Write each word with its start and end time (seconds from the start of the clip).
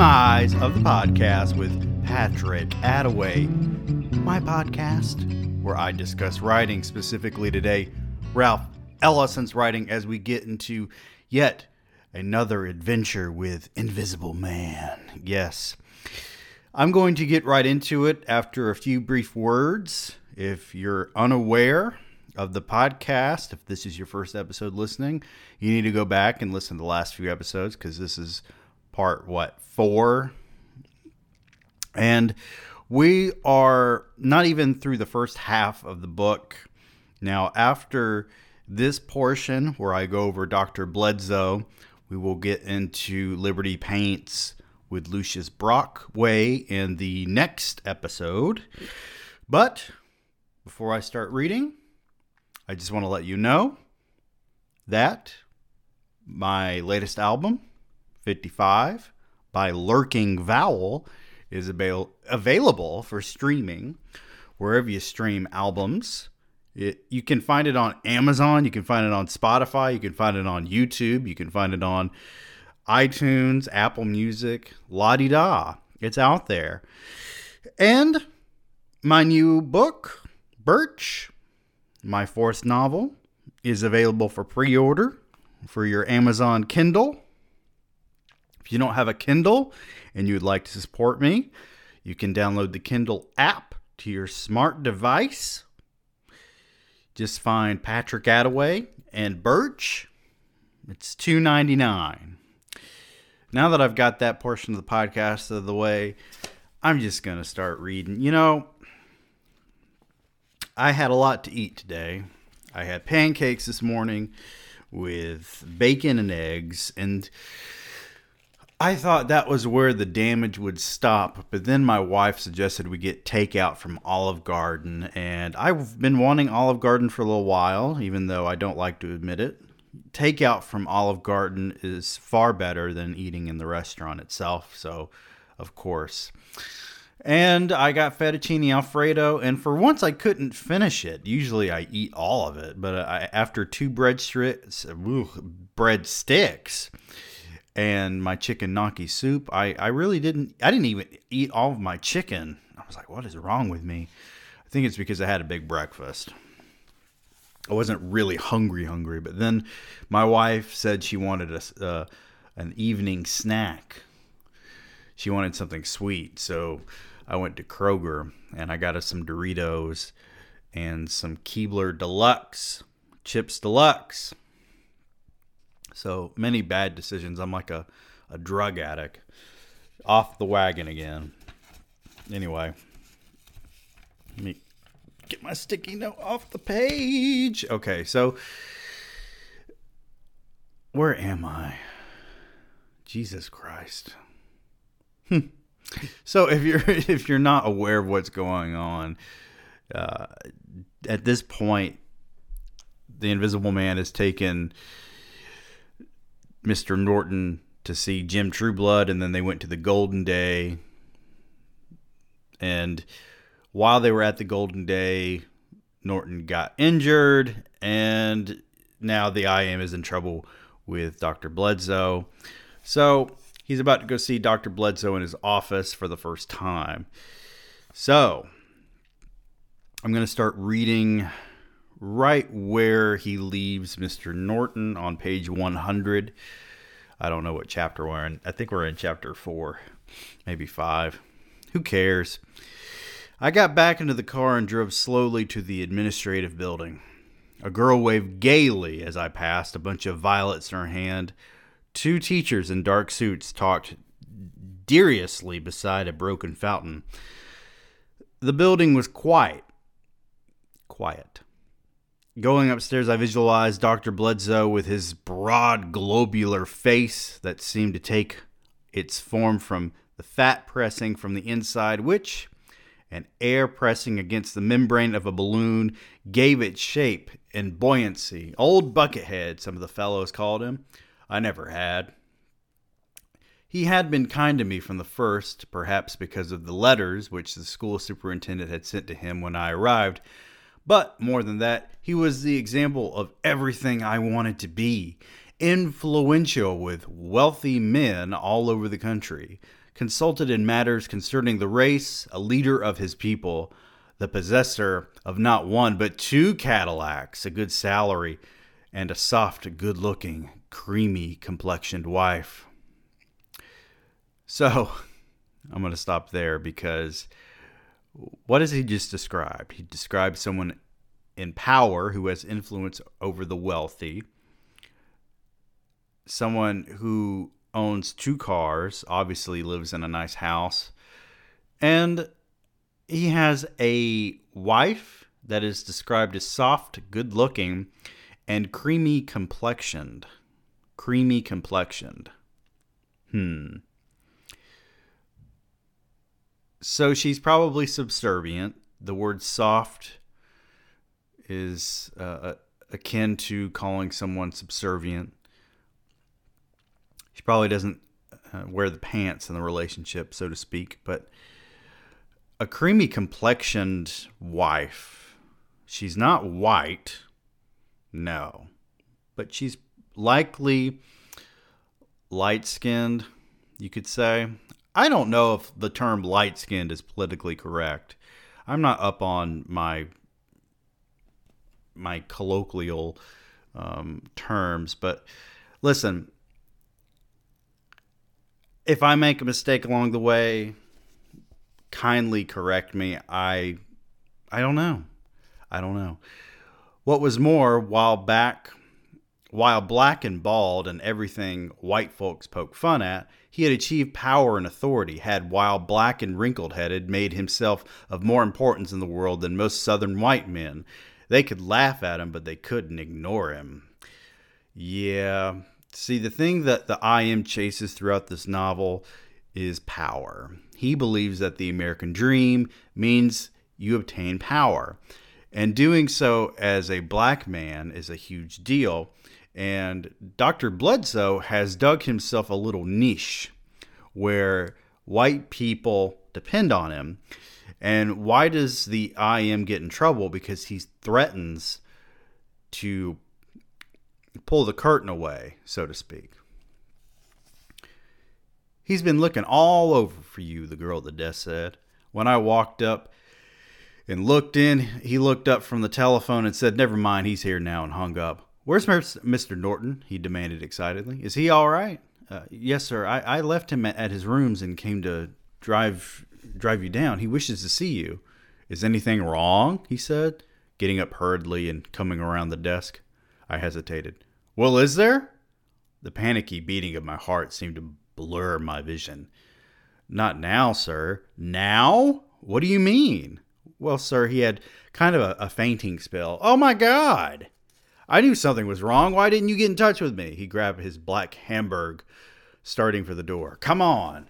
Demise 0.00 0.54
of 0.62 0.72
the 0.72 0.80
Podcast 0.80 1.58
with 1.58 2.06
Patrick 2.06 2.70
Attaway, 2.80 3.46
my 4.24 4.40
podcast 4.40 5.60
where 5.60 5.76
I 5.76 5.92
discuss 5.92 6.40
writing, 6.40 6.82
specifically 6.82 7.50
today, 7.50 7.90
Ralph 8.32 8.62
Ellison's 9.02 9.54
writing, 9.54 9.90
as 9.90 10.06
we 10.06 10.18
get 10.18 10.44
into 10.44 10.88
yet 11.28 11.66
another 12.14 12.64
adventure 12.64 13.30
with 13.30 13.68
Invisible 13.76 14.32
Man. 14.32 15.20
Yes. 15.22 15.76
I'm 16.74 16.92
going 16.92 17.14
to 17.16 17.26
get 17.26 17.44
right 17.44 17.66
into 17.66 18.06
it 18.06 18.24
after 18.26 18.70
a 18.70 18.74
few 18.74 19.02
brief 19.02 19.36
words. 19.36 20.16
If 20.34 20.74
you're 20.74 21.10
unaware 21.14 21.98
of 22.36 22.54
the 22.54 22.62
podcast, 22.62 23.52
if 23.52 23.66
this 23.66 23.84
is 23.84 23.98
your 23.98 24.06
first 24.06 24.34
episode 24.34 24.72
listening, 24.72 25.22
you 25.58 25.70
need 25.74 25.82
to 25.82 25.92
go 25.92 26.06
back 26.06 26.40
and 26.40 26.54
listen 26.54 26.78
to 26.78 26.82
the 26.82 26.88
last 26.88 27.14
few 27.14 27.30
episodes 27.30 27.76
because 27.76 27.98
this 27.98 28.16
is 28.16 28.40
part, 29.00 29.26
what, 29.26 29.58
four? 29.62 30.30
And 31.94 32.34
we 32.90 33.32
are 33.46 34.04
not 34.18 34.44
even 34.44 34.74
through 34.78 34.98
the 34.98 35.06
first 35.06 35.38
half 35.38 35.82
of 35.86 36.02
the 36.02 36.06
book. 36.06 36.68
Now, 37.18 37.50
after 37.56 38.28
this 38.68 38.98
portion 38.98 39.68
where 39.78 39.94
I 39.94 40.04
go 40.04 40.24
over 40.24 40.44
Dr. 40.44 40.84
Bledsoe, 40.84 41.64
we 42.10 42.18
will 42.18 42.34
get 42.34 42.60
into 42.60 43.36
Liberty 43.36 43.78
Paints 43.78 44.52
with 44.90 45.08
Lucius 45.08 45.48
Brockway 45.48 46.56
in 46.56 46.96
the 46.96 47.24
next 47.24 47.80
episode. 47.86 48.64
But 49.48 49.92
before 50.62 50.92
I 50.92 51.00
start 51.00 51.30
reading, 51.30 51.72
I 52.68 52.74
just 52.74 52.92
want 52.92 53.04
to 53.04 53.08
let 53.08 53.24
you 53.24 53.38
know 53.38 53.78
that 54.86 55.32
my 56.26 56.80
latest 56.80 57.18
album, 57.18 57.60
55, 58.22 59.12
by 59.52 59.70
Lurking 59.70 60.42
Vowel, 60.42 61.06
is 61.50 61.68
avail- 61.68 62.10
available 62.28 63.02
for 63.02 63.20
streaming 63.20 63.98
wherever 64.58 64.88
you 64.88 65.00
stream 65.00 65.48
albums. 65.52 66.28
It, 66.74 67.04
you 67.08 67.22
can 67.22 67.40
find 67.40 67.66
it 67.66 67.76
on 67.76 67.96
Amazon, 68.04 68.64
you 68.64 68.70
can 68.70 68.84
find 68.84 69.04
it 69.04 69.12
on 69.12 69.26
Spotify, 69.26 69.92
you 69.92 69.98
can 69.98 70.12
find 70.12 70.36
it 70.36 70.46
on 70.46 70.68
YouTube, 70.68 71.26
you 71.26 71.34
can 71.34 71.50
find 71.50 71.74
it 71.74 71.82
on 71.82 72.10
iTunes, 72.88 73.68
Apple 73.72 74.04
Music, 74.04 74.72
la 74.88 75.16
di 75.16 75.28
da. 75.28 75.74
It's 76.00 76.18
out 76.18 76.46
there. 76.46 76.82
And 77.78 78.26
my 79.02 79.24
new 79.24 79.60
book, 79.60 80.22
Birch, 80.62 81.30
my 82.02 82.26
fourth 82.26 82.64
novel, 82.64 83.14
is 83.62 83.82
available 83.82 84.28
for 84.28 84.44
pre 84.44 84.76
order 84.76 85.18
for 85.66 85.84
your 85.84 86.08
Amazon 86.08 86.64
Kindle. 86.64 87.22
You 88.70 88.78
don't 88.78 88.94
have 88.94 89.08
a 89.08 89.14
Kindle 89.14 89.72
and 90.14 90.28
you'd 90.28 90.42
like 90.42 90.64
to 90.64 90.80
support 90.80 91.20
me, 91.20 91.50
you 92.02 92.14
can 92.14 92.34
download 92.34 92.72
the 92.72 92.78
Kindle 92.78 93.28
app 93.36 93.74
to 93.98 94.10
your 94.10 94.26
smart 94.26 94.82
device. 94.82 95.64
Just 97.14 97.40
find 97.40 97.82
Patrick 97.82 98.24
Attaway 98.24 98.86
and 99.12 99.42
Birch. 99.42 100.08
It's 100.88 101.14
$2.99. 101.14 102.36
Now 103.52 103.68
that 103.68 103.80
I've 103.80 103.94
got 103.94 104.20
that 104.20 104.40
portion 104.40 104.74
of 104.74 104.80
the 104.80 104.88
podcast 104.88 105.50
out 105.50 105.58
of 105.58 105.66
the 105.66 105.74
way, 105.74 106.16
I'm 106.82 107.00
just 107.00 107.22
going 107.22 107.38
to 107.38 107.44
start 107.44 107.78
reading. 107.80 108.20
You 108.20 108.30
know, 108.30 108.66
I 110.76 110.92
had 110.92 111.10
a 111.10 111.14
lot 111.14 111.44
to 111.44 111.52
eat 111.52 111.76
today. 111.76 112.24
I 112.74 112.84
had 112.84 113.04
pancakes 113.04 113.66
this 113.66 113.82
morning 113.82 114.32
with 114.90 115.64
bacon 115.76 116.18
and 116.18 116.30
eggs, 116.30 116.92
and 116.96 117.28
I 118.82 118.94
thought 118.94 119.28
that 119.28 119.46
was 119.46 119.66
where 119.66 119.92
the 119.92 120.06
damage 120.06 120.58
would 120.58 120.80
stop. 120.80 121.46
But 121.50 121.64
then 121.64 121.84
my 121.84 122.00
wife 122.00 122.38
suggested 122.38 122.88
we 122.88 122.96
get 122.96 123.26
takeout 123.26 123.76
from 123.76 124.00
Olive 124.06 124.42
Garden, 124.42 125.10
and 125.14 125.54
I've 125.56 126.00
been 126.00 126.18
wanting 126.18 126.48
Olive 126.48 126.80
Garden 126.80 127.10
for 127.10 127.20
a 127.20 127.26
little 127.26 127.44
while, 127.44 128.00
even 128.00 128.26
though 128.26 128.46
I 128.46 128.54
don't 128.54 128.78
like 128.78 128.98
to 129.00 129.14
admit 129.14 129.38
it. 129.38 129.60
Takeout 130.12 130.62
from 130.62 130.88
Olive 130.88 131.22
Garden 131.22 131.78
is 131.82 132.16
far 132.16 132.54
better 132.54 132.94
than 132.94 133.14
eating 133.14 133.48
in 133.48 133.58
the 133.58 133.66
restaurant 133.66 134.18
itself, 134.18 134.74
so 134.74 135.10
of 135.58 135.74
course. 135.74 136.32
And 137.22 137.72
I 137.72 137.92
got 137.92 138.18
fettuccine 138.18 138.72
alfredo, 138.72 139.40
and 139.40 139.60
for 139.60 139.76
once 139.76 140.02
I 140.02 140.12
couldn't 140.12 140.54
finish 140.54 141.04
it. 141.04 141.26
Usually 141.26 141.70
I 141.70 141.86
eat 141.90 142.14
all 142.14 142.48
of 142.48 142.56
it, 142.56 142.80
but 142.80 142.94
I, 142.94 143.28
after 143.30 143.66
two 143.66 143.90
bread 143.90 144.22
strips, 144.22 144.86
bread 145.76 146.06
sticks, 146.06 146.90
and 147.76 148.22
my 148.22 148.36
chicken 148.36 148.74
gnocchi 148.74 149.06
soup, 149.06 149.48
I, 149.52 149.74
I 149.78 149.88
really 149.88 150.20
didn't. 150.20 150.54
I 150.62 150.70
didn't 150.70 150.86
even 150.86 151.06
eat 151.30 151.50
all 151.50 151.72
of 151.72 151.80
my 151.80 151.96
chicken. 151.96 152.58
I 152.76 152.82
was 152.86 152.96
like, 152.96 153.08
what 153.08 153.24
is 153.24 153.36
wrong 153.36 153.68
with 153.68 153.82
me? 153.82 154.08
I 154.66 154.68
think 154.68 154.86
it's 154.86 154.96
because 154.96 155.20
I 155.20 155.26
had 155.26 155.40
a 155.40 155.44
big 155.44 155.68
breakfast. 155.68 156.30
I 157.68 157.74
wasn't 157.74 158.00
really 158.02 158.36
hungry, 158.36 158.84
hungry, 158.84 159.20
but 159.20 159.38
then 159.38 159.64
my 160.08 160.24
wife 160.24 160.74
said 160.74 161.04
she 161.04 161.16
wanted 161.16 161.52
a, 161.52 161.84
uh, 161.84 162.04
an 162.56 162.72
evening 162.76 163.24
snack. 163.24 164.02
She 165.14 165.30
wanted 165.30 165.54
something 165.54 165.84
sweet, 165.84 166.38
so 166.38 166.80
I 167.28 167.36
went 167.36 167.56
to 167.56 167.62
Kroger 167.62 168.32
and 168.56 168.72
I 168.72 168.76
got 168.76 168.96
us 168.96 169.06
some 169.06 169.24
Doritos 169.24 170.12
and 170.74 171.10
some 171.10 171.36
Keebler 171.38 171.96
Deluxe, 171.96 172.82
Chips 173.22 173.60
Deluxe. 173.60 174.34
So 175.94 176.32
many 176.36 176.62
bad 176.62 176.94
decisions. 176.94 177.38
I'm 177.38 177.52
like 177.52 177.70
a, 177.70 177.86
a 178.30 178.38
drug 178.38 178.78
addict. 178.78 179.18
Off 180.04 180.38
the 180.38 180.44
wagon 180.44 180.88
again. 180.88 181.32
Anyway, 182.32 182.72
let 184.36 184.44
me 184.44 184.56
get 185.28 185.42
my 185.42 185.52
sticky 185.52 185.96
note 185.96 186.18
off 186.22 186.50
the 186.50 186.58
page. 186.58 187.64
Okay, 187.68 188.04
so 188.04 188.36
where 190.92 191.16
am 191.16 191.44
I? 191.44 191.76
Jesus 193.04 193.48
Christ. 193.48 194.14
Hmm. 195.28 195.38
So 196.24 196.48
if 196.48 196.62
you're 196.62 196.82
if 196.86 197.28
you're 197.28 197.38
not 197.38 197.66
aware 197.66 197.98
of 197.98 198.06
what's 198.06 198.30
going 198.30 198.74
on, 198.74 199.16
uh, 199.94 200.26
at 201.08 201.24
this 201.24 201.42
point, 201.42 201.98
the 203.18 203.30
Invisible 203.30 203.72
Man 203.72 203.96
has 203.96 204.10
taken 204.10 204.72
Mr. 206.64 206.98
Norton 206.98 207.60
to 207.84 207.94
see 207.94 208.22
Jim 208.22 208.50
Trueblood, 208.50 209.08
and 209.08 209.20
then 209.22 209.32
they 209.32 209.40
went 209.40 209.60
to 209.60 209.66
the 209.66 209.76
Golden 209.76 210.24
Day. 210.24 210.78
And 212.60 213.04
while 213.72 214.00
they 214.00 214.12
were 214.12 214.22
at 214.22 214.36
the 214.36 214.44
Golden 214.44 214.84
Day, 214.84 215.42
Norton 216.04 216.46
got 216.46 216.74
injured, 216.76 217.64
and 217.80 218.62
now 219.00 219.30
the 219.30 219.44
IM 219.44 219.80
is 219.80 219.94
in 219.94 220.02
trouble 220.02 220.44
with 220.86 221.18
Dr. 221.18 221.48
Bledsoe. 221.48 222.26
So 222.82 223.36
he's 223.64 223.80
about 223.80 224.00
to 224.00 224.06
go 224.06 224.16
see 224.16 224.38
Dr. 224.38 224.70
Bledsoe 224.70 225.16
in 225.16 225.22
his 225.22 225.34
office 225.42 225.92
for 225.92 226.08
the 226.08 226.16
first 226.16 226.50
time. 226.50 227.06
So 227.92 228.46
I'm 230.04 230.12
going 230.12 230.24
to 230.24 230.30
start 230.30 230.54
reading 230.56 231.28
right 232.00 232.48
where 232.50 233.16
he 233.16 233.36
leaves 233.36 233.96
Mr. 233.96 234.34
Norton 234.34 234.96
on 234.96 235.16
page 235.16 235.48
100. 235.48 236.32
I 237.20 237.28
don't 237.28 237.44
know 237.44 237.52
what 237.52 237.68
chapter 237.68 238.06
we're 238.06 238.26
in. 238.26 238.40
I 238.44 238.52
think 238.52 238.72
we're 238.72 238.86
in 238.86 238.96
chapter 238.96 239.34
four, 239.34 239.80
maybe 240.46 240.66
five. 240.66 241.20
Who 241.72 241.82
cares? 241.82 242.38
I 243.38 243.50
got 243.50 243.74
back 243.74 244.00
into 244.00 244.14
the 244.14 244.22
car 244.22 244.56
and 244.56 244.66
drove 244.66 244.92
slowly 244.92 245.44
to 245.46 245.62
the 245.62 245.82
administrative 245.82 246.56
building. 246.56 247.00
A 247.62 247.70
girl 247.70 248.00
waved 248.00 248.40
gaily 248.40 249.02
as 249.02 249.16
I 249.16 249.28
passed, 249.28 249.76
a 249.76 249.78
bunch 249.78 250.06
of 250.06 250.18
violets 250.18 250.72
in 250.72 250.78
her 250.78 250.86
hand. 250.86 251.34
Two 251.92 252.18
teachers 252.18 252.70
in 252.70 252.82
dark 252.82 253.10
suits 253.10 253.52
talked 253.52 253.96
deliriously 254.86 255.58
beside 255.58 256.08
a 256.08 256.12
broken 256.12 256.54
fountain. 256.54 257.02
The 258.40 258.52
building 258.52 258.94
was 258.94 259.06
quiet. 259.06 259.64
Quiet. 260.88 261.40
Going 262.38 262.70
upstairs, 262.70 263.08
I 263.08 263.16
visualized 263.16 263.80
Dr. 263.80 264.12
Bledsoe 264.12 264.68
with 264.68 264.86
his 264.86 265.14
broad, 265.14 265.90
globular 265.90 266.64
face 266.64 267.40
that 267.40 267.60
seemed 267.60 267.92
to 267.94 267.98
take 267.98 268.42
its 268.92 269.18
form 269.18 269.58
from 269.58 269.92
the 270.16 270.22
fat 270.22 270.68
pressing 270.68 271.16
from 271.16 271.34
the 271.34 271.46
inside, 271.46 272.02
which, 272.02 272.48
and 273.10 273.24
air 273.40 273.66
pressing 273.66 274.20
against 274.20 274.54
the 274.54 274.60
membrane 274.60 275.16
of 275.16 275.26
a 275.26 275.32
balloon, 275.32 275.96
gave 276.30 276.62
it 276.62 276.78
shape 276.78 277.32
and 277.52 277.80
buoyancy. 277.80 278.54
Old 278.56 278.94
Buckethead, 278.94 279.58
some 279.58 279.74
of 279.74 279.80
the 279.80 279.88
fellows 279.88 280.30
called 280.30 280.62
him. 280.62 280.84
I 281.28 281.40
never 281.40 281.70
had. 281.70 282.12
He 283.66 283.84
had 283.84 284.08
been 284.08 284.26
kind 284.26 284.56
to 284.58 284.64
me 284.64 284.78
from 284.78 284.98
the 284.98 285.04
first, 285.04 285.68
perhaps 285.72 286.14
because 286.14 286.52
of 286.52 286.64
the 286.64 286.74
letters 286.74 287.32
which 287.32 287.56
the 287.56 287.64
school 287.64 287.98
superintendent 287.98 288.70
had 288.70 288.86
sent 288.86 289.08
to 289.08 289.14
him 289.14 289.40
when 289.40 289.56
I 289.56 289.72
arrived. 289.72 290.20
But 290.86 291.20
more 291.20 291.42
than 291.42 291.58
that, 291.58 291.90
he 292.00 292.14
was 292.14 292.42
the 292.42 292.56
example 292.56 293.14
of 293.14 293.32
everything 293.44 294.02
I 294.02 294.18
wanted 294.18 294.58
to 294.60 294.68
be 294.68 295.18
influential 295.60 296.78
with 296.78 297.06
wealthy 297.08 297.78
men 297.78 298.32
all 298.32 298.70
over 298.70 298.88
the 298.88 298.98
country, 298.98 299.60
consulted 299.94 300.48
in 300.48 300.64
matters 300.64 301.06
concerning 301.06 301.58
the 301.58 301.68
race, 301.68 302.26
a 302.32 302.40
leader 302.40 302.78
of 302.78 302.98
his 302.98 303.14
people, 303.14 303.72
the 304.18 304.28
possessor 304.28 305.10
of 305.24 305.38
not 305.38 305.66
one 305.66 305.96
but 305.96 306.18
two 306.18 306.54
Cadillacs, 306.54 307.44
a 307.44 307.50
good 307.50 307.70
salary, 307.70 308.38
and 308.92 309.10
a 309.10 309.14
soft, 309.14 309.76
good 309.76 309.98
looking, 309.98 310.50
creamy 310.70 311.34
complexioned 311.34 312.06
wife. 312.06 312.66
So, 314.46 314.90
I'm 315.72 315.82
going 315.82 315.92
to 315.92 315.96
stop 315.96 316.30
there 316.30 316.58
because 316.58 317.28
what 318.12 318.58
does 318.58 318.70
he 318.70 318.82
just 318.82 319.10
describe? 319.10 319.72
He 319.72 319.82
describes 319.82 320.40
someone 320.40 320.78
in 321.36 321.52
power 321.52 322.12
who 322.12 322.26
has 322.26 322.44
influence 322.44 323.00
over 323.20 323.44
the 323.44 323.56
wealthy, 323.56 324.22
someone 326.26 326.96
who 326.98 327.52
owns 327.72 328.12
two 328.12 328.36
cars, 328.36 329.04
obviously 329.08 329.62
lives 329.62 329.92
in 329.92 330.02
a 330.02 330.08
nice 330.08 330.34
house, 330.34 330.90
and 331.80 332.28
he 333.08 333.28
has 333.28 333.66
a 333.80 334.38
wife 334.54 335.24
that 335.42 335.64
is 335.64 335.82
described 335.82 336.36
as 336.36 336.46
soft, 336.46 337.00
good 337.10 337.32
looking, 337.34 337.86
and 338.46 338.72
creamy 338.72 339.20
complexioned. 339.20 340.26
Creamy 340.96 341.40
complexioned. 341.40 342.30
Hmm. 343.30 343.76
So 346.80 347.12
she's 347.14 347.38
probably 347.38 347.86
subservient. 347.86 348.74
The 349.00 349.14
word 349.14 349.42
soft 349.42 350.18
is 351.48 352.10
uh, 352.18 352.54
akin 352.92 353.36
to 353.36 353.70
calling 353.70 354.10
someone 354.10 354.52
subservient. 354.52 355.32
She 357.32 357.42
probably 357.42 357.68
doesn't 357.68 358.00
uh, 358.52 358.64
wear 358.68 358.90
the 358.90 358.98
pants 358.98 359.48
in 359.48 359.54
the 359.54 359.62
relationship, 359.62 360.34
so 360.34 360.48
to 360.48 360.56
speak, 360.56 360.98
but 361.04 361.28
a 362.58 362.66
creamy 362.66 363.08
complexioned 363.08 364.26
wife. 364.38 365.36
She's 365.86 366.16
not 366.16 366.44
white, 366.44 367.20
no, 368.12 368.68
but 369.36 369.52
she's 369.52 369.76
likely 370.14 371.00
light 372.28 372.64
skinned, 372.64 373.24
you 373.78 373.90
could 373.90 374.06
say. 374.06 374.48
I 374.94 375.08
don't 375.08 375.30
know 375.30 375.54
if 375.54 375.72
the 375.76 375.90
term 375.90 376.22
light 376.22 376.58
skinned 376.58 376.90
is 376.90 377.00
politically 377.00 377.56
correct. 377.56 378.16
I'm 378.66 378.80
not 378.80 379.00
up 379.00 379.22
on 379.22 379.64
my 379.68 380.06
my 381.94 382.24
colloquial 382.28 383.18
um, 383.74 384.22
terms, 384.36 384.94
but 384.94 385.24
listen, 385.82 386.30
if 388.86 389.02
I 389.02 389.14
make 389.14 389.40
a 389.40 389.44
mistake 389.44 389.84
along 389.84 390.12
the 390.12 390.18
way, 390.18 390.74
kindly 391.90 392.44
correct 392.44 392.94
me. 392.94 393.18
I 393.28 393.78
I 394.50 394.60
don't 394.60 394.74
know. 394.74 395.04
I 395.70 395.80
don't 395.80 395.94
know. 395.94 396.18
What 397.04 397.20
was 397.20 397.38
more, 397.38 397.78
while 397.78 398.16
back 398.16 398.70
while 399.50 399.80
black 399.80 400.24
and 400.24 400.42
bald 400.42 400.86
and 400.86 401.00
everything 401.00 401.70
white 401.78 402.12
folks 402.12 402.46
poke 402.46 402.74
fun 402.74 403.02
at, 403.02 403.28
he 403.50 403.64
had 403.64 403.72
achieved 403.72 404.14
power 404.14 404.56
and 404.56 404.66
authority, 404.66 405.18
had 405.18 405.50
while 405.50 405.78
black 405.78 406.22
and 406.22 406.38
wrinkled 406.38 406.74
headed 406.74 407.10
made 407.10 407.32
himself 407.32 407.84
of 408.08 408.22
more 408.22 408.42
importance 408.42 408.92
in 408.92 409.00
the 409.00 409.06
world 409.06 409.40
than 409.40 409.56
most 409.56 409.82
southern 409.82 410.20
white 410.20 410.48
men. 410.48 410.84
They 411.28 411.42
could 411.42 411.60
laugh 411.60 412.02
at 412.02 412.20
him, 412.20 412.30
but 412.30 412.44
they 412.44 412.56
couldn't 412.56 412.98
ignore 412.98 413.52
him. 413.52 413.88
Yeah. 414.74 415.56
See, 415.92 416.18
the 416.18 416.30
thing 416.30 416.64
that 416.64 416.86
the 416.86 416.98
IM 417.04 417.42
chases 417.44 417.92
throughout 417.92 418.28
this 418.28 418.46
novel 418.46 419.04
is 419.54 419.80
power. 419.80 420.52
He 420.76 420.94
believes 420.94 421.40
that 421.40 421.58
the 421.58 421.68
American 421.68 422.12
dream 422.12 422.68
means 422.94 423.50
you 423.76 423.96
obtain 423.96 424.38
power. 424.38 424.96
And 425.52 425.74
doing 425.74 426.06
so 426.06 426.54
as 426.58 426.90
a 426.90 427.00
black 427.00 427.48
man 427.48 427.90
is 427.90 428.08
a 428.08 428.16
huge 428.16 428.62
deal. 428.62 429.10
And 429.54 430.14
Dr. 430.36 430.70
Bledsoe 430.70 431.40
has 431.40 431.76
dug 431.76 432.04
himself 432.04 432.50
a 432.50 432.54
little 432.54 432.84
niche 432.84 433.52
where 434.12 434.76
white 435.04 435.50
people 435.50 436.18
depend 436.32 436.72
on 436.72 436.92
him. 436.92 437.18
And 437.80 438.18
why 438.18 438.48
does 438.48 438.86
the 438.86 439.14
IM 439.18 439.64
get 439.64 439.82
in 439.82 439.88
trouble? 439.88 440.28
Because 440.28 440.66
he 440.66 440.80
threatens 441.00 441.80
to 442.72 443.16
pull 444.46 444.64
the 444.64 444.72
curtain 444.72 445.08
away, 445.08 445.56
so 445.64 445.86
to 445.86 445.94
speak. 445.94 446.32
He's 448.84 449.02
been 449.02 449.20
looking 449.20 449.44
all 449.44 449.94
over 449.94 450.20
for 450.20 450.40
you, 450.40 450.66
the 450.66 450.76
girl 450.76 450.98
at 450.98 451.04
the 451.04 451.12
desk 451.12 451.44
said. 451.44 451.76
When 452.12 452.26
I 452.26 452.36
walked 452.36 452.82
up 452.82 453.12
and 454.08 454.24
looked 454.24 454.56
in, 454.56 454.80
he 454.80 455.18
looked 455.18 455.46
up 455.46 455.62
from 455.62 455.80
the 455.80 455.88
telephone 455.88 456.44
and 456.44 456.54
said, 456.54 456.76
Never 456.76 456.96
mind, 456.96 457.26
he's 457.26 457.42
here 457.42 457.60
now, 457.60 457.84
and 457.84 457.92
hung 457.92 458.18
up. 458.18 458.49
Where's 458.70 458.86
Mr. 458.86 459.58
Norton? 459.58 460.04
he 460.06 460.16
demanded 460.16 460.62
excitedly. 460.62 461.24
Is 461.24 461.34
he 461.34 461.50
all 461.50 461.68
right? 461.68 462.00
Uh, 462.30 462.42
yes, 462.50 462.84
sir. 462.84 463.04
I, 463.04 463.18
I 463.18 463.40
left 463.40 463.72
him 463.72 463.84
at, 463.84 463.96
at 463.96 464.12
his 464.12 464.26
rooms 464.26 464.62
and 464.62 464.76
came 464.76 465.02
to 465.02 465.30
drive 465.60 466.24
drive 466.56 466.80
you 466.80 466.88
down. 466.88 467.18
He 467.18 467.26
wishes 467.26 467.62
to 467.62 467.68
see 467.68 467.88
you. 467.88 468.20
Is 468.68 468.84
anything 468.84 469.24
wrong? 469.24 469.84
he 469.88 469.96
said, 469.96 470.44
getting 470.78 471.00
up 471.00 471.14
hurriedly 471.14 471.68
and 471.68 471.90
coming 471.90 472.20
around 472.20 472.50
the 472.50 472.56
desk. 472.56 473.00
I 473.48 473.58
hesitated. 473.58 474.24
Well, 474.54 474.78
is 474.78 474.94
there? 474.94 475.30
The 476.00 476.12
panicky 476.12 476.60
beating 476.60 476.94
of 476.94 477.02
my 477.02 477.16
heart 477.16 477.52
seemed 477.52 477.74
to 477.74 477.94
blur 478.14 478.60
my 478.60 478.82
vision. 478.82 479.26
Not 480.08 480.38
now, 480.38 480.74
sir. 480.74 481.24
Now? 481.36 482.22
What 482.38 482.60
do 482.60 482.68
you 482.68 482.78
mean? 482.78 483.40
Well, 483.80 483.98
sir, 483.98 484.28
he 484.28 484.40
had 484.40 484.60
kind 484.92 485.16
of 485.16 485.22
a, 485.22 485.36
a 485.40 485.48
fainting 485.48 485.98
spell. 485.98 486.38
Oh 486.40 486.56
my 486.56 486.74
God! 486.74 487.48
I 488.10 488.20
knew 488.20 488.34
something 488.34 488.66
was 488.66 488.82
wrong. 488.82 489.14
Why 489.14 489.30
didn't 489.30 489.50
you 489.50 489.56
get 489.56 489.70
in 489.70 489.76
touch 489.76 490.00
with 490.00 490.18
me? 490.18 490.34
He 490.34 490.48
grabbed 490.48 490.80
his 490.80 490.98
black 490.98 491.36
Homburg, 491.46 492.02
starting 492.64 493.04
for 493.04 493.14
the 493.14 493.22
door. 493.22 493.56
Come 493.60 493.80
on. 493.80 494.26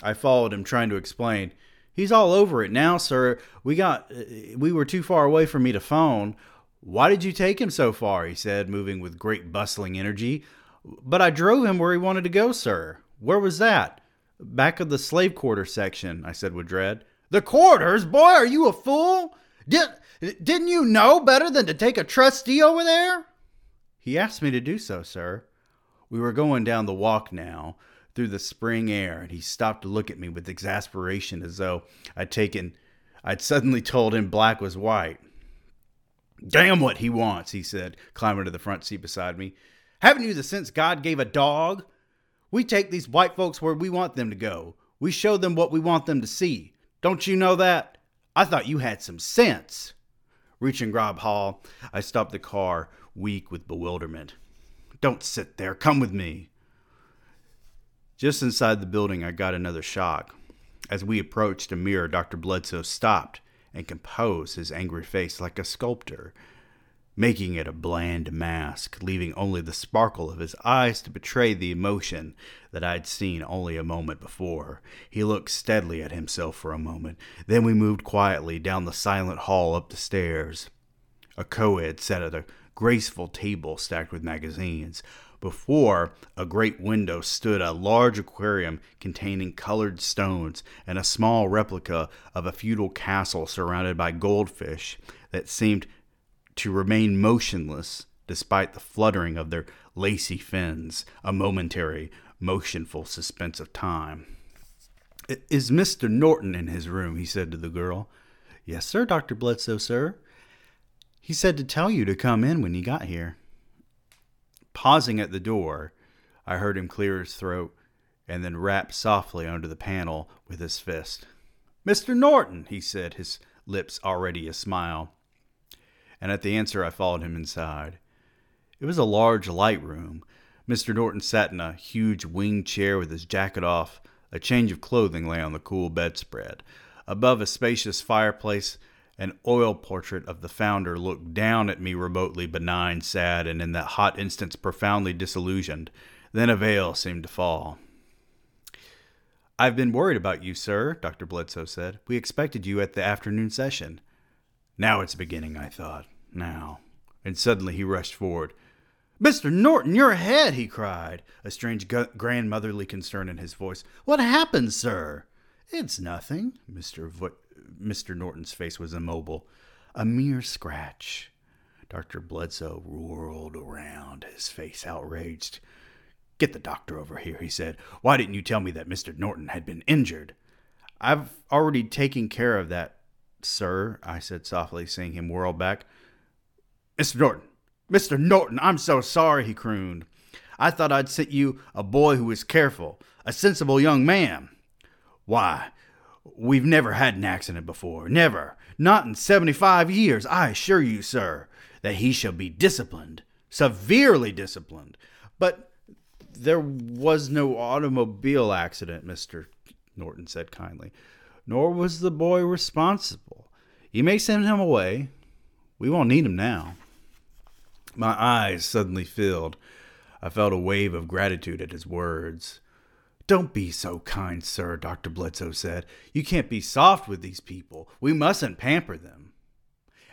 I 0.00 0.14
followed 0.14 0.52
him, 0.52 0.62
trying 0.62 0.90
to 0.90 0.96
explain. 0.96 1.52
He's 1.92 2.12
all 2.12 2.32
over 2.32 2.62
it 2.62 2.70
now, 2.70 2.98
sir. 2.98 3.40
We 3.64 3.74
got 3.74 4.10
uh, 4.12 4.56
we 4.56 4.70
were 4.70 4.84
too 4.84 5.02
far 5.02 5.24
away 5.24 5.44
for 5.44 5.58
me 5.58 5.72
to 5.72 5.80
phone. 5.80 6.36
Why 6.78 7.10
did 7.10 7.24
you 7.24 7.32
take 7.32 7.60
him 7.60 7.68
so 7.68 7.92
far? 7.92 8.26
he 8.26 8.34
said, 8.34 8.70
moving 8.70 9.00
with 9.00 9.18
great 9.18 9.50
bustling 9.50 9.98
energy. 9.98 10.44
But 10.84 11.20
I 11.20 11.30
drove 11.30 11.66
him 11.66 11.78
where 11.78 11.92
he 11.92 11.98
wanted 11.98 12.24
to 12.24 12.30
go, 12.30 12.52
sir. 12.52 12.98
Where 13.18 13.40
was 13.40 13.58
that? 13.58 14.00
Back 14.38 14.78
of 14.78 14.88
the 14.88 14.98
slave 14.98 15.34
quarter 15.34 15.66
section, 15.66 16.24
I 16.24 16.32
said 16.32 16.54
with 16.54 16.68
dread. 16.68 17.04
The 17.28 17.42
quarters? 17.42 18.04
Boy, 18.06 18.20
are 18.20 18.46
you 18.46 18.66
a 18.68 18.72
fool? 18.72 19.36
Did, 19.68 19.88
didn't 20.20 20.68
you 20.68 20.84
know 20.84 21.20
better 21.20 21.50
than 21.50 21.66
to 21.66 21.74
take 21.74 21.98
a 21.98 22.04
trustee 22.04 22.62
over 22.62 22.84
there? 22.84 23.26
He 23.98 24.18
asked 24.18 24.42
me 24.42 24.50
to 24.50 24.60
do 24.60 24.78
so, 24.78 25.02
sir. 25.02 25.44
We 26.08 26.20
were 26.20 26.32
going 26.32 26.64
down 26.64 26.86
the 26.86 26.94
walk 26.94 27.32
now, 27.32 27.76
through 28.14 28.28
the 28.28 28.38
spring 28.38 28.90
air, 28.90 29.20
and 29.20 29.30
he 29.30 29.40
stopped 29.40 29.82
to 29.82 29.88
look 29.88 30.10
at 30.10 30.18
me 30.18 30.28
with 30.28 30.48
exasperation 30.48 31.42
as 31.42 31.56
though 31.56 31.84
I'd 32.16 32.30
taken 32.30 32.74
I'd 33.22 33.42
suddenly 33.42 33.82
told 33.82 34.14
him 34.14 34.30
black 34.30 34.60
was 34.60 34.76
white. 34.76 35.18
Damn 36.46 36.80
what 36.80 36.98
he 36.98 37.10
wants, 37.10 37.52
he 37.52 37.62
said, 37.62 37.96
climbing 38.14 38.46
to 38.46 38.50
the 38.50 38.58
front 38.58 38.84
seat 38.84 39.02
beside 39.02 39.36
me. 39.36 39.54
Haven't 40.00 40.22
you 40.22 40.32
the 40.32 40.42
sense 40.42 40.70
God 40.70 41.02
gave 41.02 41.18
a 41.18 41.24
dog? 41.24 41.84
We 42.50 42.64
take 42.64 42.90
these 42.90 43.08
white 43.08 43.36
folks 43.36 43.60
where 43.60 43.74
we 43.74 43.90
want 43.90 44.16
them 44.16 44.30
to 44.30 44.36
go. 44.36 44.74
We 44.98 45.10
show 45.10 45.36
them 45.36 45.54
what 45.54 45.70
we 45.70 45.80
want 45.80 46.06
them 46.06 46.22
to 46.22 46.26
see. 46.26 46.72
Don't 47.02 47.26
you 47.26 47.36
know 47.36 47.56
that? 47.56 47.98
I 48.34 48.44
thought 48.44 48.66
you 48.66 48.78
had 48.78 49.02
some 49.02 49.18
sense. 49.18 49.92
Reaching 50.60 50.90
Grob 50.90 51.20
Hall, 51.20 51.62
I 51.90 52.00
stopped 52.00 52.32
the 52.32 52.38
car, 52.38 52.90
weak 53.14 53.50
with 53.50 53.66
bewilderment. 53.66 54.34
Don't 55.00 55.22
sit 55.22 55.56
there. 55.56 55.74
Come 55.74 55.98
with 55.98 56.12
me. 56.12 56.50
Just 58.18 58.42
inside 58.42 58.80
the 58.80 58.86
building, 58.86 59.24
I 59.24 59.30
got 59.30 59.54
another 59.54 59.80
shock. 59.80 60.34
As 60.90 61.02
we 61.02 61.18
approached 61.18 61.72
a 61.72 61.76
mirror, 61.76 62.08
Dr. 62.08 62.36
Bledsoe 62.36 62.82
stopped 62.82 63.40
and 63.72 63.88
composed 63.88 64.56
his 64.56 64.70
angry 64.70 65.04
face 65.04 65.40
like 65.40 65.58
a 65.58 65.64
sculptor, 65.64 66.34
making 67.16 67.54
it 67.54 67.66
a 67.66 67.72
bland 67.72 68.32
mask, 68.32 69.02
leaving 69.02 69.34
only 69.34 69.60
the 69.60 69.72
sparkle 69.72 70.30
of 70.30 70.38
his 70.38 70.54
eyes 70.64 71.02
to 71.02 71.10
betray 71.10 71.52
the 71.52 71.70
emotion 71.70 72.34
that 72.72 72.84
I'd 72.84 73.06
seen 73.06 73.42
only 73.46 73.76
a 73.76 73.84
moment 73.84 74.20
before. 74.20 74.80
He 75.08 75.24
looked 75.24 75.50
steadily 75.50 76.02
at 76.02 76.12
himself 76.12 76.56
for 76.56 76.72
a 76.72 76.78
moment. 76.78 77.18
Then 77.46 77.64
we 77.64 77.74
moved 77.74 78.04
quietly 78.04 78.58
down 78.58 78.84
the 78.84 78.92
silent 78.92 79.40
hall 79.40 79.74
up 79.74 79.90
the 79.90 79.96
stairs. 79.96 80.70
A 81.36 81.44
co-ed 81.44 82.00
sat 82.00 82.22
at 82.22 82.34
a 82.34 82.44
graceful 82.74 83.28
table 83.28 83.76
stacked 83.76 84.12
with 84.12 84.22
magazines. 84.22 85.02
Before 85.40 86.12
a 86.36 86.44
great 86.44 86.80
window 86.80 87.22
stood 87.22 87.60
a 87.62 87.72
large 87.72 88.18
aquarium 88.18 88.80
containing 89.00 89.54
colored 89.54 90.00
stones 90.00 90.62
and 90.86 90.98
a 90.98 91.04
small 91.04 91.48
replica 91.48 92.08
of 92.34 92.46
a 92.46 92.52
feudal 92.52 92.90
castle 92.90 93.46
surrounded 93.46 93.96
by 93.96 94.12
goldfish 94.12 94.98
that 95.30 95.48
seemed 95.48 95.86
to 96.56 96.70
remain 96.70 97.20
motionless. 97.20 98.06
despite 98.26 98.74
the 98.74 98.80
fluttering 98.80 99.36
of 99.36 99.50
their 99.50 99.66
lacy 99.96 100.38
fins, 100.38 101.04
a 101.24 101.32
momentary, 101.32 102.12
motionful 102.38 103.04
suspense 103.04 103.58
of 103.58 103.72
time. 103.72 104.24
Is 105.48 105.72
Mr. 105.72 106.08
Norton 106.08 106.54
in 106.54 106.68
his 106.68 106.88
room? 106.88 107.16
he 107.16 107.24
said 107.24 107.50
to 107.50 107.56
the 107.56 107.68
girl. 107.68 108.08
Yes, 108.64 108.86
sir, 108.86 109.04
Dr. 109.04 109.34
Bledsoe, 109.34 109.78
sir. 109.78 110.16
He 111.20 111.32
said 111.32 111.56
to 111.56 111.64
tell 111.64 111.90
you 111.90 112.04
to 112.04 112.14
come 112.14 112.44
in 112.44 112.62
when 112.62 112.74
you 112.74 112.82
got 112.82 113.02
here. 113.06 113.36
Pausing 114.72 115.20
at 115.20 115.32
the 115.32 115.40
door, 115.40 115.92
I 116.46 116.58
heard 116.58 116.78
him 116.78 116.88
clear 116.88 117.20
his 117.20 117.34
throat 117.34 117.74
and 118.28 118.44
then 118.44 118.56
rap 118.56 118.92
softly 118.92 119.46
under 119.46 119.66
the 119.66 119.76
panel 119.76 120.30
with 120.46 120.60
his 120.60 120.78
fist. 120.78 121.26
Mr. 121.86 122.16
Norton, 122.16 122.66
he 122.68 122.80
said, 122.80 123.14
his 123.14 123.38
lips 123.66 123.98
already 124.04 124.46
a 124.46 124.52
smile. 124.52 125.14
And 126.20 126.30
at 126.30 126.42
the 126.42 126.56
answer, 126.56 126.84
I 126.84 126.90
followed 126.90 127.22
him 127.22 127.36
inside. 127.36 127.98
It 128.78 128.86
was 128.86 128.98
a 128.98 129.04
large, 129.04 129.48
light 129.48 129.82
room. 129.82 130.22
Mr. 130.68 130.94
Norton 130.94 131.20
sat 131.20 131.52
in 131.52 131.60
a 131.60 131.72
huge 131.72 132.24
wing 132.24 132.64
chair 132.64 132.98
with 132.98 133.10
his 133.10 133.24
jacket 133.24 133.64
off. 133.64 134.00
A 134.32 134.38
change 134.38 134.70
of 134.70 134.80
clothing 134.80 135.26
lay 135.26 135.40
on 135.40 135.52
the 135.52 135.58
cool 135.58 135.90
bedspread. 135.90 136.62
Above 137.06 137.40
a 137.40 137.46
spacious 137.46 138.00
fireplace, 138.00 138.78
an 139.18 139.38
oil 139.46 139.74
portrait 139.74 140.24
of 140.26 140.40
the 140.40 140.48
founder 140.48 140.98
looked 140.98 141.34
down 141.34 141.68
at 141.68 141.80
me 141.80 141.92
remotely 141.92 142.46
benign, 142.46 143.00
sad, 143.00 143.46
and 143.46 143.60
in 143.60 143.72
that 143.72 143.84
hot 143.84 144.18
instant 144.18 144.62
profoundly 144.62 145.12
disillusioned. 145.12 145.90
Then 146.32 146.48
a 146.48 146.56
veil 146.56 146.94
seemed 146.94 147.24
to 147.24 147.28
fall. 147.28 147.78
I've 149.58 149.76
been 149.76 149.92
worried 149.92 150.16
about 150.16 150.42
you, 150.42 150.54
sir, 150.54 150.94
Dr. 150.94 151.26
Bledsoe 151.26 151.66
said. 151.66 151.98
We 152.08 152.16
expected 152.16 152.64
you 152.64 152.80
at 152.80 152.94
the 152.94 153.04
afternoon 153.04 153.50
session. 153.50 154.00
Now 154.80 155.02
it's 155.02 155.14
beginning, 155.14 155.58
I 155.58 155.68
thought. 155.68 156.06
Now. 156.32 156.80
And 157.22 157.36
suddenly 157.36 157.74
he 157.74 157.84
rushed 157.84 158.14
forward. 158.14 158.54
Mr. 159.22 159.52
Norton, 159.52 159.94
your 159.94 160.14
head, 160.14 160.54
he 160.54 160.66
cried, 160.66 161.22
a 161.44 161.50
strange 161.50 161.86
grandmotherly 161.86 162.86
concern 162.86 163.28
in 163.28 163.36
his 163.36 163.52
voice. 163.52 163.84
What 164.06 164.20
happened, 164.20 164.72
sir? 164.72 165.26
It's 165.68 166.00
nothing. 166.00 166.54
Mr. 166.72 167.10
Vo- 167.10 167.36
Mr. 167.78 168.16
Norton's 168.16 168.54
face 168.54 168.78
was 168.78 168.94
immobile. 168.94 169.46
A 169.94 170.06
mere 170.06 170.40
scratch. 170.40 171.30
Dr. 171.90 172.18
Bledsoe 172.18 172.82
whirled 172.82 173.56
around, 173.56 174.24
his 174.34 174.48
face 174.48 174.86
outraged. 174.86 175.60
Get 176.38 176.54
the 176.54 176.58
doctor 176.58 176.98
over 176.98 177.18
here, 177.18 177.36
he 177.38 177.50
said. 177.50 177.76
Why 178.00 178.16
didn't 178.16 178.32
you 178.32 178.40
tell 178.40 178.60
me 178.60 178.70
that 178.70 178.88
Mr. 178.88 179.14
Norton 179.18 179.48
had 179.48 179.66
been 179.66 179.84
injured? 179.86 180.34
I've 181.02 181.28
already 181.52 181.84
taken 181.84 182.30
care 182.30 182.58
of 182.58 182.70
that, 182.70 182.99
sir, 183.44 183.98
I 184.02 184.18
said 184.18 184.46
softly, 184.46 184.86
seeing 184.86 185.12
him 185.12 185.28
whirl 185.28 185.52
back. 185.52 185.84
Mr. 186.98 187.16
Norton, 187.16 187.48
Mr. 187.90 188.18
Norton, 188.18 188.58
I'm 188.62 188.78
so 188.78 189.00
sorry, 189.00 189.44
he 189.44 189.54
crooned. 189.54 190.04
I 190.58 190.70
thought 190.70 190.92
I'd 190.92 191.08
sent 191.08 191.30
you 191.30 191.58
a 191.74 191.82
boy 191.82 192.16
who 192.16 192.26
was 192.26 192.44
careful, 192.44 193.00
a 193.24 193.32
sensible 193.32 193.80
young 193.80 194.04
man. 194.04 194.50
Why, 195.24 195.68
we've 196.36 196.64
never 196.64 196.92
had 196.92 197.14
an 197.14 197.24
accident 197.24 197.66
before. 197.66 198.08
Never. 198.08 198.56
Not 198.78 199.06
in 199.06 199.14
75 199.14 199.90
years. 199.90 200.26
I 200.26 200.50
assure 200.50 200.82
you, 200.82 201.02
sir, 201.02 201.48
that 201.82 201.96
he 201.96 202.12
shall 202.12 202.32
be 202.32 202.48
disciplined, 202.48 203.22
severely 203.48 204.32
disciplined. 204.32 204.96
But 205.38 205.70
there 206.32 206.60
was 206.60 207.28
no 207.28 207.56
automobile 207.58 208.52
accident, 208.52 209.06
Mr. 209.06 209.46
Norton 209.96 210.26
said 210.26 210.50
kindly, 210.50 210.92
nor 211.50 211.72
was 211.72 211.98
the 211.98 212.12
boy 212.12 212.40
responsible. 212.42 213.50
You 213.90 214.04
may 214.04 214.18
send 214.18 214.44
him 214.44 214.60
away. 214.60 215.08
We 215.80 215.90
won't 215.90 216.08
need 216.08 216.24
him 216.24 216.36
now. 216.36 216.76
My 217.96 218.14
eyes 218.16 218.64
suddenly 218.64 219.02
filled. 219.02 219.56
I 220.22 220.28
felt 220.28 220.52
a 220.52 220.56
wave 220.56 220.94
of 220.94 221.08
gratitude 221.08 221.60
at 221.60 221.72
his 221.72 221.88
words. 221.88 222.60
Don't 223.26 223.52
be 223.52 223.72
so 223.72 223.98
kind, 223.98 224.44
sir, 224.44 224.76
Dr. 224.76 225.10
Bledsoe 225.10 225.50
said. 225.50 225.86
You 226.12 226.22
can't 226.22 226.48
be 226.48 226.60
soft 226.60 227.08
with 227.08 227.20
these 227.20 227.40
people. 227.40 227.88
We 228.00 228.12
mustn't 228.12 228.58
pamper 228.58 228.96
them. 228.96 229.32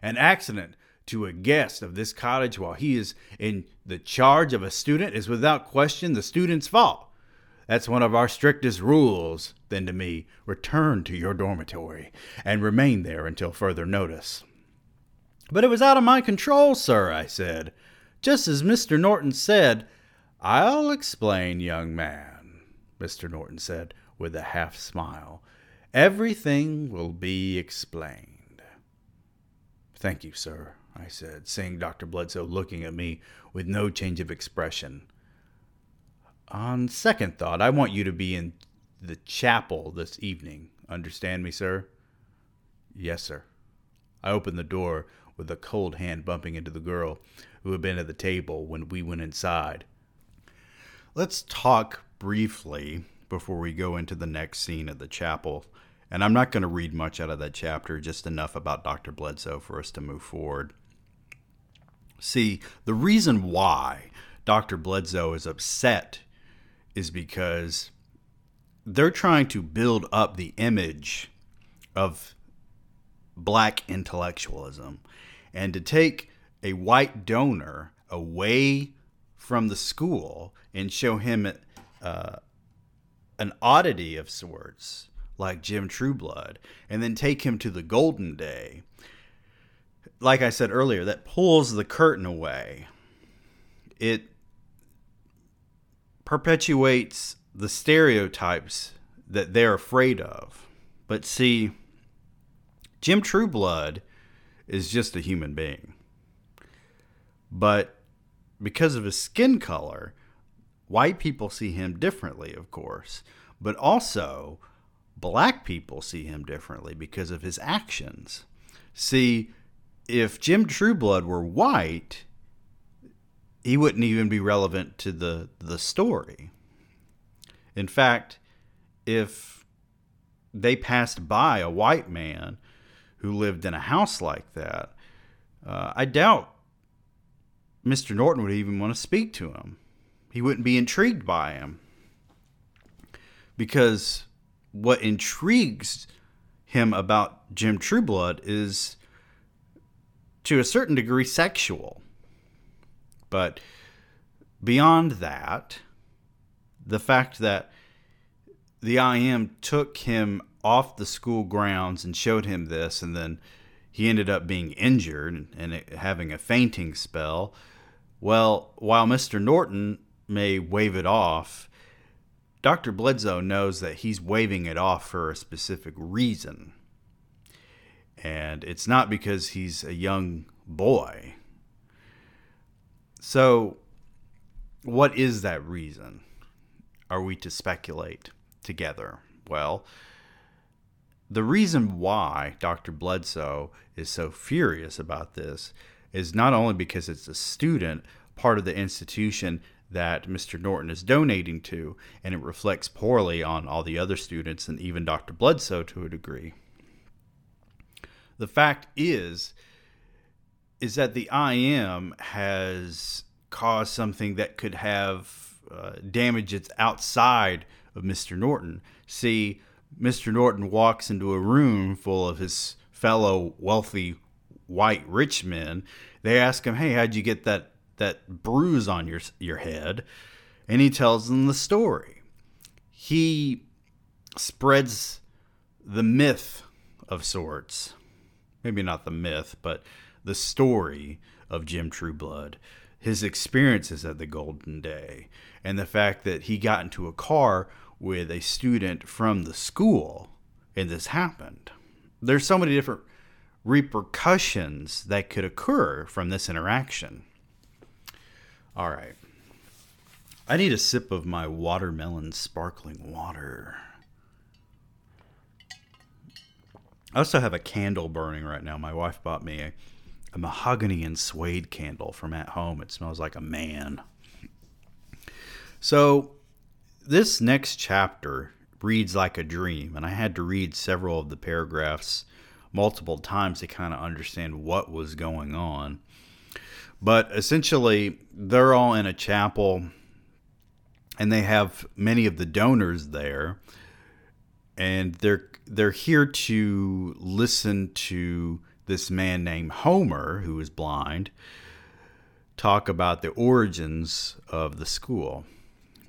An 0.02 0.18
accident 0.18 0.74
to 1.06 1.28
a 1.28 1.34
guest 1.34 1.84
of 1.84 1.94
this 1.94 2.14
cottage 2.14 2.58
while 2.58 2.74
he 2.74 2.98
is 2.98 3.14
in 3.38 3.66
the 3.86 4.00
charge 4.00 4.54
of 4.54 4.64
a 4.64 4.72
student 4.72 5.14
is 5.14 5.30
without 5.30 5.68
question 5.68 6.14
the 6.14 6.24
student's 6.24 6.68
fault. 6.68 7.07
That's 7.68 7.90
one 7.90 8.02
of 8.02 8.16
our 8.16 8.28
strictest 8.28 8.80
rules. 8.82 9.54
Then 9.70 9.86
to 9.86 9.94
me, 9.94 10.28
return 10.46 11.04
to 11.04 11.16
your 11.16 11.34
dormitory 11.34 12.12
and 12.46 12.64
remain 12.64 13.04
there 13.04 13.28
until 13.28 13.52
further 13.52 13.86
notice. 13.86 14.44
But 15.52 15.64
it 15.64 15.70
was 15.70 15.82
out 15.82 15.98
of 15.98 16.04
my 16.04 16.22
control, 16.22 16.76
sir, 16.76 17.12
I 17.12 17.26
said. 17.26 17.74
Just 18.22 18.48
as 18.48 18.64
Mr. 18.64 19.00
Norton 19.00 19.32
said, 19.32 19.86
I'll 20.42 20.92
explain, 20.92 21.60
young 21.60 21.96
man. 21.96 22.62
Mr. 23.00 23.30
Norton 23.30 23.58
said 23.58 23.94
with 24.18 24.36
a 24.36 24.42
half 24.42 24.76
smile. 24.76 25.44
Everything 25.94 26.90
will 26.90 27.12
be 27.12 27.58
explained. 27.58 28.62
Thank 29.96 30.24
you, 30.24 30.34
sir, 30.34 30.74
I 30.96 31.08
said, 31.08 31.48
seeing 31.48 31.80
Dr. 31.80 32.06
Bledsoe 32.06 32.44
looking 32.44 32.84
at 32.84 32.94
me 32.94 33.22
with 33.54 33.68
no 33.68 33.90
change 33.90 34.20
of 34.20 34.30
expression. 34.32 35.08
On 36.50 36.88
second 36.88 37.38
thought, 37.38 37.62
I 37.62 37.70
want 37.70 37.92
you 37.92 38.04
to 38.06 38.12
be 38.12 38.36
in 38.36 38.54
the 39.02 39.18
chapel 39.18 39.92
this 39.92 40.18
evening. 40.22 40.70
Understand 40.88 41.44
me, 41.44 41.52
sir? 41.52 41.88
Yes, 42.96 43.22
sir. 43.22 43.44
I 44.24 44.32
opened 44.32 44.58
the 44.58 44.64
door 44.64 45.08
with 45.36 45.52
a 45.52 45.56
cold 45.56 45.96
hand 45.96 46.26
bumping 46.26 46.56
into 46.56 46.72
the 46.72 46.80
girl 46.80 47.20
who 47.64 47.72
had 47.74 47.82
been 47.82 47.98
at 47.98 48.08
the 48.08 48.14
table 48.14 48.66
when 48.66 48.88
we 48.88 49.02
went 49.02 49.22
inside. 49.22 49.86
Let's 51.16 51.44
talk 51.44 52.04
briefly 52.18 53.04
before 53.28 53.60
we 53.60 53.74
go 53.74 53.98
into 53.98 54.16
the 54.16 54.26
next 54.26 54.60
scene 54.60 54.88
at 54.88 55.00
the 55.00 55.08
chapel. 55.08 55.66
And 56.10 56.24
I'm 56.24 56.34
not 56.34 56.52
going 56.52 56.62
to 56.62 56.68
read 56.68 56.94
much 56.94 57.20
out 57.20 57.30
of 57.30 57.40
that 57.40 57.54
chapter, 57.54 58.00
just 58.00 58.26
enough 58.26 58.56
about 58.56 58.86
Dr. 58.86 59.12
Bledsoe 59.12 59.60
for 59.60 59.80
us 59.80 59.92
to 59.92 60.02
move 60.02 60.22
forward. 60.22 60.74
See, 62.20 62.62
the 62.86 62.94
reason 62.94 63.44
why 63.44 64.12
Dr. 64.46 64.78
Bledsoe 64.78 65.34
is 65.34 65.46
upset 65.46 66.20
is 66.98 67.12
because 67.12 67.92
they're 68.84 69.12
trying 69.12 69.48
to 69.48 69.62
build 69.62 70.08
up 70.12 70.36
the 70.36 70.52
image 70.58 71.30
of 71.96 72.34
black 73.36 73.88
intellectualism 73.88 75.00
and 75.54 75.76
to 75.76 75.80
take 75.80 76.32
a 76.64 76.74
white 76.74 77.24
donor 77.24 77.94
away 78.10 78.94
from 79.36 79.68
the 79.68 79.76
school 79.76 80.56
and 80.74 80.92
show 80.92 81.18
him 81.18 81.48
uh, 82.02 82.38
an 83.38 83.54
oddity 83.62 84.16
of 84.16 84.28
sorts, 84.28 85.10
like 85.38 85.62
Jim 85.62 85.88
Trueblood, 85.88 86.58
and 86.90 87.04
then 87.04 87.14
take 87.14 87.44
him 87.44 87.60
to 87.60 87.70
the 87.70 87.84
Golden 87.84 88.36
Day, 88.36 88.82
like 90.20 90.42
I 90.42 90.50
said 90.50 90.72
earlier, 90.72 91.06
that 91.06 91.26
pulls 91.26 91.74
the 91.74 91.86
curtain 91.86 92.26
away. 92.26 92.88
It 94.00 94.32
perpetuates 96.28 97.38
the 97.56 97.70
stereotypes 97.70 98.92
that 99.28 99.54
they're 99.54 99.74
afraid 99.74 100.20
of. 100.20 100.68
But 101.08 101.24
see, 101.24 101.72
Jim 103.00 103.22
Trueblood 103.22 104.02
is 104.68 104.90
just 104.90 105.16
a 105.16 105.22
human 105.22 105.54
being. 105.54 105.94
But 107.50 107.96
because 108.62 108.96
of 108.96 109.06
his 109.06 109.18
skin 109.20 109.58
color, 109.60 110.14
White 110.88 111.20
people 111.20 111.50
see 111.50 111.72
him 111.72 112.00
differently, 112.00 112.54
of 112.54 112.72
course, 112.72 113.24
but 113.60 113.76
also 113.76 114.60
black 115.18 115.66
people 115.66 116.02
see 116.02 116.24
him 116.24 116.44
differently 116.44 116.94
because 116.94 117.30
of 117.32 117.42
his 117.42 117.60
actions. 117.62 118.46
See, 118.94 119.52
if 120.08 120.40
Jim 120.40 120.66
Trueblood 120.66 121.26
were 121.26 121.44
white, 121.44 122.24
he 123.68 123.76
wouldn't 123.76 124.04
even 124.04 124.30
be 124.30 124.40
relevant 124.40 124.98
to 125.00 125.12
the, 125.12 125.50
the 125.60 125.78
story. 125.78 126.52
In 127.76 127.90
fact, 127.90 128.40
if 129.06 129.66
they 130.54 130.76
passed 130.76 131.28
by 131.28 131.60
a 131.60 131.70
white 131.70 132.10
man 132.10 132.58
who 133.18 133.34
lived 133.34 133.66
in 133.66 133.74
a 133.74 133.80
house 133.82 134.22
like 134.22 134.54
that, 134.54 134.94
uh, 135.66 135.92
I 135.96 136.06
doubt 136.06 136.54
Mr. 137.86 138.16
Norton 138.16 138.44
would 138.44 138.54
even 138.54 138.80
want 138.80 138.96
to 138.96 139.00
speak 139.00 139.34
to 139.34 139.52
him 139.52 139.78
he 140.32 140.42
wouldn't 140.42 140.64
be 140.64 140.78
intrigued 140.78 141.26
by 141.26 141.54
him. 141.54 141.80
Because 143.58 144.26
what 144.72 145.02
intrigues 145.02 146.08
him 146.64 146.94
about 146.94 147.54
Jim 147.56 147.80
Trueblood 147.80 148.40
is 148.44 148.98
to 150.44 150.60
a 150.60 150.64
certain 150.64 150.96
degree 150.96 151.24
sexual. 151.24 152.02
But 153.30 153.60
beyond 154.64 155.14
that, 155.14 155.80
the 156.86 157.00
fact 157.00 157.40
that 157.40 157.72
the 158.82 158.98
IM 158.98 159.56
took 159.62 159.98
him 159.98 160.42
off 160.64 160.96
the 160.98 161.06
school 161.06 161.44
grounds 161.44 162.04
and 162.04 162.16
showed 162.16 162.46
him 162.46 162.66
this, 162.66 163.02
and 163.02 163.16
then 163.16 163.40
he 163.92 164.10
ended 164.10 164.30
up 164.30 164.46
being 164.46 164.74
injured 164.74 165.48
and 165.58 165.74
having 165.98 166.32
a 166.32 166.38
fainting 166.38 166.94
spell 166.94 167.54
Well, 168.20 168.74
while 168.78 169.06
Mr. 169.06 169.42
Norton 169.42 170.00
may 170.28 170.60
wave 170.60 170.96
it 170.96 171.06
off, 171.06 171.70
Dr. 172.62 172.92
Bledsoe 172.92 173.40
knows 173.40 173.80
that 173.80 173.96
he's 173.96 174.20
waving 174.20 174.66
it 174.66 174.78
off 174.78 175.08
for 175.08 175.30
a 175.30 175.36
specific 175.36 175.94
reason. 175.96 176.74
And 178.18 178.64
it's 178.64 178.88
not 178.88 179.10
because 179.10 179.50
he's 179.50 179.84
a 179.84 179.94
young 179.94 180.46
boy. 180.66 181.36
So, 183.20 183.78
what 184.84 185.18
is 185.18 185.42
that 185.42 185.64
reason? 185.66 186.22
Are 187.10 187.22
we 187.22 187.36
to 187.38 187.50
speculate 187.50 188.30
together? 188.64 189.20
Well, 189.50 189.86
the 191.30 191.44
reason 191.44 192.00
why 192.00 192.56
Dr. 192.60 192.92
Bledsoe 192.92 193.72
is 193.96 194.10
so 194.10 194.32
furious 194.32 195.00
about 195.00 195.34
this 195.34 195.74
is 196.14 196.34
not 196.34 196.54
only 196.54 196.74
because 196.74 197.10
it's 197.10 197.28
a 197.28 197.36
student, 197.36 198.06
part 198.36 198.58
of 198.58 198.66
the 198.66 198.76
institution 198.76 199.62
that 199.90 200.28
Mr. 200.28 200.60
Norton 200.60 200.90
is 200.90 201.04
donating 201.04 201.62
to, 201.62 201.98
and 202.24 202.34
it 202.34 202.42
reflects 202.42 202.88
poorly 202.88 203.42
on 203.42 203.68
all 203.68 203.84
the 203.84 203.98
other 203.98 204.16
students 204.16 204.68
and 204.68 204.80
even 204.80 205.06
Dr. 205.06 205.34
Bledsoe 205.34 205.84
to 205.84 206.06
a 206.06 206.10
degree. 206.10 206.54
The 208.38 208.48
fact 208.48 208.88
is, 208.96 209.54
is 210.80 210.96
that 210.96 211.14
the 211.14 211.30
IM 211.34 212.14
has 212.20 213.24
caused 213.50 213.94
something 213.94 214.36
that 214.36 214.58
could 214.58 214.76
have 214.76 215.56
uh, 215.72 215.94
damages 216.10 216.70
outside 216.78 217.66
of 217.96 218.04
Mr. 218.04 218.38
Norton. 218.38 218.82
See, 219.06 219.62
Mr. 220.00 220.32
Norton 220.32 220.70
walks 220.70 221.10
into 221.10 221.34
a 221.34 221.40
room 221.40 221.96
full 221.96 222.28
of 222.28 222.38
his 222.38 222.76
fellow 222.92 223.54
wealthy 223.58 224.16
white 224.68 225.08
rich 225.08 225.44
men. 225.44 225.84
They 226.24 226.38
ask 226.40 226.66
him, 226.66 226.76
"Hey, 226.76 226.94
how'd 226.94 227.16
you 227.16 227.24
get 227.24 227.44
that 227.46 227.72
that 227.98 228.44
bruise 228.44 228.88
on 228.88 229.08
your 229.08 229.22
your 229.40 229.58
head?" 229.58 230.04
And 230.68 230.82
he 230.82 230.90
tells 230.90 231.28
them 231.28 231.48
the 231.48 231.54
story. 231.54 232.22
He 232.90 233.64
spreads 234.38 235.22
the 235.86 236.04
myth 236.04 236.64
of 237.08 237.24
sorts. 237.24 237.94
Maybe 238.64 238.84
not 238.84 239.06
the 239.06 239.12
myth, 239.12 239.56
but 239.62 239.84
the 240.28 240.36
story 240.36 241.20
of 241.50 241.66
Jim 241.66 241.90
Trueblood, 241.90 242.58
his 243.00 243.24
experiences 243.24 244.06
at 244.06 244.18
the 244.18 244.26
Golden 244.26 244.82
Day, 244.82 245.30
and 245.64 245.80
the 245.80 245.86
fact 245.86 246.24
that 246.26 246.44
he 246.44 246.58
got 246.58 246.82
into 246.82 247.08
a 247.08 247.14
car 247.14 247.68
with 248.00 248.30
a 248.30 248.42
student 248.42 249.08
from 249.08 249.44
the 249.44 249.54
school 249.54 250.30
and 250.76 250.90
this 250.90 251.08
happened. 251.08 251.72
There's 252.22 252.46
so 252.46 252.58
many 252.58 252.76
different 252.76 253.02
repercussions 253.64 255.06
that 255.06 255.30
could 255.30 255.44
occur 255.44 256.06
from 256.06 256.30
this 256.30 256.50
interaction. 256.50 257.24
All 258.76 258.92
right. 258.92 259.16
I 260.48 260.58
need 260.58 260.72
a 260.72 260.78
sip 260.78 261.12
of 261.12 261.26
my 261.26 261.48
watermelon 261.48 262.32
sparkling 262.32 263.12
water. 263.12 263.78
I 267.14 267.20
also 267.20 267.40
have 267.40 267.54
a 267.54 267.60
candle 267.60 268.10
burning 268.10 268.46
right 268.46 268.64
now. 268.64 268.78
My 268.78 268.94
wife 268.94 269.22
bought 269.24 269.44
me 269.44 269.62
a, 269.62 269.74
a 270.38 270.40
mahogany 270.40 271.04
and 271.04 271.18
suede 271.18 271.72
candle 271.72 272.12
from 272.12 272.32
at 272.32 272.50
home. 272.50 272.80
It 272.80 272.92
smells 272.92 273.20
like 273.20 273.36
a 273.36 273.42
man. 273.42 274.02
So, 275.80 276.34
this 277.06 277.42
next 277.42 277.78
chapter 277.78 278.52
reads 278.82 279.16
like 279.16 279.38
a 279.38 279.44
dream, 279.44 279.96
and 279.96 280.06
I 280.06 280.10
had 280.10 280.36
to 280.36 280.44
read 280.44 280.76
several 280.76 281.20
of 281.20 281.30
the 281.30 281.38
paragraphs 281.38 282.26
multiple 282.72 283.18
times 283.18 283.60
to 283.60 283.68
kind 283.68 283.94
of 283.94 284.00
understand 284.00 284.64
what 284.64 284.92
was 284.92 285.16
going 285.16 285.56
on. 285.56 286.00
But 287.02 287.32
essentially, 287.32 288.20
they're 288.32 288.74
all 288.76 288.94
in 288.94 289.08
a 289.08 289.14
chapel, 289.14 289.86
and 291.18 291.32
they 291.32 291.42
have 291.42 291.88
many 291.96 292.28
of 292.28 292.38
the 292.38 292.46
donors 292.46 293.08
there, 293.08 293.60
and 294.78 295.16
they're 295.16 295.50
they're 295.66 295.92
here 295.92 296.26
to 296.26 297.16
listen 297.18 297.92
to 297.94 298.62
this 298.88 299.12
man 299.12 299.44
named 299.44 299.72
Homer, 299.72 300.40
who 300.40 300.60
is 300.60 300.70
blind, 300.70 301.30
talk 302.58 302.90
about 302.90 303.22
the 303.22 303.30
origins 303.30 304.36
of 304.50 304.80
the 304.80 304.86
school 304.86 305.46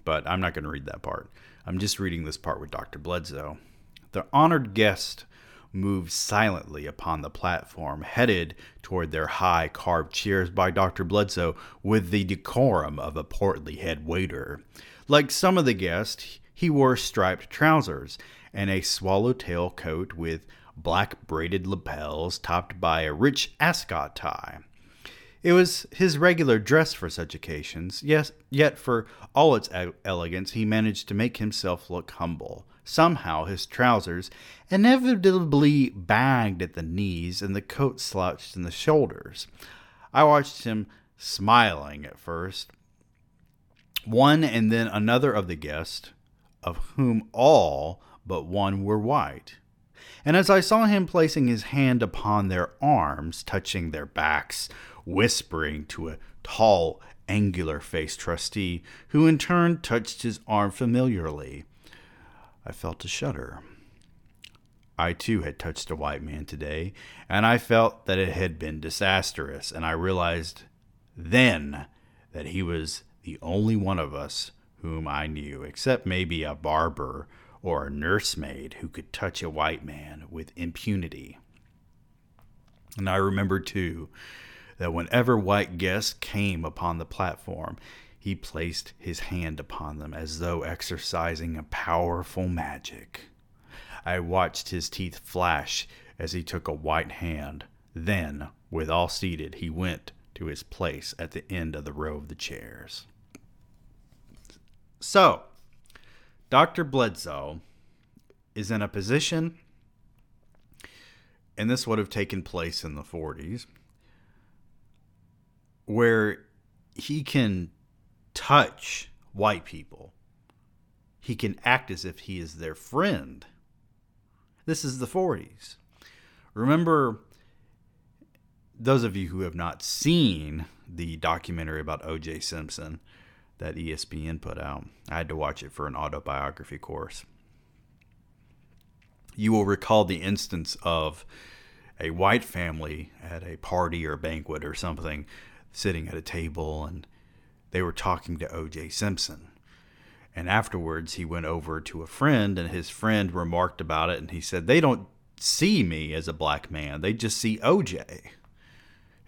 but 0.08 0.26
I'm 0.26 0.40
not 0.40 0.54
going 0.54 0.64
to 0.64 0.70
read 0.70 0.86
that 0.86 1.02
part. 1.02 1.28
I'm 1.66 1.78
just 1.78 2.00
reading 2.00 2.24
this 2.24 2.38
part 2.38 2.62
with 2.62 2.70
Dr. 2.70 2.98
Bledsoe. 2.98 3.58
The 4.12 4.24
honored 4.32 4.72
guest 4.72 5.26
moved 5.70 6.12
silently 6.12 6.86
upon 6.86 7.20
the 7.20 7.28
platform, 7.28 8.00
headed 8.00 8.54
toward 8.80 9.12
their 9.12 9.26
high 9.26 9.68
carved 9.68 10.10
chairs 10.10 10.48
by 10.48 10.70
Dr. 10.70 11.04
Bledsoe 11.04 11.56
with 11.82 12.08
the 12.08 12.24
decorum 12.24 12.98
of 12.98 13.18
a 13.18 13.22
portly 13.22 13.76
head 13.76 14.06
waiter. 14.06 14.62
Like 15.08 15.30
some 15.30 15.58
of 15.58 15.66
the 15.66 15.74
guests, 15.74 16.38
he 16.54 16.70
wore 16.70 16.96
striped 16.96 17.50
trousers 17.50 18.16
and 18.54 18.70
a 18.70 18.80
swallowtail 18.80 19.68
coat 19.72 20.14
with 20.14 20.46
black 20.82 21.26
braided 21.26 21.66
lapels 21.66 22.38
topped 22.38 22.80
by 22.80 23.02
a 23.02 23.12
rich 23.12 23.52
ascot 23.60 24.16
tie. 24.16 24.60
It 25.42 25.52
was 25.52 25.86
his 25.92 26.18
regular 26.18 26.58
dress 26.58 26.92
for 26.92 27.08
such 27.08 27.34
occasions, 27.34 28.02
yes, 28.02 28.32
yet 28.50 28.78
for 28.78 29.06
all 29.34 29.54
its 29.54 29.70
elegance, 30.04 30.52
he 30.52 30.64
managed 30.64 31.08
to 31.08 31.14
make 31.14 31.36
himself 31.36 31.88
look 31.90 32.10
humble. 32.12 32.66
Somehow 32.84 33.44
his 33.44 33.66
trousers 33.66 34.30
inevitably 34.70 35.90
bagged 35.90 36.62
at 36.62 36.74
the 36.74 36.82
knees 36.82 37.42
and 37.42 37.54
the 37.54 37.62
coat 37.62 38.00
slouched 38.00 38.56
in 38.56 38.62
the 38.62 38.70
shoulders. 38.70 39.46
I 40.12 40.24
watched 40.24 40.64
him 40.64 40.86
smiling 41.16 42.04
at 42.04 42.18
first. 42.18 42.70
One 44.04 44.42
and 44.42 44.72
then 44.72 44.88
another 44.88 45.32
of 45.32 45.48
the 45.48 45.56
guests, 45.56 46.10
of 46.62 46.78
whom 46.96 47.28
all 47.32 48.02
but 48.26 48.46
one 48.46 48.84
were 48.84 48.98
white. 48.98 49.58
And 50.24 50.36
as 50.36 50.50
I 50.50 50.60
saw 50.60 50.86
him 50.86 51.06
placing 51.06 51.46
his 51.46 51.64
hand 51.64 52.02
upon 52.02 52.48
their 52.48 52.70
arms, 52.80 53.42
touching 53.42 53.90
their 53.90 54.06
backs, 54.06 54.68
whispering 55.04 55.86
to 55.86 56.08
a 56.08 56.18
tall, 56.42 57.00
angular 57.28 57.80
faced 57.80 58.20
trustee, 58.20 58.82
who 59.08 59.26
in 59.26 59.38
turn 59.38 59.80
touched 59.80 60.22
his 60.22 60.40
arm 60.46 60.70
familiarly. 60.70 61.64
I 62.66 62.72
felt 62.72 63.04
a 63.04 63.08
shudder. 63.08 63.60
I 64.98 65.12
too 65.12 65.42
had 65.42 65.58
touched 65.58 65.90
a 65.90 65.96
white 65.96 66.22
man 66.22 66.44
today, 66.44 66.92
and 67.28 67.46
I 67.46 67.58
felt 67.58 68.06
that 68.06 68.18
it 68.18 68.30
had 68.30 68.58
been 68.58 68.80
disastrous, 68.80 69.70
and 69.70 69.86
I 69.86 69.92
realized 69.92 70.62
then 71.16 71.86
that 72.32 72.46
he 72.46 72.62
was 72.62 73.04
the 73.22 73.38
only 73.40 73.76
one 73.76 73.98
of 73.98 74.12
us 74.14 74.50
whom 74.82 75.06
I 75.06 75.26
knew, 75.26 75.62
except 75.62 76.06
maybe 76.06 76.42
a 76.42 76.54
barber 76.54 77.28
or 77.62 77.86
a 77.86 77.90
nursemaid 77.90 78.74
who 78.74 78.88
could 78.88 79.12
touch 79.12 79.42
a 79.42 79.50
white 79.50 79.84
man 79.84 80.24
with 80.30 80.52
impunity. 80.56 81.38
And 82.96 83.08
I 83.08 83.16
remember 83.16 83.60
too 83.60 84.08
that 84.78 84.92
whenever 84.92 85.36
white 85.36 85.78
guests 85.78 86.14
came 86.14 86.64
upon 86.64 86.98
the 86.98 87.04
platform, 87.04 87.76
he 88.18 88.34
placed 88.34 88.92
his 88.98 89.20
hand 89.20 89.60
upon 89.60 89.98
them 89.98 90.12
as 90.14 90.38
though 90.38 90.62
exercising 90.62 91.56
a 91.56 91.62
powerful 91.64 92.48
magic. 92.48 93.22
I 94.04 94.20
watched 94.20 94.70
his 94.70 94.88
teeth 94.88 95.20
flash 95.24 95.88
as 96.18 96.32
he 96.32 96.42
took 96.42 96.68
a 96.68 96.72
white 96.72 97.12
hand. 97.12 97.64
Then, 97.94 98.48
with 98.70 98.90
all 98.90 99.08
seated, 99.08 99.56
he 99.56 99.70
went 99.70 100.12
to 100.34 100.46
his 100.46 100.62
place 100.62 101.14
at 101.18 101.32
the 101.32 101.50
end 101.50 101.74
of 101.74 101.84
the 101.84 101.92
row 101.92 102.16
of 102.16 102.28
the 102.28 102.34
chairs. 102.34 103.06
So, 105.00 105.42
Dr. 106.50 106.84
Bledsoe 106.84 107.60
is 108.54 108.70
in 108.70 108.80
a 108.80 108.88
position, 108.88 109.58
and 111.56 111.68
this 111.68 111.86
would 111.86 111.98
have 111.98 112.08
taken 112.08 112.42
place 112.42 112.84
in 112.84 112.94
the 112.94 113.02
40s, 113.02 113.66
where 115.84 116.46
he 116.94 117.22
can 117.22 117.70
touch 118.34 119.10
white 119.32 119.64
people. 119.64 120.12
He 121.20 121.36
can 121.36 121.60
act 121.64 121.90
as 121.90 122.04
if 122.04 122.20
he 122.20 122.38
is 122.38 122.54
their 122.54 122.74
friend. 122.74 123.44
This 124.64 124.84
is 124.84 124.98
the 124.98 125.06
40s. 125.06 125.76
Remember, 126.54 127.20
those 128.78 129.04
of 129.04 129.16
you 129.16 129.28
who 129.28 129.40
have 129.40 129.54
not 129.54 129.82
seen 129.82 130.64
the 130.88 131.16
documentary 131.16 131.80
about 131.80 132.04
O.J. 132.06 132.40
Simpson 132.40 133.00
that 133.58 133.76
ESPN 133.76 134.40
put 134.40 134.58
out, 134.58 134.86
I 135.08 135.18
had 135.18 135.28
to 135.28 135.36
watch 135.36 135.62
it 135.62 135.72
for 135.72 135.86
an 135.86 135.96
autobiography 135.96 136.78
course. 136.78 137.24
You 139.36 139.52
will 139.52 139.64
recall 139.64 140.04
the 140.04 140.22
instance 140.22 140.76
of 140.82 141.24
a 142.00 142.10
white 142.10 142.44
family 142.44 143.12
at 143.22 143.42
a 143.42 143.56
party 143.56 144.06
or 144.06 144.16
banquet 144.16 144.64
or 144.64 144.74
something 144.74 145.26
sitting 145.72 146.08
at 146.08 146.14
a 146.14 146.22
table 146.22 146.84
and 146.84 147.06
they 147.70 147.82
were 147.82 147.92
talking 147.92 148.38
to 148.38 148.46
OJ 148.46 148.92
Simpson. 148.92 149.48
And 150.34 150.48
afterwards, 150.48 151.14
he 151.14 151.24
went 151.24 151.46
over 151.46 151.80
to 151.80 152.02
a 152.02 152.06
friend, 152.06 152.58
and 152.58 152.70
his 152.70 152.88
friend 152.88 153.32
remarked 153.32 153.80
about 153.80 154.08
it. 154.10 154.18
And 154.18 154.30
he 154.30 154.40
said, 154.40 154.66
They 154.66 154.80
don't 154.80 155.08
see 155.40 155.82
me 155.82 156.14
as 156.14 156.28
a 156.28 156.32
black 156.32 156.70
man, 156.70 157.00
they 157.00 157.12
just 157.12 157.38
see 157.38 157.58
OJ. 157.58 158.20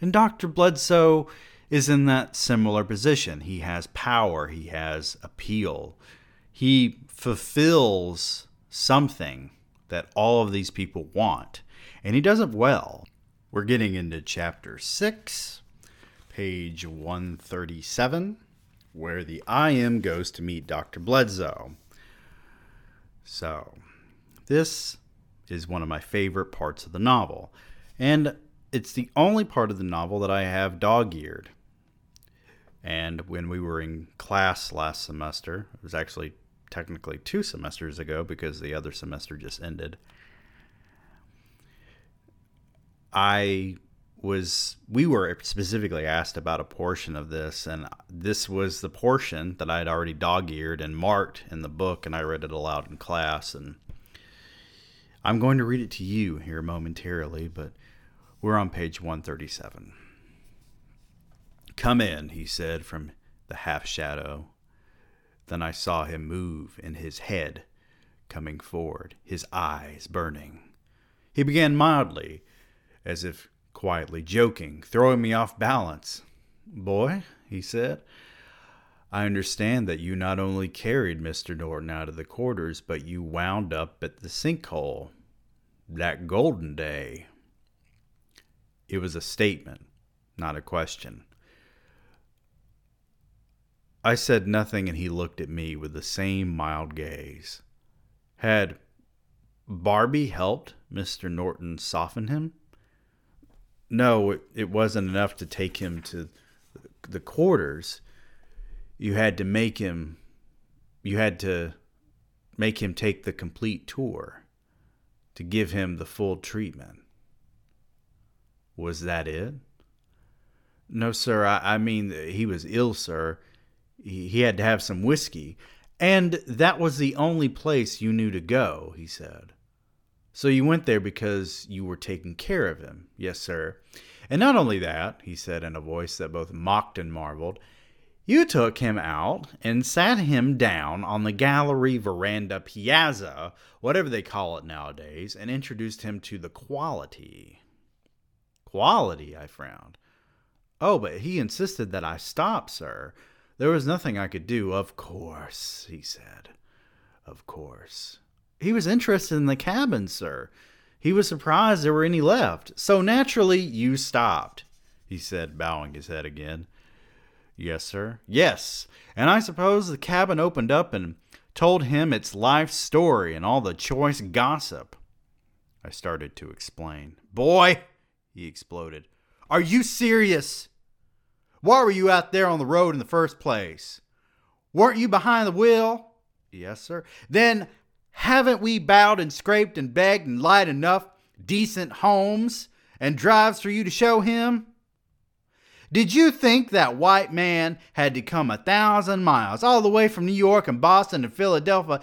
And 0.00 0.12
Dr. 0.12 0.48
Bledsoe 0.48 1.28
is 1.70 1.88
in 1.88 2.04
that 2.06 2.34
similar 2.34 2.84
position. 2.84 3.42
He 3.42 3.60
has 3.60 3.86
power, 3.88 4.48
he 4.48 4.66
has 4.66 5.16
appeal, 5.22 5.96
he 6.52 6.98
fulfills 7.06 8.48
something 8.68 9.50
that 9.88 10.08
all 10.14 10.42
of 10.42 10.52
these 10.52 10.70
people 10.70 11.04
want, 11.14 11.62
and 12.04 12.14
he 12.14 12.20
does 12.20 12.40
it 12.40 12.50
well. 12.50 13.06
We're 13.52 13.64
getting 13.64 13.94
into 13.94 14.20
chapter 14.20 14.78
6, 14.78 15.62
page 16.28 16.86
137, 16.86 18.36
where 18.92 19.24
the 19.24 19.42
I 19.46 19.70
am 19.70 20.00
goes 20.00 20.30
to 20.32 20.42
meet 20.42 20.66
Dr. 20.66 21.00
Bledsoe. 21.00 21.72
So, 23.24 23.74
this 24.46 24.98
is 25.48 25.68
one 25.68 25.82
of 25.82 25.88
my 25.88 25.98
favorite 25.98 26.52
parts 26.52 26.86
of 26.86 26.92
the 26.92 26.98
novel, 26.98 27.52
and 27.98 28.36
it's 28.72 28.92
the 28.92 29.10
only 29.16 29.44
part 29.44 29.70
of 29.70 29.78
the 29.78 29.84
novel 29.84 30.20
that 30.20 30.30
I 30.30 30.42
have 30.42 30.80
dog 30.80 31.14
eared. 31.14 31.50
And 32.82 33.22
when 33.28 33.48
we 33.48 33.60
were 33.60 33.80
in 33.80 34.08
class 34.16 34.72
last 34.72 35.04
semester, 35.04 35.66
it 35.74 35.82
was 35.82 35.94
actually 35.94 36.32
technically 36.70 37.18
two 37.18 37.42
semesters 37.42 37.98
ago 37.98 38.24
because 38.24 38.60
the 38.60 38.74
other 38.74 38.92
semester 38.92 39.36
just 39.36 39.62
ended. 39.62 39.98
I 43.12 43.76
was 44.22 44.76
we 44.88 45.06
were 45.06 45.36
specifically 45.42 46.04
asked 46.04 46.36
about 46.36 46.60
a 46.60 46.64
portion 46.64 47.16
of 47.16 47.30
this 47.30 47.66
and 47.66 47.88
this 48.08 48.48
was 48.48 48.80
the 48.80 48.90
portion 48.90 49.56
that 49.58 49.70
I 49.70 49.78
had 49.78 49.88
already 49.88 50.12
dog-eared 50.12 50.82
and 50.82 50.94
marked 50.94 51.44
in 51.50 51.62
the 51.62 51.70
book 51.70 52.04
and 52.04 52.14
I 52.14 52.20
read 52.20 52.44
it 52.44 52.52
aloud 52.52 52.90
in 52.90 52.98
class 52.98 53.54
and 53.54 53.76
I'm 55.24 55.38
going 55.38 55.56
to 55.56 55.64
read 55.64 55.80
it 55.80 55.90
to 55.92 56.04
you 56.04 56.36
here 56.36 56.60
momentarily 56.60 57.48
but 57.48 57.72
we're 58.42 58.58
on 58.58 58.70
page 58.70 59.00
137. 59.00 59.92
Come 61.80 62.02
in, 62.02 62.28
he 62.28 62.44
said 62.44 62.84
from 62.84 63.12
the 63.48 63.56
half 63.56 63.86
shadow. 63.86 64.50
Then 65.46 65.62
I 65.62 65.70
saw 65.70 66.04
him 66.04 66.28
move 66.28 66.78
in 66.82 66.96
his 66.96 67.20
head 67.20 67.62
coming 68.28 68.60
forward, 68.60 69.14
his 69.24 69.46
eyes 69.50 70.06
burning. 70.06 70.60
He 71.32 71.42
began 71.42 71.74
mildly 71.74 72.42
as 73.02 73.24
if 73.24 73.48
quietly 73.72 74.20
joking, 74.20 74.82
throwing 74.84 75.22
me 75.22 75.32
off 75.32 75.58
balance. 75.58 76.20
Boy, 76.66 77.22
he 77.48 77.62
said, 77.62 78.02
I 79.10 79.24
understand 79.24 79.88
that 79.88 80.00
you 80.00 80.14
not 80.14 80.38
only 80.38 80.68
carried 80.68 81.22
Mr. 81.22 81.56
Norton 81.56 81.88
out 81.88 82.10
of 82.10 82.16
the 82.16 82.26
quarters, 82.26 82.82
but 82.82 83.06
you 83.06 83.22
wound 83.22 83.72
up 83.72 84.04
at 84.04 84.18
the 84.20 84.28
sinkhole. 84.28 85.12
That 85.88 86.26
golden 86.26 86.74
day. 86.74 87.26
It 88.86 88.98
was 88.98 89.16
a 89.16 89.22
statement, 89.22 89.86
not 90.36 90.56
a 90.56 90.60
question. 90.60 91.24
I 94.02 94.14
said 94.14 94.46
nothing, 94.46 94.88
and 94.88 94.96
he 94.96 95.08
looked 95.08 95.40
at 95.40 95.48
me 95.48 95.76
with 95.76 95.92
the 95.92 96.02
same 96.02 96.48
mild 96.48 96.94
gaze. 96.94 97.62
Had 98.36 98.78
Barbee 99.68 100.30
helped 100.30 100.74
Mr. 100.92 101.30
Norton 101.30 101.78
soften 101.78 102.28
him? 102.28 102.54
no, 103.90 104.30
it, 104.30 104.42
it 104.54 104.70
wasn't 104.70 105.08
enough 105.08 105.36
to 105.36 105.44
take 105.44 105.78
him 105.78 106.00
to 106.00 106.28
the 107.08 107.20
quarters. 107.20 108.00
You 108.96 109.14
had 109.14 109.36
to 109.38 109.44
make 109.44 109.78
him, 109.78 110.16
you 111.02 111.18
had 111.18 111.40
to 111.40 111.74
make 112.56 112.80
him 112.80 112.94
take 112.94 113.24
the 113.24 113.32
complete 113.32 113.88
tour 113.88 114.44
to 115.34 115.42
give 115.42 115.72
him 115.72 115.96
the 115.96 116.06
full 116.06 116.36
treatment. 116.36 117.00
Was 118.76 119.02
that 119.02 119.26
it? 119.26 119.54
No, 120.88 121.12
sir. 121.12 121.44
I, 121.44 121.74
I 121.74 121.78
mean, 121.78 122.10
he 122.10 122.46
was 122.46 122.64
ill, 122.64 122.94
sir. 122.94 123.38
He, 124.02 124.42
had 124.42 124.56
to 124.56 124.62
have 124.62 124.82
some 124.82 125.02
whiskey. 125.02 125.56
And 125.98 126.34
that 126.46 126.78
was 126.78 126.98
the 126.98 127.16
only 127.16 127.48
place 127.48 128.00
you 128.00 128.12
knew 128.12 128.30
to 128.30 128.40
go, 128.40 128.94
he 128.96 129.06
said. 129.06 129.52
So 130.32 130.48
you 130.48 130.64
went 130.64 130.86
there 130.86 131.00
because 131.00 131.66
you 131.68 131.84
were 131.84 131.96
taking 131.96 132.34
care 132.34 132.68
of 132.68 132.80
him. 132.80 133.08
Yes, 133.16 133.38
sir. 133.38 133.76
And 134.30 134.40
not 134.40 134.56
only 134.56 134.78
that, 134.78 135.20
he 135.24 135.34
said 135.34 135.64
in 135.64 135.76
a 135.76 135.80
voice 135.80 136.16
that 136.18 136.32
both 136.32 136.52
mocked 136.52 136.98
and 136.98 137.12
marveled, 137.12 137.58
you 138.24 138.44
took 138.44 138.78
him 138.78 138.96
out 138.96 139.48
and 139.60 139.84
sat 139.84 140.18
him 140.18 140.56
down 140.56 141.02
on 141.02 141.24
the 141.24 141.32
gallery, 141.32 141.98
veranda, 141.98 142.60
piazza, 142.60 143.52
whatever 143.80 144.08
they 144.08 144.22
call 144.22 144.56
it 144.56 144.64
nowadays, 144.64 145.34
and 145.34 145.50
introduced 145.50 146.02
him 146.02 146.20
to 146.20 146.38
the 146.38 146.48
quality. 146.48 147.60
Quality, 148.64 149.36
I 149.36 149.48
frowned. 149.48 149.98
Oh, 150.80 150.98
but 150.98 151.18
he 151.18 151.40
insisted 151.40 151.90
that 151.90 152.04
I 152.04 152.18
stop, 152.18 152.70
sir. 152.70 153.14
There 153.60 153.68
was 153.68 153.86
nothing 153.86 154.16
I 154.16 154.26
could 154.26 154.46
do. 154.46 154.72
Of 154.72 154.96
course, 154.96 155.86
he 155.90 156.00
said. 156.00 156.48
Of 157.26 157.46
course. 157.46 158.18
He 158.58 158.72
was 158.72 158.86
interested 158.86 159.34
in 159.34 159.44
the 159.44 159.54
cabin, 159.54 160.08
sir. 160.08 160.48
He 160.98 161.12
was 161.12 161.28
surprised 161.28 161.82
there 161.82 161.92
were 161.92 162.02
any 162.02 162.22
left. 162.22 162.72
So 162.76 163.02
naturally, 163.02 163.60
you 163.60 163.98
stopped, 163.98 164.64
he 165.04 165.18
said, 165.18 165.58
bowing 165.58 165.92
his 165.92 166.06
head 166.06 166.24
again. 166.24 166.68
Yes, 167.54 167.84
sir. 167.84 168.20
Yes. 168.26 168.88
And 169.14 169.28
I 169.28 169.40
suppose 169.40 169.88
the 169.88 169.98
cabin 169.98 170.40
opened 170.40 170.70
up 170.70 170.94
and 170.94 171.16
told 171.54 171.84
him 171.84 172.14
its 172.14 172.34
life 172.34 172.70
story 172.70 173.34
and 173.34 173.44
all 173.44 173.60
the 173.60 173.74
choice 173.74 174.22
gossip. 174.22 174.96
I 175.84 175.90
started 175.90 176.34
to 176.36 176.48
explain. 176.48 177.16
Boy, 177.30 177.82
he 178.32 178.46
exploded. 178.46 179.06
Are 179.50 179.60
you 179.60 179.82
serious? 179.82 180.70
Why 181.60 181.82
were 181.82 181.90
you 181.90 182.10
out 182.10 182.32
there 182.32 182.46
on 182.46 182.58
the 182.58 182.66
road 182.66 182.94
in 182.94 182.98
the 182.98 183.04
first 183.04 183.38
place? 183.38 184.00
Weren't 184.72 184.98
you 184.98 185.08
behind 185.08 185.46
the 185.46 185.52
wheel? 185.52 186.12
Yes, 186.50 186.80
sir. 186.80 187.04
Then 187.28 187.68
haven't 188.12 188.60
we 188.60 188.78
bowed 188.78 189.20
and 189.20 189.32
scraped 189.32 189.78
and 189.78 189.92
begged 189.92 190.26
and 190.26 190.40
lied 190.40 190.68
enough 190.68 191.06
decent 191.44 191.92
homes 191.92 192.68
and 192.98 193.16
drives 193.16 193.60
for 193.60 193.70
you 193.70 193.84
to 193.84 193.90
show 193.90 194.20
him? 194.20 194.66
Did 195.92 196.14
you 196.14 196.30
think 196.30 196.70
that 196.70 196.96
white 196.96 197.32
man 197.32 197.78
had 197.94 198.14
to 198.14 198.22
come 198.22 198.50
a 198.50 198.56
thousand 198.56 199.24
miles 199.24 199.62
all 199.62 199.80
the 199.80 199.88
way 199.88 200.06
from 200.06 200.26
New 200.26 200.32
York 200.32 200.68
and 200.68 200.80
Boston 200.80 201.24
and 201.24 201.34
Philadelphia 201.34 202.00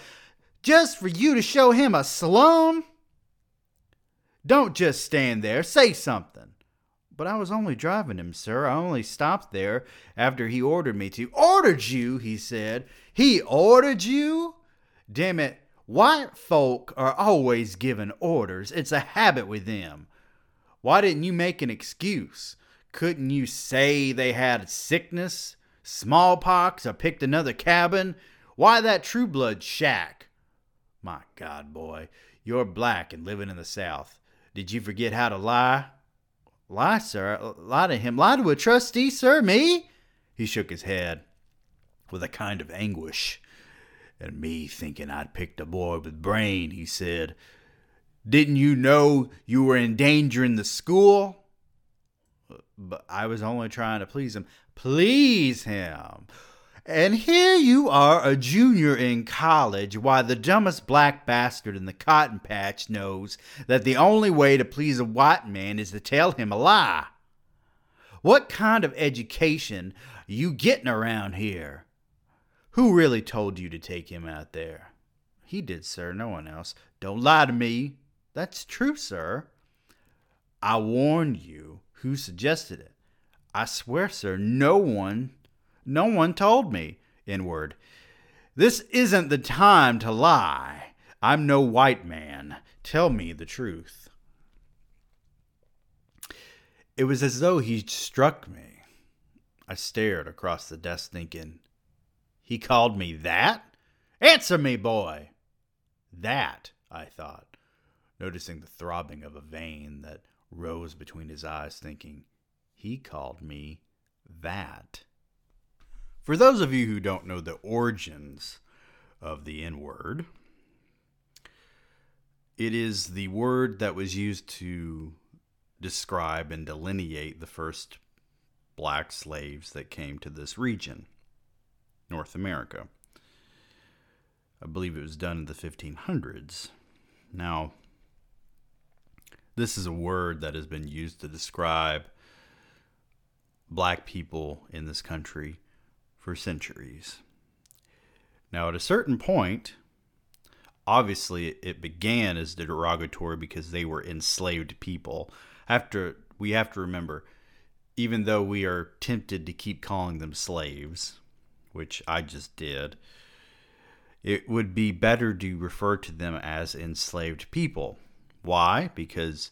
just 0.62 0.98
for 0.98 1.08
you 1.08 1.36
to 1.36 1.42
show 1.42 1.72
him 1.72 1.96
a 1.96 2.04
slum? 2.04 2.84
Don't 4.46 4.76
just 4.76 5.06
stand 5.06 5.42
there, 5.42 5.64
say 5.64 5.94
something. 5.94 6.54
But 7.18 7.28
I 7.28 7.36
was 7.36 7.52
only 7.52 7.76
driving 7.76 8.20
him, 8.20 8.32
sir. 8.32 8.68
I 8.68 8.76
only 8.76 9.04
stopped 9.04 9.52
there 9.52 9.86
after 10.16 10.48
he 10.48 10.62
ordered 10.62 10.96
me 10.96 11.10
to. 11.12 11.30
Ordered 11.34 11.84
you, 11.88 12.20
he 12.20 12.38
said. 12.38 12.86
He 13.12 13.42
ordered 13.42 14.04
you? 14.04 14.56
Damn 15.12 15.40
it, 15.40 15.60
White 15.88 16.38
folk 16.38 16.94
are 16.98 17.14
always 17.14 17.78
given 17.78 18.12
orders. 18.20 18.74
It's 18.74 18.92
a 18.92 19.00
habit 19.00 19.48
with 19.48 19.66
them. 19.66 20.08
Why 20.82 21.00
didn't 21.00 21.24
you 21.24 21.32
make 21.32 21.62
an 21.62 21.70
excuse? 21.70 22.58
Couldn't 22.92 23.30
you 23.30 23.46
say 23.46 24.12
they 24.12 24.34
had 24.34 24.70
sickness, 24.70 25.56
smallpox, 25.84 26.86
or 26.86 26.92
picked 26.92 27.24
another 27.24 27.54
cabin? 27.54 28.16
Why 28.58 28.82
that 28.82 29.04
Trueblood 29.04 29.64
shack? 29.64 30.28
My 31.02 31.22
God, 31.38 31.74
boy, 31.74 32.10
you're 32.44 32.66
black 32.66 33.14
and 33.14 33.26
living 33.26 33.50
in 33.50 33.56
the 33.56 33.64
South. 33.64 34.20
Did 34.54 34.74
you 34.74 34.82
forget 34.82 35.14
how 35.14 35.30
to 35.30 35.38
lie? 35.38 35.86
Lie, 36.70 37.00
sir? 37.00 37.54
Lie 37.58 37.88
to 37.88 37.98
him? 37.98 38.18
Lie 38.18 38.38
to 38.38 38.50
a 38.50 38.56
trustee, 38.56 39.10
sir? 39.10 39.42
Me? 39.42 39.90
He 40.36 40.46
shook 40.46 40.70
his 40.70 40.84
head 40.84 41.22
with 42.12 42.22
a 42.24 42.28
kind 42.28 42.62
of 42.62 42.72
anguish. 42.72 43.42
And 44.20 44.42
me 44.42 44.68
thinking 44.68 45.10
I'd 45.10 45.34
picked 45.34 45.62
a 45.62 45.66
boy 45.66 46.00
with 46.00 46.22
brain, 46.22 46.72
he 46.72 46.86
said. 46.86 47.36
Didn't 48.28 48.58
you 48.58 48.76
know 48.76 49.30
you 49.46 49.64
were 49.64 49.78
endangering 49.78 50.56
the 50.56 50.66
school? 50.66 51.46
But 52.78 53.06
I 53.08 53.28
was 53.28 53.42
only 53.42 53.70
trying 53.70 54.02
to 54.02 54.06
please 54.06 54.36
him. 54.36 54.46
Please 54.76 55.64
him. 55.64 56.28
And 56.90 57.16
here 57.16 57.58
you 57.58 57.90
are, 57.90 58.26
a 58.26 58.38
junior 58.38 58.96
in 58.96 59.26
college. 59.26 59.98
Why, 59.98 60.22
the 60.22 60.38
dumbest 60.38 60.88
black 60.88 61.26
bastard 61.26 61.76
in 61.76 61.84
the 61.84 61.92
cotton 61.92 62.40
patch 62.40 62.90
knows 62.90 63.38
that 63.68 63.84
the 63.84 63.98
only 63.98 64.30
way 64.30 64.56
to 64.56 64.64
please 64.64 64.98
a 64.98 65.04
white 65.04 65.46
man 65.46 65.80
is 65.80 65.92
to 65.92 66.00
tell 66.00 66.32
him 66.32 66.50
a 66.50 66.56
lie. 66.56 67.08
What 68.22 68.48
kind 68.48 68.86
of 68.86 68.94
education 68.96 69.94
you 70.28 70.54
getting 70.54 70.88
around 70.88 71.34
here? 71.34 71.88
Who 72.72 72.94
really 72.94 73.22
told 73.22 73.60
you 73.60 73.68
to 73.68 73.80
take 73.80 74.10
him 74.10 74.26
out 74.26 74.54
there? 74.54 74.94
He 75.44 75.62
did, 75.62 75.84
sir, 75.84 76.14
no 76.14 76.30
one 76.30 76.48
else. 76.48 76.74
Don't 77.02 77.20
lie 77.20 77.48
to 77.48 77.54
me. 77.54 77.98
That's 78.34 78.64
true, 78.64 78.96
sir. 78.96 79.48
I 80.62 80.78
warned 80.78 81.36
you. 81.36 81.82
Who 82.02 82.16
suggested 82.16 82.80
it? 82.80 82.94
I 83.54 83.66
swear, 83.66 84.08
sir, 84.08 84.38
no 84.38 84.78
one, 84.78 85.32
no 85.88 86.06
one 86.06 86.34
told 86.34 86.72
me. 86.72 87.00
Inward. 87.26 87.76
This 88.56 88.82
isn't 88.92 89.30
the 89.30 89.38
time 89.38 90.00
to 90.00 90.12
lie. 90.12 90.94
I'm 91.22 91.48
no 91.48 91.62
white 91.62 92.06
man. 92.06 92.58
Tell 92.84 93.10
me 93.10 93.34
the 93.34 93.46
truth. 93.46 94.10
It 96.96 97.06
was 97.06 97.22
as 97.24 97.40
though 97.40 97.60
he 97.60 97.80
struck 97.88 98.48
me. 98.48 98.82
I 99.68 99.76
stared 99.76 100.28
across 100.28 100.68
the 100.68 100.78
desk 100.78 101.12
thinking, 101.12 101.60
He 102.42 102.58
called 102.58 102.98
me 102.98 103.14
that? 103.14 103.64
Answer 104.20 104.58
me, 104.58 104.76
boy! 104.76 105.30
That, 106.12 106.72
I 106.90 107.06
thought, 107.06 107.58
noticing 108.20 108.60
the 108.60 108.68
throbbing 108.68 109.24
of 109.24 109.36
a 109.36 109.42
vein 109.42 110.02
that 110.02 110.22
rose 110.50 110.96
between 110.96 111.30
his 111.30 111.44
eyes, 111.44 111.78
thinking, 111.78 112.24
He 112.74 112.98
called 112.98 113.42
me 113.42 113.82
that. 114.42 115.04
For 116.28 116.36
those 116.36 116.60
of 116.60 116.74
you 116.74 116.88
who 116.88 117.00
don't 117.00 117.26
know 117.26 117.40
the 117.40 117.58
origins 117.64 118.60
of 119.22 119.46
the 119.46 119.64
N 119.64 119.80
word, 119.80 120.26
it 122.58 122.76
is 122.76 123.14
the 123.14 123.30
word 123.30 123.80
that 123.80 123.96
was 123.96 124.18
used 124.18 124.46
to 124.60 125.14
describe 125.80 126.52
and 126.52 126.66
delineate 126.66 127.40
the 127.40 127.48
first 127.48 128.00
black 128.76 129.14
slaves 129.14 129.70
that 129.70 129.90
came 129.90 130.20
to 130.20 130.30
this 130.30 130.58
region, 130.58 131.06
North 132.10 132.36
America. 132.36 132.90
I 134.62 134.68
believe 134.68 134.98
it 134.98 135.04
was 135.04 135.16
done 135.16 135.38
in 135.38 135.46
the 135.46 135.54
1500s. 135.54 136.72
Now, 137.32 137.72
this 139.56 139.78
is 139.78 139.86
a 139.86 139.94
word 139.94 140.42
that 140.42 140.56
has 140.56 140.68
been 140.68 140.90
used 140.90 141.22
to 141.22 141.30
describe 141.30 142.04
black 143.72 144.06
people 144.06 144.68
in 144.74 144.88
this 144.88 145.02
country 145.02 145.60
for 146.28 146.36
centuries. 146.36 147.20
Now, 148.52 148.68
at 148.68 148.76
a 148.76 148.82
certain 148.82 149.18
point, 149.18 149.76
obviously 150.86 151.56
it 151.64 151.80
began 151.80 152.36
as 152.36 152.56
the 152.56 152.66
derogatory 152.66 153.38
because 153.38 153.72
they 153.72 153.86
were 153.86 154.04
enslaved 154.04 154.78
people. 154.82 155.32
After 155.70 156.18
we 156.38 156.52
have 156.52 156.70
to 156.74 156.82
remember, 156.82 157.24
even 157.96 158.26
though 158.26 158.44
we 158.44 158.66
are 158.66 158.92
tempted 159.00 159.46
to 159.46 159.54
keep 159.54 159.82
calling 159.82 160.18
them 160.18 160.34
slaves, 160.34 161.22
which 161.72 162.04
I 162.06 162.24
just 162.24 162.58
did, 162.58 162.98
it 164.22 164.50
would 164.50 164.76
be 164.76 164.92
better 164.92 165.34
to 165.34 165.58
refer 165.58 165.96
to 165.96 166.12
them 166.12 166.36
as 166.36 166.76
enslaved 166.76 167.50
people. 167.52 168.00
Why? 168.42 168.90
Because 168.94 169.50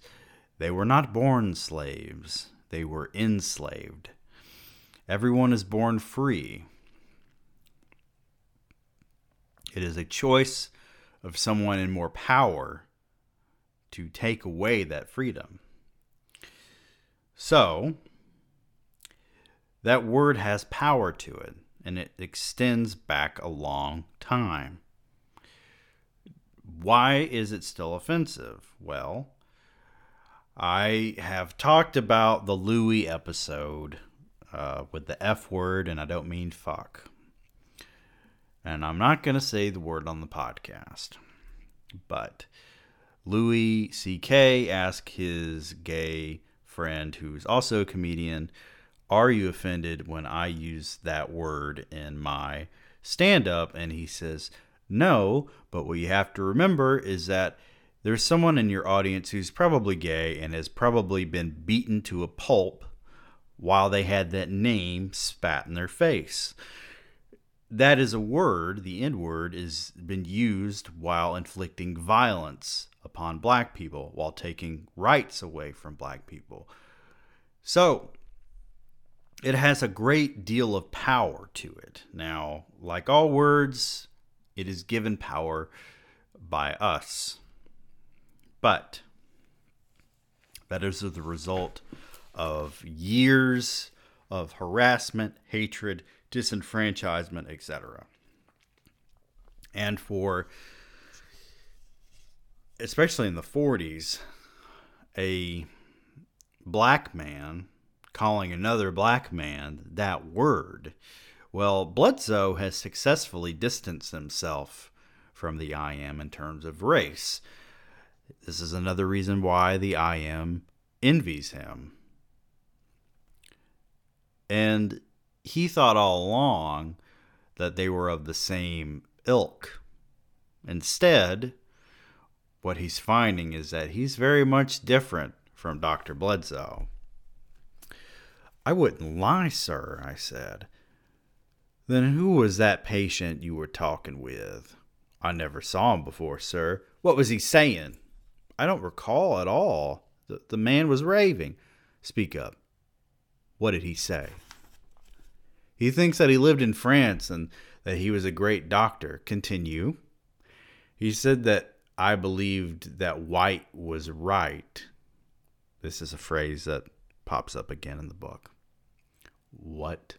they 0.57 0.71
were 0.71 0.83
not 0.83 1.13
born 1.13 1.55
slaves, 1.55 2.47
they 2.69 2.83
were 2.83 3.11
enslaved. 3.13 4.09
Everyone 5.07 5.53
is 5.53 5.63
born 5.63 5.99
free. 5.99 6.65
It 9.73 9.83
is 9.83 9.97
a 9.97 10.05
choice 10.05 10.69
of 11.23 11.37
someone 11.37 11.79
in 11.79 11.91
more 11.91 12.09
power 12.09 12.85
to 13.91 14.07
take 14.09 14.45
away 14.45 14.83
that 14.83 15.09
freedom. 15.09 15.59
So, 17.35 17.95
that 19.83 20.05
word 20.05 20.37
has 20.37 20.63
power 20.65 21.11
to 21.11 21.35
it, 21.35 21.55
and 21.83 21.99
it 21.99 22.11
extends 22.17 22.95
back 22.95 23.39
a 23.41 23.47
long 23.47 24.05
time. 24.19 24.79
Why 26.81 27.17
is 27.17 27.51
it 27.51 27.63
still 27.63 27.93
offensive? 27.93 28.73
Well, 28.79 29.27
I 30.57 31.15
have 31.19 31.57
talked 31.57 31.95
about 31.95 32.45
the 32.45 32.55
Louis 32.55 33.07
episode 33.07 33.99
uh, 34.55 34.85
with 34.91 35.05
the 35.05 35.21
F 35.21 35.51
word, 35.51 35.87
and 35.87 35.99
I 35.99 36.05
don't 36.05 36.27
mean 36.27 36.49
fuck 36.49 37.09
and 38.65 38.83
I'm 38.83 38.97
not 38.97 39.21
going 39.21 39.35
to 39.35 39.41
say 39.41 39.69
the 39.69 39.79
word 39.79 40.07
on 40.07 40.21
the 40.21 40.27
podcast, 40.27 41.11
but 42.07 42.47
Louis 43.23 43.91
C.K. 43.91 44.69
asked 44.69 45.09
his 45.09 45.73
gay 45.73 46.41
friend, 46.63 47.15
who's 47.15 47.45
also 47.45 47.81
a 47.81 47.85
comedian, 47.85 48.49
Are 49.09 49.29
you 49.29 49.47
offended 49.47 50.07
when 50.07 50.25
I 50.25 50.47
use 50.47 50.97
that 51.03 51.31
word 51.31 51.85
in 51.91 52.17
my 52.17 52.67
stand 53.03 53.47
up? 53.47 53.75
And 53.75 53.91
he 53.91 54.07
says, 54.07 54.49
No, 54.89 55.47
but 55.69 55.85
what 55.85 55.99
you 55.99 56.07
have 56.07 56.33
to 56.33 56.43
remember 56.43 56.97
is 56.97 57.27
that 57.27 57.59
there's 58.01 58.23
someone 58.23 58.57
in 58.57 58.69
your 58.69 58.87
audience 58.87 59.29
who's 59.29 59.51
probably 59.51 59.95
gay 59.95 60.39
and 60.39 60.55
has 60.55 60.67
probably 60.67 61.23
been 61.23 61.55
beaten 61.65 62.01
to 62.03 62.23
a 62.23 62.27
pulp 62.27 62.83
while 63.57 63.89
they 63.89 64.03
had 64.03 64.31
that 64.31 64.49
name 64.49 65.11
spat 65.13 65.65
in 65.65 65.73
their 65.73 65.87
face 65.87 66.53
that 67.71 67.99
is 67.99 68.13
a 68.13 68.19
word, 68.19 68.83
the 68.83 69.01
N 69.01 69.19
word, 69.19 69.53
has 69.53 69.91
been 69.91 70.25
used 70.25 70.87
while 70.87 71.35
inflicting 71.35 71.97
violence 71.97 72.87
upon 73.03 73.39
black 73.39 73.73
people, 73.73 74.11
while 74.13 74.31
taking 74.31 74.87
rights 74.95 75.41
away 75.41 75.71
from 75.71 75.95
black 75.95 76.25
people. 76.25 76.69
So, 77.63 78.11
it 79.43 79.55
has 79.55 79.81
a 79.83 79.87
great 79.87 80.45
deal 80.45 80.75
of 80.75 80.91
power 80.91 81.49
to 81.55 81.75
it. 81.83 82.03
Now, 82.13 82.65
like 82.79 83.09
all 83.09 83.29
words, 83.29 84.07
it 84.55 84.67
is 84.67 84.83
given 84.83 85.17
power 85.17 85.69
by 86.37 86.73
us. 86.75 87.39
But 88.61 89.01
that 90.69 90.83
is 90.83 91.01
the 91.01 91.21
result 91.21 91.81
of 92.35 92.83
years 92.83 93.91
of 94.29 94.53
harassment, 94.53 95.37
hatred, 95.47 96.03
disenfranchisement, 96.31 97.49
etc. 97.49 98.05
And 99.73 99.99
for, 99.99 100.47
especially 102.79 103.27
in 103.27 103.35
the 103.35 103.41
40s, 103.41 104.19
a 105.17 105.65
black 106.65 107.15
man 107.15 107.67
calling 108.13 108.51
another 108.51 108.91
black 108.91 109.31
man 109.31 109.81
that 109.93 110.25
word. 110.25 110.93
Well, 111.51 111.85
Bledsoe 111.85 112.55
has 112.55 112.75
successfully 112.75 113.53
distanced 113.53 114.11
himself 114.11 114.91
from 115.33 115.57
the 115.57 115.73
I 115.73 115.93
am 115.93 116.19
in 116.19 116.29
terms 116.29 116.65
of 116.65 116.81
race. 116.81 117.41
This 118.45 118.59
is 118.59 118.73
another 118.73 119.07
reason 119.07 119.41
why 119.41 119.77
the 119.77 119.95
I 119.95 120.17
am 120.17 120.63
envies 121.01 121.51
him. 121.51 121.91
And 124.49 125.01
he 125.43 125.67
thought 125.67 125.97
all 125.97 126.25
along 126.25 126.97
that 127.57 127.75
they 127.75 127.89
were 127.89 128.09
of 128.09 128.25
the 128.25 128.33
same 128.33 129.03
ilk. 129.25 129.81
Instead, 130.67 131.53
what 132.61 132.77
he's 132.77 132.99
finding 132.99 133.53
is 133.53 133.69
that 133.69 133.91
he's 133.91 134.15
very 134.15 134.43
much 134.43 134.83
different 134.83 135.35
from 135.53 135.79
Dr. 135.79 136.13
Bledsoe. 136.13 136.87
I 138.65 138.73
wouldn't 138.73 139.17
lie, 139.17 139.49
sir, 139.49 140.01
I 140.03 140.15
said. 140.15 140.67
Then 141.87 142.13
who 142.13 142.31
was 142.31 142.57
that 142.57 142.83
patient 142.83 143.43
you 143.43 143.55
were 143.55 143.67
talking 143.67 144.19
with? 144.19 144.75
I 145.21 145.31
never 145.31 145.61
saw 145.61 145.93
him 145.93 146.03
before, 146.03 146.39
sir. 146.39 146.81
What 147.01 147.15
was 147.15 147.29
he 147.29 147.37
saying? 147.37 147.97
I 148.57 148.65
don't 148.65 148.81
recall 148.81 149.39
at 149.39 149.47
all. 149.47 150.07
The, 150.27 150.41
the 150.49 150.57
man 150.57 150.87
was 150.87 151.03
raving. 151.03 151.57
Speak 152.01 152.35
up. 152.35 152.55
What 153.57 153.71
did 153.71 153.83
he 153.83 153.93
say? 153.93 154.29
He 155.75 155.91
thinks 155.91 156.17
that 156.17 156.29
he 156.29 156.37
lived 156.37 156.61
in 156.61 156.73
France 156.73 157.29
and 157.29 157.49
that 157.83 157.97
he 157.97 158.11
was 158.11 158.25
a 158.25 158.31
great 158.31 158.69
doctor. 158.69 159.21
Continue. 159.25 159.97
He 160.95 161.11
said 161.11 161.43
that 161.43 161.75
I 161.97 162.15
believed 162.15 162.99
that 162.99 163.21
white 163.21 163.67
was 163.73 164.09
right. 164.09 164.85
This 165.81 166.01
is 166.01 166.13
a 166.13 166.17
phrase 166.17 166.65
that 166.65 166.83
pops 167.25 167.55
up 167.55 167.69
again 167.69 167.99
in 167.99 168.07
the 168.07 168.13
book. 168.13 168.51
What? 169.51 170.15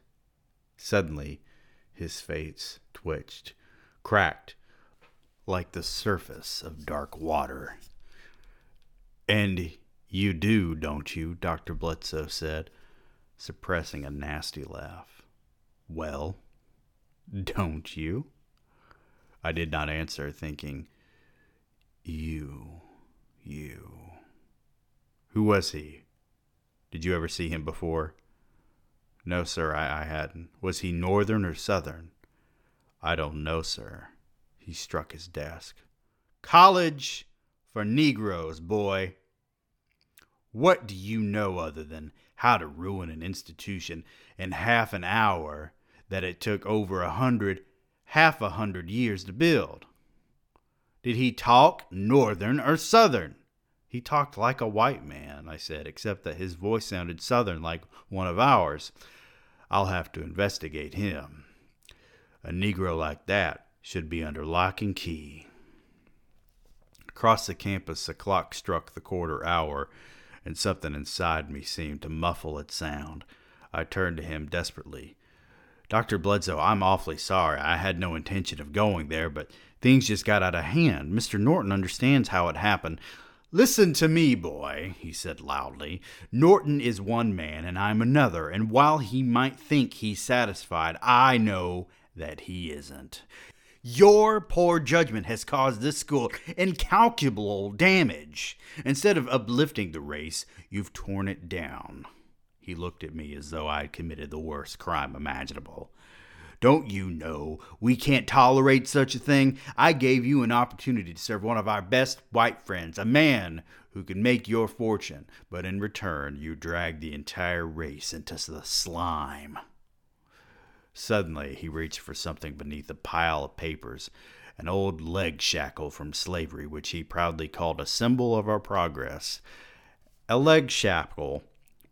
Suddenly, 0.76 1.40
his 1.92 2.20
face 2.20 2.78
twitched, 2.92 3.54
cracked, 4.02 4.54
like 5.46 5.72
the 5.72 5.82
surface 5.82 6.62
of 6.62 6.86
dark 6.86 7.18
water. 7.18 7.78
And 9.28 9.72
you 10.08 10.32
do, 10.32 10.74
don't 10.74 11.16
you? 11.16 11.34
Dr. 11.34 11.74
Bledsoe 11.74 12.26
said, 12.26 12.70
suppressing 13.36 14.04
a 14.04 14.10
nasty 14.10 14.64
laugh. 14.64 15.22
Well, 15.88 16.36
don't 17.44 17.96
you? 17.96 18.26
I 19.42 19.52
did 19.52 19.70
not 19.70 19.88
answer, 19.88 20.30
thinking, 20.30 20.88
You, 22.02 22.80
you. 23.44 23.92
Who 25.28 25.44
was 25.44 25.72
he? 25.72 26.04
Did 26.90 27.04
you 27.04 27.14
ever 27.14 27.28
see 27.28 27.48
him 27.48 27.64
before? 27.64 28.14
No, 29.24 29.44
sir, 29.44 29.74
I, 29.74 30.02
I 30.02 30.04
hadn't. 30.04 30.50
Was 30.60 30.80
he 30.80 30.92
northern 30.92 31.44
or 31.44 31.54
southern? 31.54 32.10
I 33.02 33.16
don't 33.16 33.44
know, 33.44 33.62
sir. 33.62 34.08
He 34.56 34.72
struck 34.72 35.12
his 35.12 35.28
desk. 35.28 35.76
College 36.42 37.28
for 37.72 37.84
Negroes, 37.84 38.60
boy. 38.60 39.14
What 40.52 40.86
do 40.86 40.94
you 40.94 41.20
know 41.20 41.58
other 41.58 41.84
than 41.84 42.12
how 42.36 42.58
to 42.58 42.66
ruin 42.66 43.10
an 43.10 43.22
institution 43.22 44.04
in 44.38 44.52
half 44.52 44.92
an 44.92 45.04
hour 45.04 45.72
that 46.08 46.24
it 46.24 46.40
took 46.40 46.64
over 46.66 47.02
a 47.02 47.10
hundred, 47.10 47.64
half 48.04 48.40
a 48.40 48.50
hundred 48.50 48.88
years 48.88 49.24
to 49.24 49.32
build. 49.32 49.86
Did 51.02 51.16
he 51.16 51.32
talk 51.32 51.84
northern 51.90 52.60
or 52.60 52.76
southern? 52.76 53.36
He 53.88 54.00
talked 54.00 54.36
like 54.36 54.60
a 54.60 54.68
white 54.68 55.04
man, 55.04 55.48
I 55.48 55.56
said, 55.56 55.86
except 55.86 56.24
that 56.24 56.36
his 56.36 56.54
voice 56.54 56.84
sounded 56.84 57.20
southern 57.20 57.62
like 57.62 57.82
one 58.08 58.26
of 58.26 58.38
ours. 58.38 58.92
I'll 59.70 59.86
have 59.86 60.12
to 60.12 60.22
investigate 60.22 60.94
him. 60.94 61.44
A 62.44 62.50
Negro 62.50 62.96
like 62.96 63.26
that 63.26 63.66
should 63.80 64.08
be 64.08 64.22
under 64.22 64.44
lock 64.44 64.82
and 64.82 64.94
key. 64.94 65.46
Across 67.08 67.46
the 67.46 67.54
campus, 67.54 68.08
a 68.08 68.14
clock 68.14 68.52
struck 68.52 68.92
the 68.92 69.00
quarter 69.00 69.44
hour, 69.46 69.88
and 70.46 70.56
something 70.56 70.94
inside 70.94 71.50
me 71.50 71.60
seemed 71.60 72.00
to 72.02 72.08
muffle 72.08 72.58
its 72.58 72.74
sound. 72.74 73.24
I 73.74 73.82
turned 73.82 74.16
to 74.18 74.22
him 74.22 74.46
desperately. 74.46 75.16
Dr. 75.88 76.18
Bledsoe, 76.18 76.58
I'm 76.58 76.84
awfully 76.84 77.18
sorry. 77.18 77.58
I 77.58 77.76
had 77.76 77.98
no 77.98 78.14
intention 78.14 78.60
of 78.60 78.72
going 78.72 79.08
there, 79.08 79.28
but 79.28 79.50
things 79.80 80.06
just 80.06 80.24
got 80.24 80.44
out 80.44 80.54
of 80.54 80.64
hand. 80.64 81.12
Mr. 81.12 81.38
Norton 81.38 81.72
understands 81.72 82.28
how 82.28 82.48
it 82.48 82.56
happened. 82.56 83.00
Listen 83.50 83.92
to 83.94 84.08
me, 84.08 84.34
boy, 84.36 84.94
he 84.98 85.12
said 85.12 85.40
loudly. 85.40 86.00
Norton 86.30 86.80
is 86.80 87.00
one 87.00 87.34
man, 87.34 87.64
and 87.64 87.78
I'm 87.78 88.00
another, 88.00 88.48
and 88.48 88.70
while 88.70 88.98
he 88.98 89.22
might 89.22 89.58
think 89.58 89.94
he's 89.94 90.20
satisfied, 90.20 90.96
I 91.02 91.38
know 91.38 91.88
that 92.14 92.42
he 92.42 92.70
isn't. 92.70 93.22
Your 93.88 94.40
poor 94.40 94.80
judgment 94.80 95.26
has 95.26 95.44
caused 95.44 95.80
this 95.80 95.96
school 95.96 96.32
incalculable 96.56 97.70
damage. 97.70 98.58
Instead 98.84 99.16
of 99.16 99.28
uplifting 99.28 99.92
the 99.92 100.00
race, 100.00 100.44
you've 100.68 100.92
torn 100.92 101.28
it 101.28 101.48
down. 101.48 102.04
He 102.58 102.74
looked 102.74 103.04
at 103.04 103.14
me 103.14 103.32
as 103.36 103.50
though 103.50 103.68
I 103.68 103.82
had 103.82 103.92
committed 103.92 104.32
the 104.32 104.40
worst 104.40 104.80
crime 104.80 105.14
imaginable. 105.14 105.92
Don't 106.60 106.90
you 106.90 107.08
know 107.08 107.60
we 107.78 107.94
can't 107.94 108.26
tolerate 108.26 108.88
such 108.88 109.14
a 109.14 109.20
thing? 109.20 109.56
I 109.76 109.92
gave 109.92 110.26
you 110.26 110.42
an 110.42 110.50
opportunity 110.50 111.14
to 111.14 111.22
serve 111.22 111.44
one 111.44 111.56
of 111.56 111.68
our 111.68 111.80
best 111.80 112.22
white 112.32 112.60
friends, 112.60 112.98
a 112.98 113.04
man 113.04 113.62
who 113.92 114.02
could 114.02 114.16
make 114.16 114.48
your 114.48 114.66
fortune, 114.66 115.26
but 115.48 115.64
in 115.64 115.78
return 115.78 116.38
you 116.40 116.56
dragged 116.56 117.02
the 117.02 117.14
entire 117.14 117.64
race 117.64 118.12
into 118.12 118.34
the 118.50 118.64
slime. 118.64 119.60
Suddenly, 120.98 121.54
he 121.56 121.68
reached 121.68 122.00
for 122.00 122.14
something 122.14 122.54
beneath 122.54 122.88
a 122.88 122.94
pile 122.94 123.44
of 123.44 123.58
papers, 123.58 124.10
an 124.56 124.66
old 124.66 125.02
leg 125.02 125.42
shackle 125.42 125.90
from 125.90 126.14
slavery, 126.14 126.66
which 126.66 126.88
he 126.88 127.04
proudly 127.04 127.48
called 127.48 127.82
a 127.82 127.86
symbol 127.86 128.34
of 128.34 128.48
our 128.48 128.58
progress. 128.58 129.42
A 130.26 130.38
leg 130.38 130.70
shackle 130.70 131.42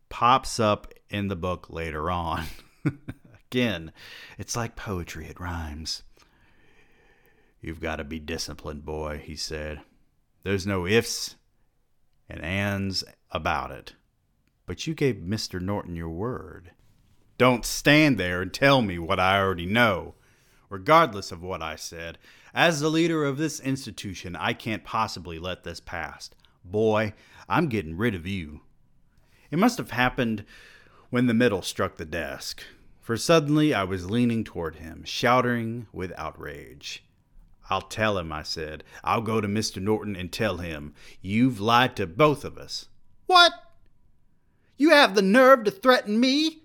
pops 0.09 0.59
up 0.59 0.91
in 1.11 1.29
the 1.29 1.37
book 1.37 1.67
later 1.69 2.11
on. 2.11 2.47
Again, 3.51 3.93
it's 4.39 4.57
like 4.57 4.75
poetry, 4.75 5.27
it 5.27 5.39
rhymes. 5.39 6.03
You've 7.61 7.83
got 7.83 7.97
to 7.97 8.05
be 8.05 8.19
disciplined, 8.19 8.87
boy, 8.87 9.21
he 9.23 9.37
said. 9.37 9.83
There's 10.45 10.67
no 10.67 10.87
ifs 10.87 11.37
and 12.27 12.41
ands 12.41 13.05
about 13.31 13.71
it. 13.71 13.97
But 14.65 14.87
you 14.87 14.95
gave 14.95 15.17
Mr. 15.17 15.61
Norton 15.61 15.95
your 15.95 16.09
word. 16.09 16.71
Don't 17.37 17.65
stand 17.65 18.19
there 18.19 18.43
and 18.43 18.53
tell 18.53 18.81
me 18.83 18.99
what 18.99 19.19
I 19.19 19.41
already 19.41 19.67
know. 19.67 20.15
Regardless 20.71 21.33
of 21.33 21.43
what 21.43 21.63
I 21.63 21.77
said, 21.77 22.19
as 22.55 22.81
the 22.81 22.89
leader 22.89 23.25
of 23.25 23.37
this 23.37 23.61
institution, 23.61 24.37
I 24.37 24.53
can't 24.53 24.85
possibly 24.85 25.39
let 25.39 25.65
this 25.65 25.81
pass. 25.81 26.31
Boy, 26.65 27.13
I'm 27.49 27.69
getting 27.69 27.97
rid 27.97 28.15
of 28.15 28.27
you. 28.27 28.61
It 29.51 29.59
must 29.59 29.79
have 29.79 29.91
happened 29.91 30.45
when 31.11 31.27
the 31.27 31.35
middle 31.35 31.63
struck 31.63 31.97
the 31.97 32.05
desk, 32.05 32.63
for 33.01 33.17
suddenly 33.17 33.75
I 33.75 33.85
was 33.85 34.11
leaning 34.11 34.45
toward 34.45 34.77
him, 34.77 35.05
shouting 35.05 35.87
with 35.93 36.13
outrage. 36.17 37.05
I'll 37.71 37.83
tell 37.83 38.19
him, 38.19 38.33
I 38.33 38.43
said. 38.43 38.85
I'll 39.03 39.21
go 39.21 39.41
to 39.41 39.49
Mr. 39.49 39.81
Norton 39.81 40.17
and 40.17 40.31
tell 40.31 40.59
him. 40.59 40.95
You've 41.23 41.61
lied 41.61 41.97
to 41.97 42.07
both 42.07 42.45
of 42.45 42.59
us. 42.59 42.87
What? 43.27 43.53
You 44.77 44.91
have 44.91 45.15
the 45.15 45.23
nerve 45.23 45.65
to 45.65 45.71
threaten 45.71 46.21
me? 46.21 46.64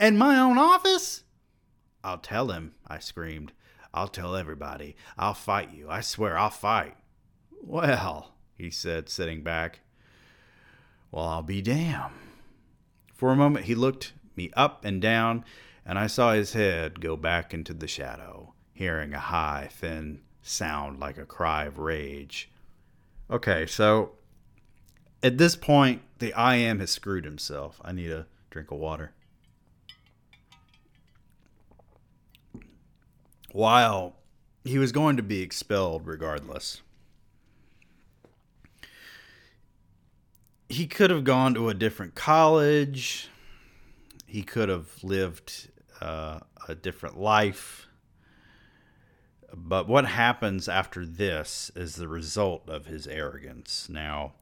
And 0.00 0.18
my 0.18 0.40
own 0.40 0.56
office? 0.56 1.24
I'll 2.02 2.16
tell 2.16 2.50
him, 2.52 2.72
I 2.88 3.00
screamed. 3.00 3.52
I'll 3.92 4.08
tell 4.08 4.34
everybody. 4.34 4.96
I'll 5.18 5.34
fight 5.34 5.74
you. 5.74 5.90
I 5.90 6.00
swear 6.00 6.38
I'll 6.38 6.48
fight. 6.48 6.96
Well, 7.62 8.32
he 8.56 8.70
said, 8.70 9.10
sitting 9.10 9.42
back. 9.42 9.80
Well, 11.12 11.26
I'll 11.26 11.42
be 11.42 11.60
damned. 11.60 12.14
For 13.12 13.30
a 13.30 13.36
moment, 13.36 13.66
he 13.66 13.74
looked 13.74 14.14
me 14.36 14.50
up 14.56 14.86
and 14.86 15.02
down, 15.02 15.44
and 15.84 15.98
I 15.98 16.06
saw 16.06 16.32
his 16.32 16.54
head 16.54 17.02
go 17.02 17.14
back 17.14 17.52
into 17.52 17.74
the 17.74 17.86
shadow, 17.86 18.54
hearing 18.72 19.12
a 19.12 19.18
high, 19.18 19.68
thin 19.70 20.22
sound 20.40 20.98
like 20.98 21.18
a 21.18 21.26
cry 21.26 21.66
of 21.66 21.78
rage. 21.78 22.50
Okay, 23.30 23.66
so 23.66 24.12
at 25.22 25.36
this 25.36 25.56
point, 25.56 26.00
the 26.20 26.32
I 26.32 26.56
am 26.56 26.80
has 26.80 26.90
screwed 26.90 27.26
himself. 27.26 27.82
I 27.84 27.92
need 27.92 28.10
a 28.10 28.26
drink 28.48 28.70
of 28.70 28.78
water. 28.78 29.12
While 33.52 34.16
he 34.64 34.78
was 34.78 34.92
going 34.92 35.16
to 35.16 35.22
be 35.22 35.42
expelled 35.42 36.06
regardless. 36.06 36.82
He 40.68 40.86
could 40.86 41.10
have 41.10 41.24
gone 41.24 41.54
to 41.54 41.68
a 41.68 41.74
different 41.74 42.14
college. 42.14 43.28
He 44.26 44.42
could 44.42 44.68
have 44.68 45.02
lived 45.02 45.68
uh, 46.00 46.40
a 46.68 46.74
different 46.74 47.18
life. 47.18 47.88
But 49.52 49.88
what 49.88 50.06
happens 50.06 50.68
after 50.68 51.04
this 51.04 51.72
is 51.74 51.96
the 51.96 52.06
result 52.06 52.68
of 52.68 52.86
his 52.86 53.08
arrogance. 53.08 53.88
Now, 53.88 54.34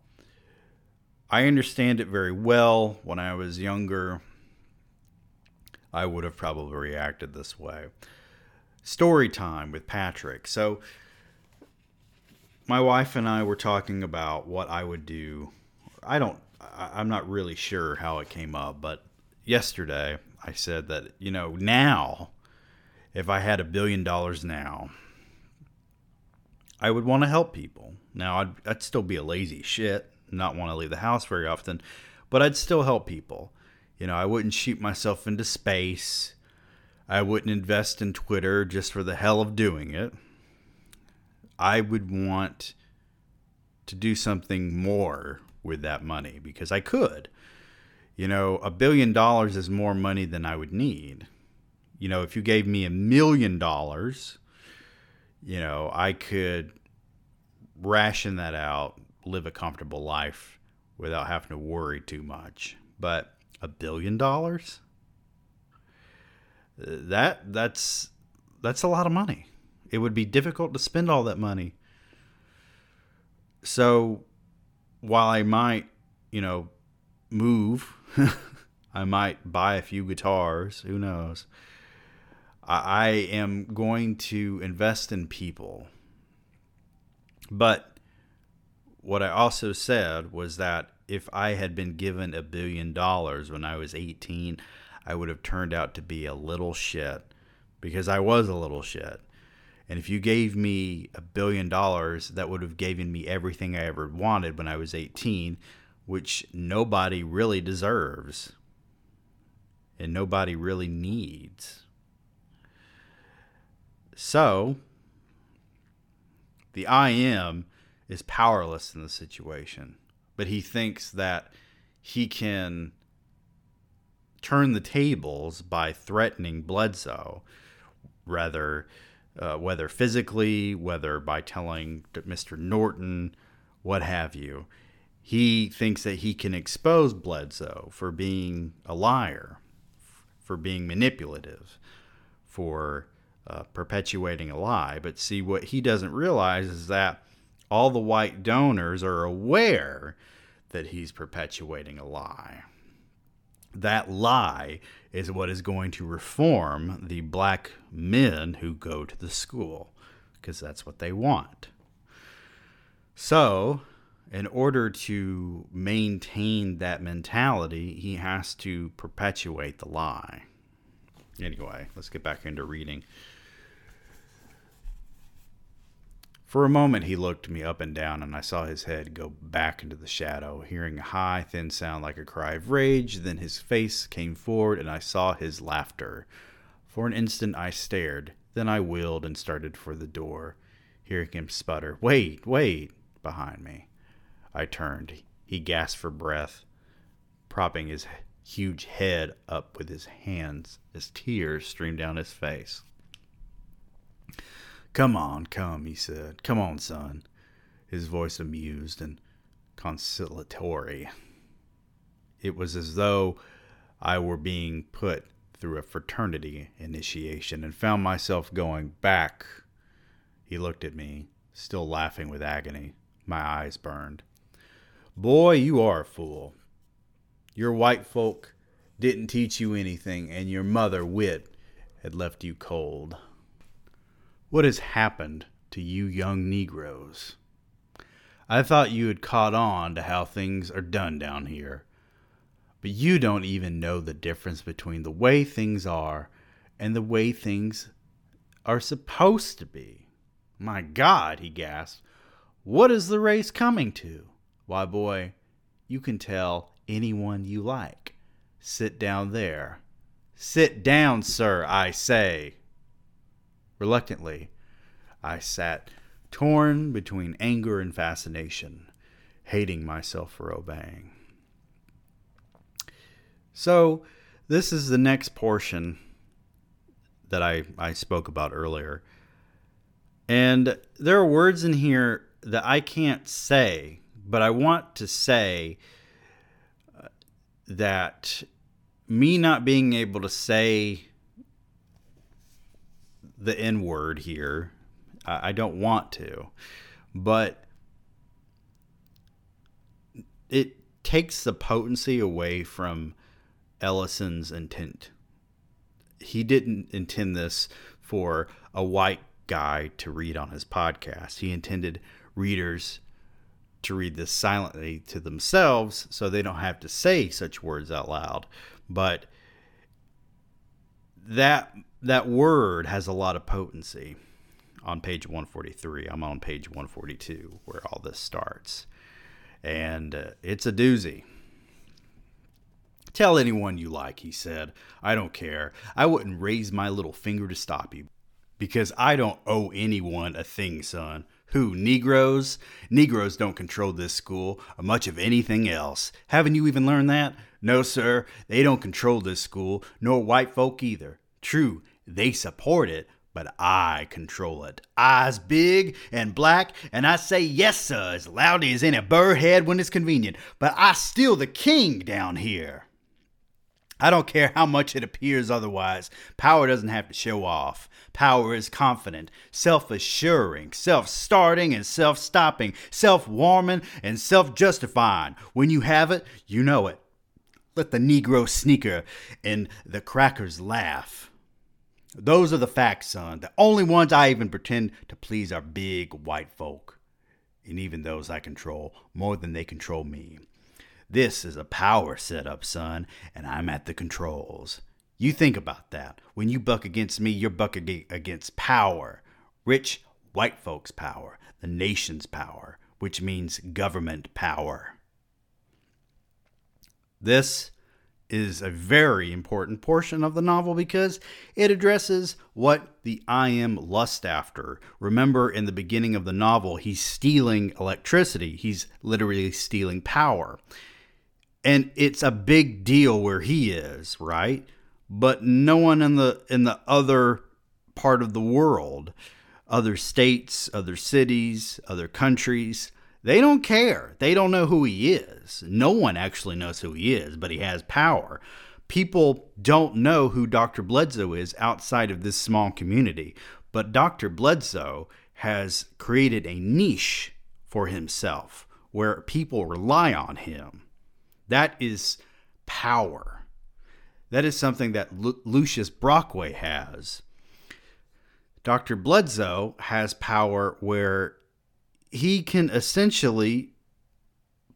I 1.31 1.47
understand 1.47 1.99
it 1.99 2.09
very 2.09 2.33
well. 2.33 2.99
When 3.05 3.19
I 3.19 3.35
was 3.35 3.59
younger, 3.59 4.21
I 5.95 6.05
would 6.05 6.25
have 6.25 6.37
probably 6.37 6.77
reacted 6.77 7.33
this 7.33 7.59
way 7.59 7.87
story 8.89 9.29
time 9.29 9.71
with 9.71 9.87
Patrick. 9.87 10.47
So, 10.47 10.81
my 12.67 12.81
wife 12.81 13.17
and 13.17 13.29
I 13.29 13.43
were 13.43 13.57
talking 13.57 14.03
about 14.03 14.47
what 14.47 14.71
I 14.71 14.83
would 14.83 15.05
do. 15.05 15.53
I 16.03 16.19
don't, 16.19 16.39
I'm 16.77 17.09
not 17.09 17.29
really 17.29 17.55
sure 17.55 17.97
how 17.97 18.19
it 18.19 18.29
came 18.29 18.55
up, 18.55 18.81
but 18.81 19.05
yesterday 19.45 20.19
I 20.45 20.53
said 20.53 20.89
that, 20.89 21.13
you 21.19 21.31
know, 21.31 21.57
now, 21.57 22.31
if 23.15 23.29
I 23.29 23.41
had 23.41 23.61
a 23.61 23.65
billion 23.65 24.05
dollars 24.05 24.45
now, 24.45 24.91
I 26.81 26.91
would 26.91 27.05
want 27.05 27.23
to 27.25 27.29
help 27.29 27.53
people. 27.53 27.95
Now, 28.15 28.41
I'd, 28.41 28.55
I'd 28.67 28.83
still 28.83 29.03
be 29.03 29.17
a 29.17 29.23
lazy 29.23 29.63
shit, 29.63 30.11
not 30.31 30.57
want 30.57 30.71
to 30.71 30.77
leave 30.77 30.91
the 30.91 30.97
house 30.97 31.27
very 31.27 31.47
often, 31.47 31.81
but 32.31 32.43
I'd 32.43 32.57
still 32.57 32.83
help 32.83 33.07
people. 33.07 33.53
You 33.99 34.07
know, 34.07 34.15
I 34.15 34.25
wouldn't 34.25 34.55
shoot 34.55 34.81
myself 34.81 35.27
into 35.27 35.45
space. 35.45 36.35
I 37.09 37.23
wouldn't 37.23 37.51
invest 37.51 38.03
in 38.03 38.13
Twitter 38.13 38.65
just 38.65 38.93
for 38.93 39.03
the 39.03 39.17
hell 39.17 39.41
of 39.41 39.57
doing 39.57 39.95
it. 39.95 40.13
I 41.59 41.81
would 41.81 42.11
want 42.11 42.75
to 43.87 43.95
do 43.95 44.15
something 44.15 44.77
more 44.77 45.41
with 45.63 45.83
that 45.83 46.05
money 46.05 46.39
because 46.43 46.71
I 46.71 46.81
could. 46.81 47.29
You 48.15 48.29
know, 48.29 48.57
a 48.57 48.71
billion 48.71 49.13
dollars 49.13 49.57
is 49.57 49.71
more 49.71 49.95
money 49.95 50.25
than 50.25 50.45
I 50.45 50.57
would 50.57 50.73
need. 50.73 51.27
You 51.99 52.09
know, 52.09 52.23
if 52.23 52.37
you 52.37 52.43
gave 52.43 52.67
me 52.67 52.85
a 52.85 52.91
million 52.91 53.59
dollars, 53.59 54.39
you 55.43 55.61
know, 55.61 55.91
I 55.93 56.13
could 56.13 56.73
ration 57.81 58.37
that 58.37 58.55
out, 58.55 59.01
live 59.25 59.47
a 59.47 59.51
comfortable 59.51 60.03
life 60.03 60.59
without 60.99 61.29
having 61.29 61.49
to 61.51 61.59
worry 61.59 62.01
too 62.01 62.23
much. 62.23 62.77
But 63.01 63.35
a 63.63 63.69
billion 63.69 64.19
dollars? 64.19 64.81
That 66.79 67.53
that's 67.53 68.11
that's 68.63 68.83
a 68.83 68.89
lot 68.89 69.07
of 69.07 69.13
money. 69.13 69.47
It 69.91 69.99
would 69.99 70.15
be 70.15 70.25
difficult 70.25 70.73
to 70.73 70.79
spend 70.79 71.11
all 71.11 71.25
that 71.25 71.39
money. 71.39 71.75
So 73.63 74.25
while 75.01 75.29
I 75.29 75.43
might, 75.43 75.87
you 76.31 76.41
know, 76.41 76.69
move, 77.31 77.95
I 78.95 79.05
might 79.05 79.51
buy 79.51 79.77
a 79.77 79.83
few 79.83 80.05
guitars, 80.05 80.81
who 80.81 80.99
knows. 80.99 81.47
I, 82.65 83.07
I 83.07 83.09
am 83.09 83.67
going 83.73 84.17
to 84.17 84.61
invest 84.63 85.11
in 85.13 85.27
people. 85.27 85.87
But 87.51 87.99
what 89.01 89.23
I 89.23 89.31
also 89.31 89.73
said 89.73 90.33
was 90.33 90.59
that 90.59 90.91
if 91.07 91.29
I 91.33 91.51
had 91.51 91.75
been 91.75 91.97
given 91.97 92.35
a 92.35 92.43
billion 92.43 92.93
dollars 92.93 93.51
when 93.51 93.65
I 93.65 93.77
was 93.77 93.95
18, 93.95 94.59
I 95.09 95.15
would 95.15 95.31
have 95.31 95.43
turned 95.43 95.73
out 95.73 95.95
to 95.95 96.03
be 96.03 96.27
a 96.27 96.35
little 96.35 96.75
shit 96.75 97.23
because 97.81 98.09
I 98.09 98.19
was 98.21 98.47
a 98.47 98.55
little 98.55 98.83
shit. 98.83 99.23
And 99.89 99.99
if 99.99 100.11
you 100.11 100.21
gave 100.21 100.55
me 100.55 101.09
a 101.15 101.23
billion 101.23 101.71
dollars, 101.71 102.29
that 102.29 102.51
would 102.51 102.61
have 102.61 102.77
given 102.77 103.11
me 103.11 103.27
everything 103.27 103.75
I 103.75 103.87
ever 103.87 104.07
wanted 104.07 104.59
when 104.59 104.69
I 104.69 104.77
was 104.77 104.95
18, 104.95 105.57
which 106.05 106.47
nobody 106.53 107.23
really 107.23 107.63
deserves 107.63 108.53
and 109.99 110.13
nobody 110.13 110.55
really 110.55 110.89
needs. 110.89 111.85
So, 114.15 114.77
the 116.75 116.87
I 116.87 117.11
am 117.11 117.65
is 118.11 118.21
powerless 118.21 118.95
in 118.95 119.03
the 119.03 119.09
situation, 119.09 119.97
but 120.37 120.49
he 120.49 120.61
thinks 120.61 121.11
that 121.11 121.51
he 122.03 122.27
can 122.27 122.93
turn 124.43 124.73
the 124.73 124.81
tables 124.81 125.63
by 125.63 125.93
threatening 125.93 126.63
Bledsoe, 126.63 127.43
rather, 128.27 128.87
uh, 129.39 129.57
whether 129.57 129.89
physically, 129.89 130.75
whether 130.75 131.21
by 131.21 131.41
telling 131.41 132.05
Mr. 132.15 132.59
Norton, 132.59 133.35
what 133.83 134.03
have 134.03 134.35
you. 134.35 134.67
He 135.21 135.69
thinks 135.69 136.03
that 136.05 136.17
he 136.17 136.35
can 136.35 136.55
expose 136.55 137.15
Bledsoe 137.15 137.91
for 137.93 138.11
being 138.11 138.73
a 138.87 138.95
liar, 138.95 139.59
for 140.41 140.57
being 140.57 140.87
manipulative, 140.87 141.79
for 142.47 143.09
uh, 143.47 143.65
perpetuating 143.75 144.51
a 144.51 144.59
lie. 144.59 144.99
But 145.03 145.19
see, 145.19 145.43
what 145.43 145.65
he 145.65 145.81
doesn't 145.81 146.13
realize 146.13 146.67
is 146.67 146.87
that 146.89 147.23
all 147.71 147.91
the 147.91 147.99
white 147.99 148.43
donors 148.43 149.03
are 149.03 149.25
aware 149.25 150.17
that 150.71 150.89
he's 150.89 151.13
perpetuating 151.13 151.99
a 151.99 152.07
lie. 152.07 152.63
That 153.75 154.11
lie 154.11 154.81
is 155.13 155.31
what 155.31 155.51
is 155.51 155.63
going 155.63 155.91
to 155.93 156.07
reform 156.07 157.05
the 157.07 157.21
black 157.21 157.73
men 157.93 158.55
who 158.55 158.75
go 158.75 159.05
to 159.05 159.17
the 159.17 159.31
school, 159.31 159.93
because 160.35 160.61
that's 160.61 160.85
what 160.85 160.99
they 160.99 161.13
want. 161.13 161.69
So, 163.15 163.83
in 164.31 164.47
order 164.47 164.91
to 164.91 165.67
maintain 165.73 166.79
that 166.79 167.03
mentality, 167.03 167.95
he 167.95 168.17
has 168.17 168.55
to 168.57 168.91
perpetuate 168.97 169.79
the 169.79 169.89
lie. 169.89 170.43
Anyway, 171.41 171.89
let's 171.97 172.09
get 172.09 172.23
back 172.23 172.45
into 172.45 172.65
reading. 172.65 173.05
For 176.49 176.65
a 176.65 176.71
moment, 176.71 177.05
he 177.05 177.15
looked 177.15 177.51
me 177.51 177.63
up 177.63 177.79
and 177.79 177.95
down, 177.95 178.23
and 178.23 178.35
I 178.35 178.41
saw 178.41 178.65
his 178.65 178.85
head 178.85 179.13
go 179.13 179.35
back 179.43 179.83
into 179.83 179.95
the 179.95 180.07
shadow, 180.07 180.63
hearing 180.63 180.99
a 180.99 181.03
high, 181.03 181.43
thin 181.47 181.69
sound 181.69 182.03
like 182.03 182.17
a 182.17 182.25
cry 182.25 182.55
of 182.55 182.71
rage. 182.71 183.17
Then 183.17 183.37
his 183.37 183.59
face 183.59 184.07
came 184.07 184.35
forward, 184.35 184.79
and 184.79 184.89
I 184.89 184.99
saw 184.99 185.35
his 185.35 185.61
laughter. 185.61 186.27
For 186.87 187.07
an 187.07 187.13
instant, 187.13 187.55
I 187.55 187.69
stared. 187.69 188.33
Then 188.55 188.67
I 188.67 188.81
wheeled 188.81 189.27
and 189.27 189.37
started 189.37 189.77
for 189.77 189.95
the 189.95 190.07
door, 190.07 190.57
hearing 191.05 191.29
him 191.33 191.51
sputter, 191.51 191.99
Wait, 192.01 192.47
wait, 192.47 192.93
behind 193.23 193.63
me. 193.63 193.89
I 194.55 194.65
turned. 194.65 195.23
He 195.45 195.61
gasped 195.61 196.01
for 196.01 196.11
breath, 196.11 196.65
propping 197.51 197.89
his 197.89 198.07
huge 198.43 198.87
head 198.87 199.35
up 199.51 199.77
with 199.77 199.91
his 199.91 200.07
hands 200.07 200.79
as 200.95 201.11
tears 201.11 201.67
streamed 201.67 201.99
down 201.99 202.17
his 202.17 202.33
face. 202.33 202.85
Come 204.93 205.17
on, 205.17 205.47
come, 205.47 205.87
he 205.87 205.95
said. 205.95 206.43
Come 206.43 206.59
on, 206.59 206.79
son. 206.79 207.23
His 207.87 208.07
voice 208.07 208.41
amused 208.41 209.01
and 209.01 209.21
conciliatory. 209.77 211.09
It 212.41 212.57
was 212.57 212.77
as 212.77 212.95
though 212.95 213.37
I 214.01 214.19
were 214.19 214.37
being 214.37 214.85
put 214.93 215.25
through 215.59 215.79
a 215.79 215.83
fraternity 215.83 216.71
initiation 216.79 217.65
and 217.65 217.75
found 217.75 218.03
myself 218.03 218.53
going 218.53 218.95
back. 219.01 219.45
He 220.45 220.59
looked 220.59 220.85
at 220.85 220.95
me, 220.95 221.29
still 221.53 221.89
laughing 221.89 222.29
with 222.29 222.43
agony. 222.43 222.93
My 223.27 223.41
eyes 223.41 223.77
burned. 223.77 224.23
Boy, 225.17 225.57
you 225.57 225.81
are 225.81 226.03
a 226.03 226.07
fool. 226.07 226.55
Your 227.55 227.73
white 227.73 228.07
folk 228.07 228.55
didn't 229.01 229.27
teach 229.27 229.59
you 229.61 229.75
anything, 229.75 230.31
and 230.31 230.49
your 230.49 230.63
mother, 230.63 231.05
wit, 231.05 231.49
had 232.03 232.15
left 232.15 232.45
you 232.45 232.55
cold. 232.55 233.17
What 234.51 234.65
has 234.65 234.79
happened 234.79 235.45
to 235.73 235.83
you 235.83 236.07
young 236.07 236.49
Negroes? 236.49 237.37
I 238.49 238.63
thought 238.63 238.91
you 238.91 239.09
had 239.09 239.21
caught 239.21 239.53
on 239.53 239.95
to 239.95 240.03
how 240.03 240.25
things 240.25 240.71
are 240.71 240.81
done 240.81 241.19
down 241.19 241.47
here. 241.47 241.85
But 242.81 242.93
you 242.93 243.19
don't 243.19 243.45
even 243.45 243.79
know 243.79 244.01
the 244.01 244.15
difference 244.15 244.63
between 244.63 245.03
the 245.03 245.11
way 245.11 245.45
things 245.45 245.87
are 245.87 246.31
and 246.79 246.97
the 246.97 247.03
way 247.03 247.31
things 247.31 247.91
are 248.65 248.81
supposed 248.81 249.59
to 249.59 249.67
be. 249.67 250.07
My 250.59 250.81
God, 250.81 251.41
he 251.41 251.51
gasped. 251.51 252.01
What 252.65 252.91
is 252.91 253.09
the 253.09 253.21
race 253.21 253.51
coming 253.51 253.93
to? 253.93 254.29
Why, 254.65 254.87
boy, 254.87 255.35
you 255.89 256.01
can 256.01 256.19
tell 256.19 256.71
anyone 256.89 257.45
you 257.45 257.61
like. 257.61 258.15
Sit 258.61 258.99
down 258.99 259.33
there. 259.33 259.81
Sit 260.35 260.83
down, 260.83 261.23
sir, 261.23 261.67
I 261.69 261.91
say. 261.91 262.55
Reluctantly, 263.79 264.51
I 265.23 265.39
sat 265.39 265.91
torn 266.31 266.93
between 266.93 267.37
anger 267.41 267.81
and 267.81 267.95
fascination, 267.95 268.91
hating 269.45 269.85
myself 269.85 270.33
for 270.33 270.53
obeying. 270.53 271.11
So, 273.53 274.03
this 274.49 274.73
is 274.73 274.89
the 274.89 274.99
next 274.99 275.35
portion 275.35 275.99
that 277.29 277.43
I, 277.43 277.65
I 277.77 277.93
spoke 277.93 278.29
about 278.29 278.53
earlier. 278.55 279.03
And 280.29 280.79
there 280.99 281.19
are 281.19 281.27
words 281.27 281.65
in 281.65 281.75
here 281.75 282.27
that 282.43 282.65
I 282.65 282.81
can't 282.81 283.29
say, 283.29 284.01
but 284.27 284.43
I 284.43 284.51
want 284.51 284.95
to 284.97 285.07
say 285.07 285.79
uh, 286.99 287.09
that 287.67 288.43
me 289.07 289.39
not 289.39 289.65
being 289.65 289.93
able 289.93 290.21
to 290.21 290.29
say 290.29 291.08
the 293.41 293.59
N 293.59 293.83
word 293.83 294.21
here. 294.21 294.73
I, 295.25 295.49
I 295.49 295.53
don't 295.53 295.81
want 295.81 296.13
to, 296.13 296.49
but 297.15 297.65
it 300.49 300.77
takes 301.03 301.45
the 301.45 301.53
potency 301.53 302.19
away 302.19 302.65
from 302.65 303.15
Ellison's 303.81 304.51
intent. 304.51 305.11
He 306.21 306.43
didn't 306.43 306.89
intend 306.91 307.37
this 307.37 307.69
for 308.01 308.49
a 308.75 308.83
white 308.83 309.21
guy 309.47 309.91
to 309.99 310.11
read 310.11 310.37
on 310.37 310.51
his 310.51 310.65
podcast. 310.65 311.39
He 311.39 311.53
intended 311.53 312.01
readers 312.35 313.01
to 313.83 313.95
read 313.95 314.17
this 314.17 314.33
silently 314.33 315.01
to 315.07 315.21
themselves 315.21 316.07
so 316.11 316.29
they 316.29 316.43
don't 316.43 316.57
have 316.57 316.81
to 316.81 316.89
say 316.89 317.29
such 317.29 317.63
words 317.63 317.91
out 317.91 318.09
loud. 318.09 318.47
But 318.91 319.27
that 321.27 321.75
that 322.03 322.29
word 322.29 322.87
has 322.87 323.07
a 323.07 323.13
lot 323.13 323.37
of 323.37 323.47
potency 323.47 324.17
on 324.85 325.01
page 325.01 325.27
143. 325.27 326.07
I'm 326.11 326.23
on 326.23 326.41
page 326.41 326.69
142 326.69 327.61
where 327.65 327.83
all 327.87 328.01
this 328.03 328.19
starts. 328.19 328.87
And 329.63 330.15
uh, 330.15 330.31
it's 330.43 330.67
a 330.67 330.73
doozy. 330.73 331.25
Tell 333.13 333.39
anyone 333.39 333.79
you 333.79 333.89
like, 333.89 334.21
he 334.21 334.31
said. 334.31 334.73
I 335.03 335.15
don't 335.15 335.33
care. 335.33 335.73
I 335.97 336.07
wouldn't 336.07 336.41
raise 336.41 336.71
my 336.71 336.89
little 336.89 337.13
finger 337.13 337.49
to 337.49 337.55
stop 337.55 337.95
you. 337.95 338.09
Because 338.59 338.93
I 338.97 339.17
don't 339.17 339.39
owe 339.47 339.71
anyone 339.75 340.37
a 340.37 340.45
thing, 340.45 340.83
son. 340.83 341.25
Who, 341.53 341.75
Negroes? 341.75 342.59
Negroes 342.91 343.37
don't 343.37 343.57
control 343.57 343.93
this 343.93 344.13
school 344.13 344.61
or 344.77 344.85
much 344.85 345.07
of 345.07 345.19
anything 345.19 345.69
else. 345.69 346.13
Haven't 346.29 346.55
you 346.55 346.67
even 346.67 346.85
learned 346.85 347.09
that? 347.11 347.35
No, 347.63 347.83
sir, 347.83 348.27
they 348.49 348.63
don't 348.63 348.83
control 348.83 349.21
this 349.21 349.41
school, 349.41 349.83
nor 350.01 350.23
white 350.23 350.55
folk 350.55 350.83
either. 350.83 351.19
True, 351.41 351.83
they 352.07 352.33
support 352.33 352.91
it, 352.91 353.09
but 353.35 353.55
I 353.59 354.07
control 354.11 354.65
it. 354.65 354.81
I's 354.97 355.39
big 355.39 355.97
and 356.11 356.35
black, 356.35 356.73
and 356.91 357.07
I 357.07 357.17
say 357.17 357.41
yes, 357.41 357.77
sir, 357.77 358.15
as 358.15 358.27
loudly 358.27 358.73
as 358.73 358.83
any 358.83 358.99
burrhead 358.99 359.65
when 359.65 359.79
it's 359.79 359.91
convenient, 359.91 360.37
but 360.59 360.75
I 360.77 360.93
still 360.93 361.37
the 361.37 361.47
king 361.47 362.01
down 362.01 362.37
here. 362.37 362.87
I 364.01 364.11
don't 364.11 364.27
care 364.27 364.53
how 364.55 364.65
much 364.65 364.95
it 364.95 365.03
appears 365.03 365.51
otherwise. 365.51 366.09
Power 366.37 366.69
doesn't 366.69 366.89
have 366.89 367.09
to 367.09 367.15
show 367.15 367.45
off. 367.45 367.89
Power 368.13 368.55
is 368.55 368.69
confident, 368.69 369.31
self 369.51 369.91
assuring, 369.91 370.73
self 370.73 371.09
starting 371.09 371.75
and 371.75 371.85
self 371.85 372.19
stopping, 372.19 372.75
self 372.91 373.27
warming 373.27 373.83
and 374.03 374.21
self 374.21 374.55
justifying. 374.55 375.35
When 375.53 375.71
you 375.71 375.81
have 375.81 376.11
it, 376.11 376.25
you 376.47 376.63
know 376.63 376.87
it. 376.87 377.01
Let 377.75 377.91
the 377.91 377.99
Negro 377.99 378.49
sneaker 378.49 379.05
and 379.43 379.69
the 379.85 380.01
crackers 380.01 380.61
laugh. 380.61 381.28
Those 382.15 382.53
are 382.53 382.59
the 382.59 382.67
facts, 382.67 383.09
son. 383.09 383.41
The 383.41 383.53
only 383.59 383.85
ones 383.85 384.13
I 384.13 384.31
even 384.31 384.49
pretend 384.49 384.93
to 385.09 385.17
please 385.17 385.53
are 385.53 385.61
big 385.61 386.15
white 386.15 386.51
folk. 386.51 386.99
And 387.65 387.79
even 387.79 388.03
those 388.03 388.31
I 388.31 388.41
control 388.41 388.95
more 389.13 389.37
than 389.37 389.53
they 389.53 389.65
control 389.65 390.05
me. 390.05 390.39
This 391.11 391.45
is 391.45 391.57
a 391.57 391.65
power 391.65 392.17
setup, 392.17 392.65
son, 392.65 393.07
and 393.35 393.47
I'm 393.47 393.69
at 393.69 393.87
the 393.87 393.95
controls. 393.95 394.81
You 395.19 395.33
think 395.33 395.57
about 395.57 395.91
that. 395.91 396.21
When 396.35 396.49
you 396.49 396.61
buck 396.61 396.85
against 396.85 397.21
me, 397.21 397.31
you're 397.31 397.51
bucking 397.51 398.05
against 398.09 398.57
power. 398.57 399.23
Rich 399.65 400.03
white 400.33 400.59
folks' 400.59 400.91
power, 400.91 401.39
the 401.61 401.67
nation's 401.67 402.27
power, 402.27 402.79
which 403.01 403.21
means 403.21 403.59
government 403.59 404.33
power. 404.35 404.95
This 407.21 407.71
is 408.31 408.61
a 408.63 408.71
very 408.71 409.33
important 409.33 409.81
portion 409.81 410.23
of 410.23 410.35
the 410.35 410.43
novel 410.43 410.75
because 410.75 411.19
it 411.57 411.71
addresses 411.71 412.37
what 412.55 412.99
the 413.03 413.23
I 413.27 413.49
am 413.51 413.77
lust 413.77 414.27
after. 414.27 414.81
Remember, 415.01 415.49
in 415.51 415.65
the 415.65 415.73
beginning 415.73 416.15
of 416.15 416.25
the 416.25 416.33
novel, 416.33 416.77
he's 416.77 417.01
stealing 417.01 417.73
electricity, 417.81 418.57
he's 418.57 418.87
literally 419.03 419.51
stealing 419.53 420.03
power. 420.03 420.59
and 421.65 421.91
it's 421.97 422.23
a 422.23 422.31
big 422.31 422.85
deal 422.85 423.21
where 423.21 423.41
he 423.41 423.73
is, 423.73 424.17
right? 424.21 424.67
But 425.11 425.43
no 425.43 425.77
one 425.77 426.03
in 426.03 426.17
the 426.17 426.43
in 426.49 426.65
the 426.65 426.81
other 426.87 427.41
part 427.95 428.23
of 428.23 428.33
the 428.33 428.41
world, 428.41 429.13
other 429.69 429.97
states, 429.97 430.71
other 430.73 430.97
cities, 430.97 431.81
other 431.89 432.09
countries, 432.09 432.93
they 433.23 433.41
don't 433.41 433.63
care. 433.63 434.15
They 434.19 434.35
don't 434.35 434.51
know 434.51 434.67
who 434.67 434.85
he 434.85 435.15
is. 435.15 435.63
No 435.67 435.91
one 435.91 436.17
actually 436.17 436.57
knows 436.57 436.81
who 436.81 436.93
he 436.93 437.15
is, 437.15 437.37
but 437.37 437.51
he 437.51 437.59
has 437.59 437.83
power. 437.83 438.41
People 438.87 439.51
don't 439.61 439.97
know 439.97 440.29
who 440.31 440.47
Dr. 440.47 440.83
Bledsoe 440.83 441.35
is 441.35 441.55
outside 441.59 442.11
of 442.11 442.23
this 442.23 442.37
small 442.37 442.71
community, 442.71 443.35
but 443.73 443.93
Dr. 443.93 444.29
Bledsoe 444.29 445.09
has 445.35 445.87
created 445.99 446.47
a 446.47 446.55
niche 446.55 447.35
for 447.67 447.87
himself 447.87 448.67
where 448.93 449.21
people 449.21 449.67
rely 449.67 450.13
on 450.15 450.37
him. 450.37 450.83
That 451.49 451.75
is 451.79 452.19
power. 452.67 453.47
That 454.31 454.45
is 454.45 454.57
something 454.57 454.93
that 454.93 455.19
Lu- 455.19 455.41
Lucius 455.45 455.91
Brockway 455.91 456.53
has. 456.53 457.23
Dr. 458.65 458.97
Bledsoe 458.97 459.75
has 459.79 460.15
power 460.15 460.77
where 460.81 461.38
he 462.11 462.43
can 462.43 462.71
essentially 462.71 463.75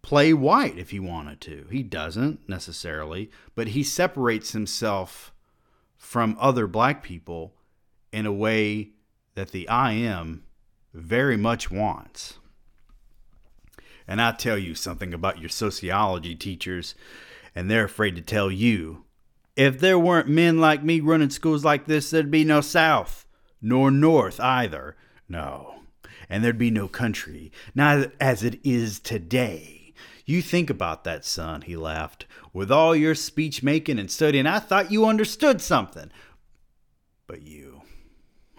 play 0.02 0.32
white 0.32 0.76
if 0.76 0.90
he 0.90 1.00
wanted 1.00 1.40
to. 1.40 1.66
He 1.70 1.82
doesn't 1.82 2.48
necessarily, 2.48 3.30
but 3.54 3.68
he 3.68 3.82
separates 3.82 4.52
himself 4.52 5.32
from 5.96 6.36
other 6.40 6.66
black 6.66 7.02
people 7.02 7.54
in 8.12 8.26
a 8.26 8.32
way 8.32 8.90
that 9.34 9.52
the 9.52 9.68
IM 9.70 10.44
very 10.92 11.36
much 11.36 11.70
wants. 11.70 12.38
And 14.06 14.20
I 14.20 14.32
tell 14.32 14.58
you 14.58 14.74
something 14.74 15.14
about 15.14 15.38
your 15.38 15.48
sociology 15.48 16.34
teachers, 16.34 16.94
and 17.54 17.70
they're 17.70 17.84
afraid 17.84 18.16
to 18.16 18.22
tell 18.22 18.50
you. 18.50 19.04
If 19.54 19.78
there 19.78 19.98
weren't 19.98 20.28
men 20.28 20.58
like 20.58 20.82
me 20.82 21.00
running 21.00 21.30
schools 21.30 21.64
like 21.64 21.86
this, 21.86 22.10
there'd 22.10 22.30
be 22.30 22.44
no 22.44 22.60
South, 22.60 23.26
nor 23.60 23.90
North 23.90 24.40
either. 24.40 24.96
No. 25.28 25.81
And 26.32 26.42
there'd 26.42 26.56
be 26.56 26.70
no 26.70 26.88
country, 26.88 27.52
not 27.74 28.10
as 28.18 28.42
it 28.42 28.58
is 28.64 28.98
today. 29.00 29.92
You 30.24 30.40
think 30.40 30.70
about 30.70 31.04
that, 31.04 31.26
son, 31.26 31.60
he 31.60 31.76
laughed. 31.76 32.24
With 32.54 32.72
all 32.72 32.96
your 32.96 33.14
speech 33.14 33.62
making 33.62 33.98
and 33.98 34.10
studying, 34.10 34.46
I 34.46 34.58
thought 34.58 34.90
you 34.90 35.04
understood 35.04 35.60
something. 35.60 36.10
But 37.26 37.42
you. 37.42 37.82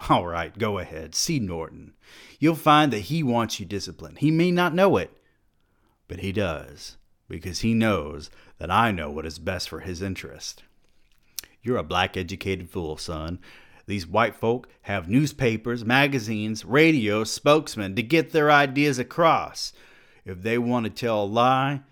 All 0.08 0.24
right, 0.24 0.56
go 0.56 0.78
ahead. 0.78 1.16
See 1.16 1.40
Norton. 1.40 1.94
You'll 2.38 2.54
find 2.54 2.92
that 2.92 3.00
he 3.00 3.24
wants 3.24 3.58
you 3.58 3.66
disciplined. 3.66 4.18
He 4.18 4.30
may 4.30 4.52
not 4.52 4.72
know 4.72 4.96
it, 4.96 5.10
but 6.06 6.20
he 6.20 6.30
does, 6.30 6.96
because 7.28 7.62
he 7.62 7.74
knows 7.74 8.30
that 8.58 8.70
I 8.70 8.92
know 8.92 9.10
what 9.10 9.26
is 9.26 9.40
best 9.40 9.68
for 9.68 9.80
his 9.80 10.00
interest. 10.00 10.62
You're 11.60 11.78
a 11.78 11.82
black 11.82 12.16
educated 12.16 12.70
fool, 12.70 12.98
son. 12.98 13.40
These 13.86 14.06
white 14.06 14.34
folk 14.34 14.68
have 14.82 15.08
newspapers, 15.08 15.84
magazines, 15.84 16.64
radio, 16.64 17.24
spokesmen 17.24 17.94
to 17.96 18.02
get 18.02 18.32
their 18.32 18.50
ideas 18.50 18.98
across. 18.98 19.72
If 20.24 20.42
they 20.42 20.58
want 20.58 20.84
to 20.84 20.90
tell 20.90 21.22
a 21.22 21.26
lie, 21.26 21.82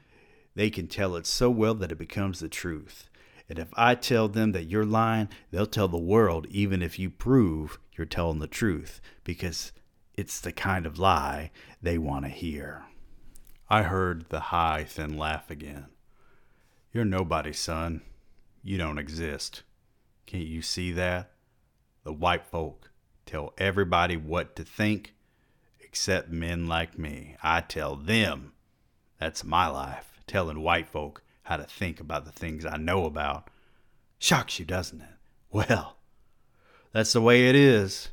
they 0.55 0.71
can 0.71 0.87
tell 0.87 1.17
it 1.17 1.27
so 1.27 1.51
well 1.51 1.75
that 1.75 1.93
it 1.93 1.99
becomes 1.99 2.41
the 2.41 2.49
truth. 2.49 3.09
And 3.49 3.59
if 3.59 3.69
I 3.75 3.95
tell 3.95 4.29
them 4.29 4.53
that 4.53 4.65
you're 4.65 4.87
lying, 4.87 5.29
they'll 5.51 5.67
tell 5.67 5.89
the 5.89 5.99
world, 5.99 6.47
even 6.51 6.83
if 6.83 6.99
you 6.99 7.11
prove 7.11 7.79
you're 7.95 8.07
telling 8.07 8.39
the 8.39 8.47
truth, 8.47 9.01
because 9.25 9.73
it's 10.15 10.41
the 10.41 10.53
kind 10.53 10.87
of 10.87 10.99
lie 10.99 11.51
they 11.83 11.99
want 11.99 12.25
to 12.25 12.31
hear. 12.31 12.85
I 13.69 13.83
heard 13.83 14.27
the 14.29 14.41
high, 14.41 14.85
thin 14.85 15.19
laugh 15.19 15.51
again. 15.51 15.87
You're 16.93 17.05
nobody, 17.05 17.53
son. 17.53 18.03
You 18.63 18.79
don't 18.79 18.99
exist. 18.99 19.63
Can't 20.27 20.47
you 20.47 20.63
see 20.63 20.93
that? 20.93 21.32
The 22.05 22.13
white 22.13 22.47
folk 22.47 22.91
tell 23.27 23.53
everybody 23.59 24.17
what 24.17 24.57
to 24.57 24.65
think 24.65 25.15
except 25.81 26.31
men 26.31 26.67
like 26.67 26.99
me. 26.99 27.37
I 27.43 27.61
tell 27.61 27.97
them. 27.97 28.53
That's 29.19 29.45
my 29.45 29.69
life, 29.69 30.21
telling 30.27 30.63
white 30.63 30.89
folk 30.89 31.23
how 31.45 31.59
to 31.59 31.65
think 31.65 32.01
about 32.01 32.25
the 32.25 32.33
things 32.33 32.65
I 32.65 32.77
know 32.77 33.05
about. 33.05 33.51
Shocks 34.19 34.59
you, 34.59 34.65
doesn't 34.65 35.01
it? 35.01 35.09
Well, 35.51 35.97
that's 36.93 37.13
the 37.13 37.21
way 37.21 37.49
it 37.49 37.55
is. 37.55 38.09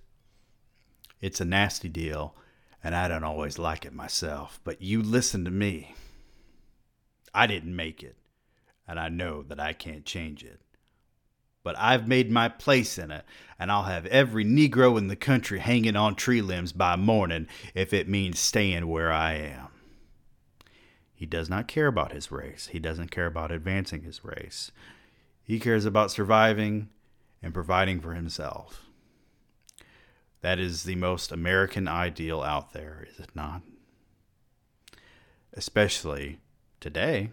It's 1.22 1.42
a 1.42 1.46
nasty 1.46 1.90
deal, 1.90 2.36
and 2.84 2.96
I 2.96 3.08
don't 3.08 3.24
always 3.24 3.58
like 3.58 3.86
it 3.86 3.94
myself, 3.94 4.60
but 4.64 4.82
you 4.82 5.02
listen 5.02 5.46
to 5.46 5.52
me. 5.52 5.96
I 7.34 7.48
didn't 7.48 7.76
make 7.76 8.04
it, 8.04 8.18
and 8.88 9.00
I 9.00 9.10
know 9.10 9.44
that 9.44 9.60
I 9.60 9.74
can't 9.74 10.06
change 10.06 10.44
it. 10.44 10.60
But 11.64 11.78
I've 11.78 12.08
made 12.08 12.32
my 12.32 12.48
place 12.48 12.98
in 12.98 13.12
it, 13.12 13.26
and 13.60 13.72
I'll 13.72 13.84
have 13.84 14.06
every 14.06 14.46
Negro 14.46 14.98
in 14.98 15.08
the 15.08 15.16
country 15.16 15.60
hanging 15.60 15.96
on 15.96 16.16
tree 16.16 16.42
limbs 16.42 16.72
by 16.72 16.96
morning 16.96 17.48
if 17.76 17.94
it 17.94 18.08
means 18.08 18.40
staying 18.40 18.88
where 18.88 19.12
I 19.12 19.34
am. 19.34 19.68
He 21.14 21.26
does 21.26 21.50
not 21.50 21.68
care 21.68 21.88
about 21.88 22.14
his 22.14 22.32
race. 22.32 22.70
He 22.72 22.80
doesn't 22.80 23.12
care 23.12 23.26
about 23.26 23.52
advancing 23.52 24.04
his 24.04 24.24
race. 24.24 24.72
He 25.44 25.60
cares 25.60 25.84
about 25.84 26.12
surviving 26.12 26.90
and 27.44 27.54
providing 27.54 28.00
for 28.00 28.14
himself. 28.14 28.86
That 30.42 30.60
is 30.60 30.84
the 30.84 30.96
most 30.96 31.34
American 31.34 31.90
ideal 31.90 32.42
out 32.42 32.72
there, 32.72 33.06
is 33.12 33.20
it 33.20 33.36
not? 33.36 33.62
Especially 35.54 36.40
today. 36.80 37.32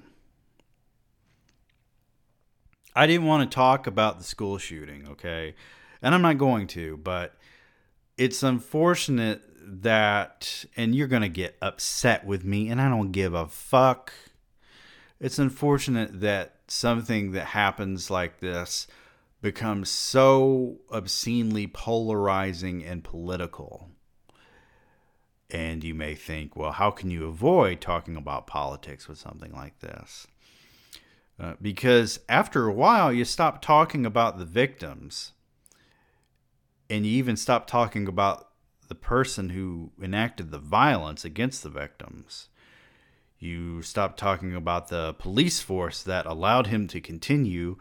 I 2.97 3.07
didn't 3.07 3.27
want 3.27 3.49
to 3.49 3.55
talk 3.55 3.87
about 3.87 4.19
the 4.19 4.25
school 4.25 4.57
shooting, 4.57 5.07
okay? 5.11 5.55
And 6.01 6.15
I'm 6.15 6.23
not 6.23 6.39
going 6.39 6.67
to, 6.69 6.97
but 6.97 7.37
it's 8.17 8.43
unfortunate 8.43 9.43
that, 9.83 10.65
and 10.79 10.95
you're 10.95 11.07
going 11.07 11.21
to 11.21 11.29
get 11.29 11.59
upset 11.61 12.25
with 12.25 12.43
me, 12.43 12.71
and 12.71 12.81
I 12.81 12.89
don't 12.89 13.13
give 13.13 13.35
a 13.35 13.47
fuck. 13.49 14.15
It's 15.21 15.39
unfortunate 15.39 16.21
that 16.21 16.55
something 16.69 17.33
that 17.33 17.47
happens 17.47 18.11
like 18.11 18.41
this 18.41 18.87
becomes 19.43 19.91
so 19.91 20.79
obscenely 20.91 21.67
polarizing 21.67 22.83
and 22.83 23.05
political. 23.05 23.91
And 25.51 25.85
you 25.85 25.95
may 25.95 26.15
think, 26.15 26.57
well, 26.57 26.73
how 26.73 26.91
can 26.91 27.11
you 27.11 27.27
avoid 27.27 27.83
talking 27.83 28.17
about 28.17 28.47
politics 28.47 29.07
with 29.07 29.19
something 29.19 29.53
like 29.53 29.81
this? 29.81 30.27
Uh, 31.39 31.55
because 31.61 32.21
after 32.29 32.67
a 32.67 32.73
while, 32.73 33.13
you 33.13 33.25
stop 33.25 33.61
talking 33.61 34.07
about 34.07 34.39
the 34.39 34.45
victims 34.45 35.33
and 36.89 37.05
you 37.05 37.13
even 37.13 37.37
stop 37.37 37.67
talking 37.67 38.09
about 38.09 38.49
the 38.89 38.95
person 38.95 39.51
who 39.51 39.91
enacted 40.01 40.51
the 40.51 40.59
violence 40.59 41.25
against 41.25 41.63
the 41.63 41.69
victims. 41.69 42.49
You 43.39 43.83
stop 43.83 44.17
talking 44.17 44.55
about 44.55 44.89
the 44.89 45.15
police 45.15 45.61
force 45.61 46.03
that 46.03 46.25
allowed 46.25 46.69
him 46.69 46.87
to 46.89 47.01
continue 47.01 47.77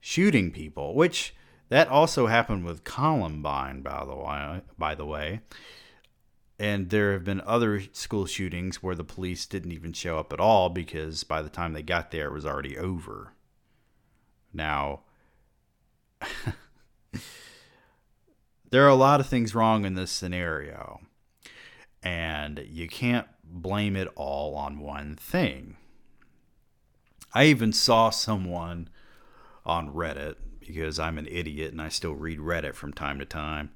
shooting 0.00 0.50
people, 0.50 0.94
which 0.94 1.34
that 1.70 1.88
also 1.88 2.26
happened 2.26 2.64
with 2.64 2.84
Columbine, 2.84 3.80
by 3.80 4.04
the 4.04 4.16
way. 4.16 4.60
By 4.76 4.94
the 4.94 5.06
way, 5.06 5.40
and 6.60 6.90
there 6.90 7.14
have 7.14 7.24
been 7.24 7.40
other 7.46 7.82
school 7.92 8.26
shootings 8.26 8.82
where 8.82 8.94
the 8.94 9.02
police 9.02 9.46
didn't 9.46 9.72
even 9.72 9.94
show 9.94 10.18
up 10.18 10.30
at 10.30 10.40
all 10.40 10.68
because 10.68 11.24
by 11.24 11.40
the 11.40 11.48
time 11.48 11.72
they 11.72 11.80
got 11.80 12.10
there, 12.10 12.26
it 12.26 12.34
was 12.34 12.44
already 12.44 12.76
over. 12.76 13.32
Now, 14.52 15.00
there 18.70 18.84
are 18.84 18.88
a 18.88 18.94
lot 18.94 19.20
of 19.20 19.26
things 19.26 19.54
wrong 19.54 19.86
in 19.86 19.94
this 19.94 20.10
scenario, 20.10 21.00
and 22.02 22.62
you 22.68 22.88
can't 22.88 23.26
blame 23.42 23.96
it 23.96 24.08
all 24.14 24.54
on 24.54 24.80
one 24.80 25.16
thing. 25.16 25.78
I 27.32 27.46
even 27.46 27.72
saw 27.72 28.10
someone 28.10 28.90
on 29.64 29.94
Reddit 29.94 30.34
because 30.60 30.98
I'm 30.98 31.16
an 31.16 31.26
idiot 31.26 31.72
and 31.72 31.80
I 31.80 31.88
still 31.88 32.14
read 32.14 32.38
Reddit 32.38 32.74
from 32.74 32.92
time 32.92 33.18
to 33.18 33.24
time 33.24 33.70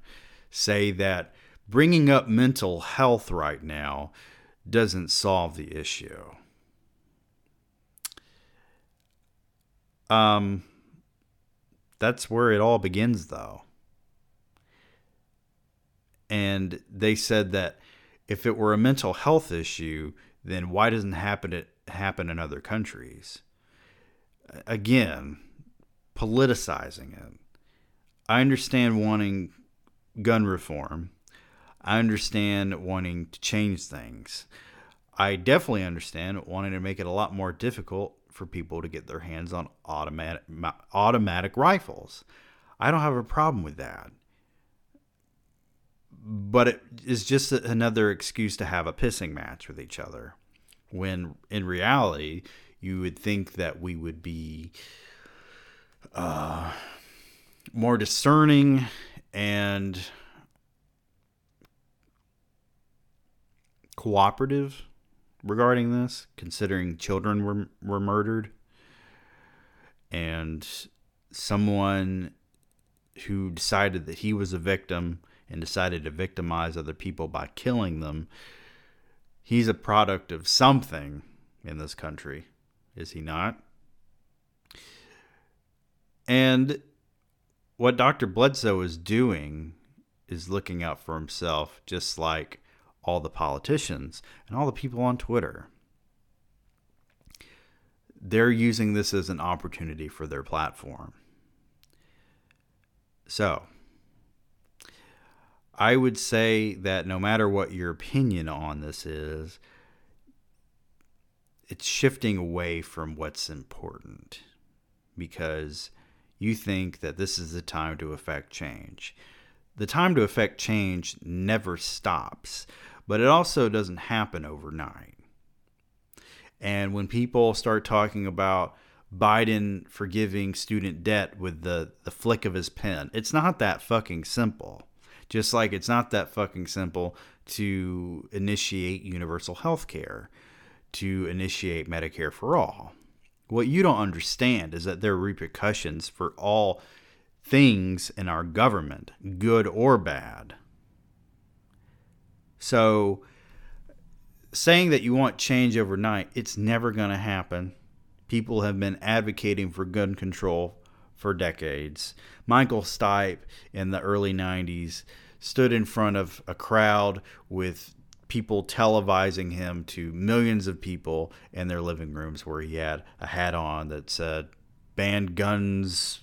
say 0.51 0.91
that 0.91 1.33
bringing 1.67 2.09
up 2.09 2.27
mental 2.27 2.81
health 2.81 3.31
right 3.31 3.63
now 3.63 4.11
doesn't 4.69 5.09
solve 5.09 5.57
the 5.57 5.75
issue. 5.75 6.31
Um 10.09 10.63
that's 11.99 12.29
where 12.29 12.51
it 12.51 12.61
all 12.61 12.77
begins 12.77 13.27
though. 13.27 13.63
And 16.29 16.81
they 16.91 17.15
said 17.15 17.51
that 17.51 17.77
if 18.27 18.45
it 18.45 18.57
were 18.57 18.73
a 18.73 18.77
mental 18.77 19.13
health 19.13 19.51
issue, 19.51 20.13
then 20.43 20.69
why 20.69 20.89
doesn't 20.89 21.13
happen 21.13 21.53
it 21.53 21.69
happen 21.87 22.29
in 22.29 22.39
other 22.39 22.59
countries? 22.59 23.39
Again, 24.67 25.37
politicizing 26.15 27.13
it. 27.13 27.39
I 28.27 28.41
understand 28.41 29.05
wanting 29.05 29.51
gun 30.21 30.45
reform. 30.45 31.11
I 31.85 31.99
understand 31.99 32.83
wanting 32.83 33.27
to 33.27 33.39
change 33.39 33.85
things. 33.85 34.47
I 35.17 35.35
definitely 35.35 35.83
understand 35.83 36.45
wanting 36.45 36.71
to 36.71 36.79
make 36.79 36.99
it 36.99 37.05
a 37.05 37.11
lot 37.11 37.33
more 37.33 37.51
difficult 37.51 38.15
for 38.31 38.47
people 38.47 38.81
to 38.81 38.87
get 38.87 39.05
their 39.07 39.19
hands 39.19 39.53
on 39.53 39.69
automatic 39.85 40.43
automatic 40.93 41.55
rifles. 41.55 42.25
I 42.79 42.89
don't 42.89 43.01
have 43.01 43.15
a 43.15 43.23
problem 43.23 43.63
with 43.63 43.77
that. 43.77 44.11
But 46.27 46.67
it 46.67 46.81
is 47.05 47.23
just 47.23 47.51
another 47.51 48.09
excuse 48.09 48.57
to 48.57 48.65
have 48.65 48.87
a 48.87 48.93
pissing 48.93 49.31
match 49.31 49.67
with 49.67 49.79
each 49.79 49.99
other. 49.99 50.33
When 50.89 51.35
in 51.51 51.65
reality, 51.65 52.41
you 52.81 52.99
would 53.01 53.17
think 53.19 53.53
that 53.53 53.79
we 53.79 53.95
would 53.95 54.23
be 54.23 54.71
uh, 56.15 56.71
more 57.73 57.97
discerning 57.97 58.85
and 59.33 59.99
cooperative 64.05 64.83
regarding 65.43 65.91
this, 65.91 66.27
considering 66.37 66.95
children 66.95 67.43
were, 67.43 67.67
were 67.81 67.99
murdered 67.99 68.51
and 70.11 70.67
someone 71.31 72.31
who 73.25 73.49
decided 73.49 74.05
that 74.05 74.19
he 74.19 74.31
was 74.31 74.53
a 74.53 74.59
victim 74.59 75.21
and 75.49 75.59
decided 75.59 76.03
to 76.03 76.11
victimize 76.11 76.77
other 76.77 76.93
people 76.93 77.27
by 77.27 77.49
killing 77.55 77.99
them. 77.99 78.27
He's 79.41 79.67
a 79.67 79.73
product 79.73 80.31
of 80.31 80.47
something 80.47 81.23
in 81.63 81.79
this 81.79 81.95
country, 81.95 82.45
is 82.95 83.09
he 83.09 83.21
not? 83.21 83.59
And 86.27 86.79
what 87.77 87.97
Dr. 87.97 88.27
Bledsoe 88.27 88.81
is 88.81 88.99
doing 88.99 89.73
is 90.27 90.47
looking 90.47 90.83
out 90.83 90.99
for 90.99 91.15
himself, 91.15 91.81
just 91.87 92.19
like 92.19 92.59
all 93.05 93.19
the 93.19 93.29
politicians 93.29 94.21
and 94.47 94.57
all 94.57 94.65
the 94.65 94.71
people 94.71 95.01
on 95.01 95.17
Twitter. 95.17 95.67
They're 98.19 98.49
using 98.49 98.93
this 98.93 99.13
as 99.13 99.29
an 99.29 99.39
opportunity 99.39 100.07
for 100.07 100.25
their 100.25 100.43
platform. 100.43 101.13
So, 103.27 103.63
I 105.77 105.95
would 105.95 106.17
say 106.17 106.73
that 106.75 107.05
no 107.05 107.19
matter 107.19 107.47
what 107.47 107.71
your 107.71 107.91
opinion 107.91 108.47
on 108.47 108.81
this 108.81 109.05
is, 109.05 109.59
it's 111.67 111.85
shifting 111.85 112.37
away 112.37 112.81
from 112.81 113.15
what's 113.15 113.49
important 113.49 114.41
because 115.17 115.89
you 116.37 116.55
think 116.55 116.99
that 116.99 117.17
this 117.17 117.37
is 117.37 117.53
the 117.53 117.61
time 117.61 117.97
to 117.97 118.13
affect 118.13 118.51
change. 118.51 119.15
The 119.77 119.85
time 119.85 120.15
to 120.15 120.21
affect 120.21 120.59
change 120.59 121.17
never 121.21 121.75
stops, 121.75 122.67
but 123.07 123.21
it 123.21 123.27
also 123.27 123.69
doesn't 123.69 123.97
happen 123.97 124.45
overnight. 124.45 125.17
And 126.59 126.93
when 126.93 127.07
people 127.07 127.53
start 127.53 127.85
talking 127.85 128.25
about 128.25 128.75
Biden 129.15 129.87
forgiving 129.87 130.53
student 130.53 131.03
debt 131.03 131.37
with 131.39 131.61
the, 131.61 131.91
the 132.03 132.11
flick 132.11 132.45
of 132.45 132.53
his 132.53 132.69
pen, 132.69 133.11
it's 133.13 133.33
not 133.33 133.59
that 133.59 133.81
fucking 133.81 134.25
simple. 134.25 134.81
Just 135.29 135.53
like 135.53 135.73
it's 135.73 135.89
not 135.89 136.11
that 136.11 136.29
fucking 136.29 136.67
simple 136.67 137.15
to 137.45 138.27
initiate 138.31 139.03
universal 139.03 139.55
health 139.55 139.87
care, 139.87 140.29
to 140.93 141.27
initiate 141.27 141.89
Medicare 141.89 142.31
for 142.31 142.55
all. 142.55 142.93
What 143.47 143.67
you 143.67 143.83
don't 143.83 143.99
understand 143.99 144.73
is 144.73 144.85
that 144.85 145.01
there 145.01 145.13
are 145.13 145.17
repercussions 145.17 146.09
for 146.09 146.33
all 146.37 146.81
things 147.43 148.09
in 148.11 148.27
our 148.27 148.43
government, 148.43 149.11
good 149.37 149.67
or 149.67 149.97
bad. 149.97 150.55
So, 152.65 153.21
saying 154.51 154.89
that 154.89 155.03
you 155.03 155.13
want 155.13 155.37
change 155.37 155.77
overnight, 155.77 156.29
it's 156.33 156.57
never 156.57 156.91
going 156.91 157.11
to 157.11 157.15
happen. 157.15 157.75
People 158.27 158.61
have 158.61 158.79
been 158.79 158.97
advocating 159.03 159.69
for 159.69 159.85
gun 159.85 160.15
control 160.15 160.75
for 161.13 161.35
decades. 161.35 162.15
Michael 162.47 162.81
Stipe 162.81 163.37
in 163.71 163.91
the 163.91 163.99
early 164.01 164.33
90s 164.33 165.03
stood 165.39 165.71
in 165.71 165.85
front 165.85 166.17
of 166.17 166.41
a 166.47 166.55
crowd 166.55 167.21
with 167.49 167.93
people 168.29 168.63
televising 168.63 169.51
him 169.51 169.83
to 169.83 170.11
millions 170.13 170.65
of 170.65 170.81
people 170.81 171.31
in 171.53 171.67
their 171.67 171.81
living 171.81 172.15
rooms 172.15 172.47
where 172.47 172.61
he 172.61 172.77
had 172.77 173.03
a 173.19 173.27
hat 173.27 173.53
on 173.53 173.89
that 173.89 174.09
said 174.09 174.47
ban 174.95 175.27
guns 175.27 176.21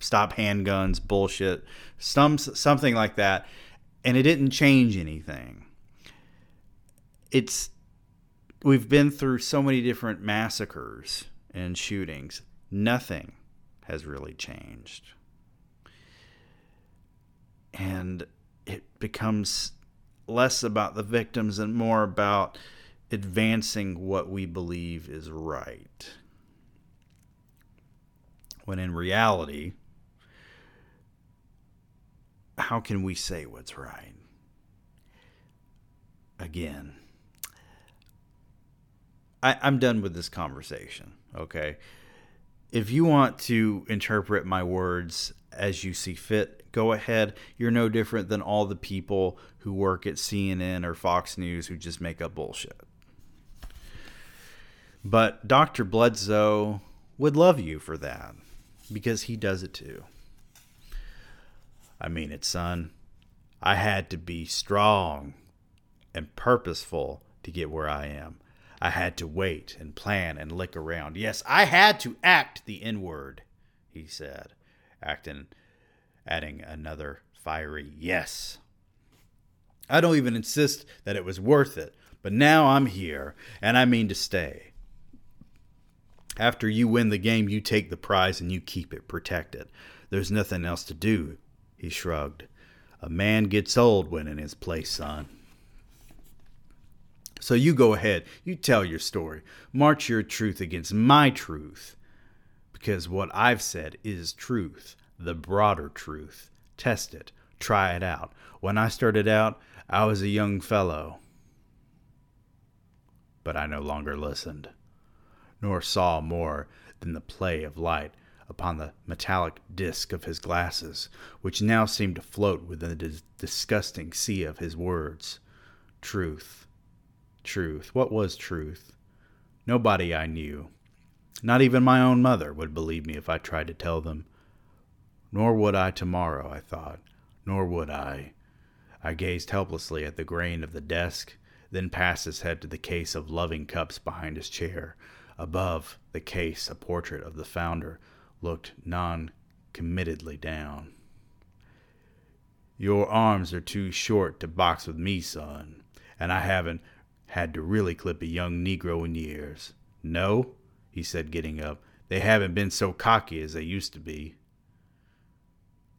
stop 0.00 0.32
handguns 0.32 1.00
bullshit 1.00 1.62
some 1.98 2.36
something 2.36 2.96
like 2.96 3.14
that 3.14 3.46
and 4.04 4.16
it 4.16 4.24
didn't 4.24 4.50
change 4.50 4.96
anything 4.96 5.64
it's 7.30 7.70
we've 8.62 8.88
been 8.88 9.10
through 9.10 9.38
so 9.38 9.62
many 9.62 9.80
different 9.80 10.20
massacres 10.20 11.26
and 11.52 11.76
shootings 11.76 12.42
nothing 12.70 13.32
has 13.84 14.04
really 14.04 14.34
changed 14.34 15.12
and 17.74 18.26
it 18.66 18.82
becomes 18.98 19.72
less 20.26 20.62
about 20.62 20.94
the 20.94 21.02
victims 21.02 21.58
and 21.58 21.74
more 21.74 22.02
about 22.02 22.58
advancing 23.10 24.06
what 24.06 24.28
we 24.28 24.44
believe 24.44 25.08
is 25.08 25.30
right. 25.30 26.10
When 28.64 28.78
in 28.78 28.94
reality, 28.94 29.72
how 32.58 32.80
can 32.80 33.02
we 33.02 33.14
say 33.14 33.46
what's 33.46 33.78
right? 33.78 34.14
Again, 36.38 36.96
I, 39.42 39.56
am 39.62 39.78
done 39.78 40.02
with 40.02 40.14
this 40.14 40.28
conversation, 40.28 41.12
okay? 41.36 41.76
If 42.72 42.90
you 42.90 43.04
want 43.04 43.38
to 43.40 43.86
interpret 43.88 44.44
my 44.44 44.62
words 44.62 45.32
as 45.52 45.84
you 45.84 45.94
see 45.94 46.14
fit, 46.14 46.70
go 46.72 46.92
ahead. 46.92 47.34
You're 47.56 47.70
no 47.70 47.88
different 47.88 48.28
than 48.28 48.42
all 48.42 48.66
the 48.66 48.76
people 48.76 49.38
who 49.58 49.72
work 49.72 50.06
at 50.06 50.14
CNN 50.14 50.84
or 50.84 50.94
Fox 50.94 51.38
News 51.38 51.66
who 51.66 51.76
just 51.76 52.00
make 52.00 52.20
up 52.20 52.34
bullshit. 52.34 52.80
But 55.04 55.46
Dr. 55.46 55.84
Bledsoe 55.84 56.80
would 57.16 57.36
love 57.36 57.60
you 57.60 57.78
for 57.78 57.96
that 57.98 58.34
because 58.92 59.22
he 59.22 59.36
does 59.36 59.62
it 59.62 59.72
too. 59.72 60.04
I 62.00 62.08
mean 62.08 62.30
it, 62.30 62.44
son. 62.44 62.92
I 63.62 63.74
had 63.74 64.10
to 64.10 64.16
be 64.16 64.44
strong 64.44 65.34
and 66.14 66.34
purposeful 66.36 67.22
to 67.42 67.50
get 67.50 67.70
where 67.70 67.88
I 67.88 68.06
am. 68.06 68.38
I 68.80 68.90
had 68.90 69.16
to 69.18 69.26
wait 69.26 69.76
and 69.80 69.94
plan 69.94 70.38
and 70.38 70.52
lick 70.52 70.76
around. 70.76 71.16
Yes, 71.16 71.42
I 71.46 71.64
had 71.64 71.98
to 72.00 72.16
act 72.22 72.64
the 72.64 72.82
N 72.82 73.02
word, 73.02 73.42
he 73.90 74.06
said, 74.06 74.54
acting 75.02 75.46
adding 76.26 76.60
another 76.60 77.22
fiery 77.32 77.92
yes. 77.98 78.58
I 79.88 80.00
don't 80.00 80.16
even 80.16 80.36
insist 80.36 80.84
that 81.04 81.16
it 81.16 81.24
was 81.24 81.40
worth 81.40 81.78
it, 81.78 81.94
but 82.22 82.32
now 82.32 82.66
I'm 82.66 82.86
here, 82.86 83.34
and 83.62 83.78
I 83.78 83.86
mean 83.86 84.08
to 84.08 84.14
stay. 84.14 84.72
After 86.36 86.68
you 86.68 86.86
win 86.86 87.08
the 87.08 87.18
game, 87.18 87.48
you 87.48 87.60
take 87.60 87.88
the 87.90 87.96
prize 87.96 88.40
and 88.40 88.52
you 88.52 88.60
keep 88.60 88.92
it 88.92 89.08
protected. 89.08 89.68
There's 90.10 90.30
nothing 90.30 90.64
else 90.64 90.84
to 90.84 90.94
do, 90.94 91.38
he 91.76 91.88
shrugged. 91.88 92.44
A 93.00 93.08
man 93.08 93.44
gets 93.44 93.76
old 93.76 94.10
when 94.10 94.28
in 94.28 94.38
his 94.38 94.54
place, 94.54 94.90
son. 94.90 95.28
So 97.40 97.54
you 97.54 97.74
go 97.74 97.94
ahead, 97.94 98.24
you 98.44 98.56
tell 98.56 98.84
your 98.84 98.98
story, 98.98 99.42
march 99.72 100.08
your 100.08 100.22
truth 100.22 100.60
against 100.60 100.92
my 100.92 101.30
truth, 101.30 101.96
because 102.72 103.08
what 103.08 103.30
I've 103.32 103.62
said 103.62 103.96
is 104.02 104.32
truth 104.32 104.96
the 105.18 105.34
broader 105.34 105.88
truth. 105.88 106.50
Test 106.76 107.12
it. 107.12 107.32
Try 107.58 107.94
it 107.94 108.02
out. 108.02 108.32
When 108.60 108.78
I 108.78 108.88
started 108.88 109.26
out, 109.26 109.60
I 109.90 110.04
was 110.04 110.22
a 110.22 110.28
young 110.28 110.60
fellow. 110.60 111.18
But 113.42 113.56
I 113.56 113.66
no 113.66 113.80
longer 113.80 114.16
listened, 114.16 114.68
nor 115.60 115.80
saw 115.80 116.20
more 116.20 116.68
than 117.00 117.14
the 117.14 117.20
play 117.20 117.64
of 117.64 117.76
light 117.76 118.12
upon 118.48 118.76
the 118.76 118.92
metallic 119.06 119.60
disk 119.74 120.12
of 120.12 120.24
his 120.24 120.38
glasses, 120.38 121.08
which 121.40 121.60
now 121.60 121.84
seemed 121.84 122.16
to 122.16 122.22
float 122.22 122.64
within 122.64 122.90
the 122.90 122.94
dis- 122.94 123.22
disgusting 123.38 124.12
sea 124.12 124.44
of 124.44 124.58
his 124.58 124.76
words. 124.76 125.40
Truth. 126.00 126.67
Truth. 127.48 127.94
What 127.94 128.12
was 128.12 128.36
truth? 128.36 128.92
Nobody 129.66 130.14
I 130.14 130.26
knew, 130.26 130.68
not 131.42 131.62
even 131.62 131.82
my 131.82 131.98
own 131.98 132.20
mother, 132.20 132.52
would 132.52 132.74
believe 132.74 133.06
me 133.06 133.14
if 133.14 133.30
I 133.30 133.38
tried 133.38 133.68
to 133.68 133.74
tell 133.74 134.02
them. 134.02 134.26
Nor 135.32 135.54
would 135.54 135.74
I 135.74 135.90
tomorrow, 135.90 136.50
I 136.50 136.60
thought, 136.60 137.00
nor 137.46 137.64
would 137.64 137.88
I. 137.88 138.34
I 139.02 139.14
gazed 139.14 139.48
helplessly 139.48 140.04
at 140.04 140.16
the 140.16 140.24
grain 140.24 140.62
of 140.62 140.74
the 140.74 140.82
desk, 140.82 141.38
then 141.70 141.88
past 141.88 142.26
his 142.26 142.42
head 142.42 142.60
to 142.60 142.68
the 142.68 142.76
case 142.76 143.14
of 143.14 143.30
loving 143.30 143.64
cups 143.64 143.98
behind 143.98 144.36
his 144.36 144.50
chair. 144.50 144.94
Above 145.38 145.98
the 146.12 146.20
case, 146.20 146.68
a 146.68 146.74
portrait 146.74 147.24
of 147.24 147.36
the 147.36 147.46
founder 147.46 147.98
looked 148.42 148.74
non 148.84 149.30
committedly 149.72 150.38
down. 150.38 150.92
Your 152.76 153.08
arms 153.08 153.54
are 153.54 153.62
too 153.62 153.90
short 153.90 154.38
to 154.40 154.46
box 154.46 154.86
with 154.86 154.96
me, 154.96 155.22
son, 155.22 155.82
and 156.20 156.30
I 156.30 156.40
haven't 156.40 156.82
had 157.28 157.54
to 157.54 157.62
really 157.62 157.94
clip 157.94 158.22
a 158.22 158.26
young 158.26 158.64
Negro 158.64 159.04
in 159.04 159.14
years. 159.14 159.74
No? 160.02 160.54
he 160.90 161.02
said, 161.02 161.30
getting 161.30 161.60
up. 161.60 161.82
They 162.08 162.20
haven't 162.20 162.54
been 162.54 162.70
so 162.70 162.92
cocky 162.92 163.40
as 163.42 163.52
they 163.52 163.62
used 163.62 163.92
to 163.92 164.00
be. 164.00 164.34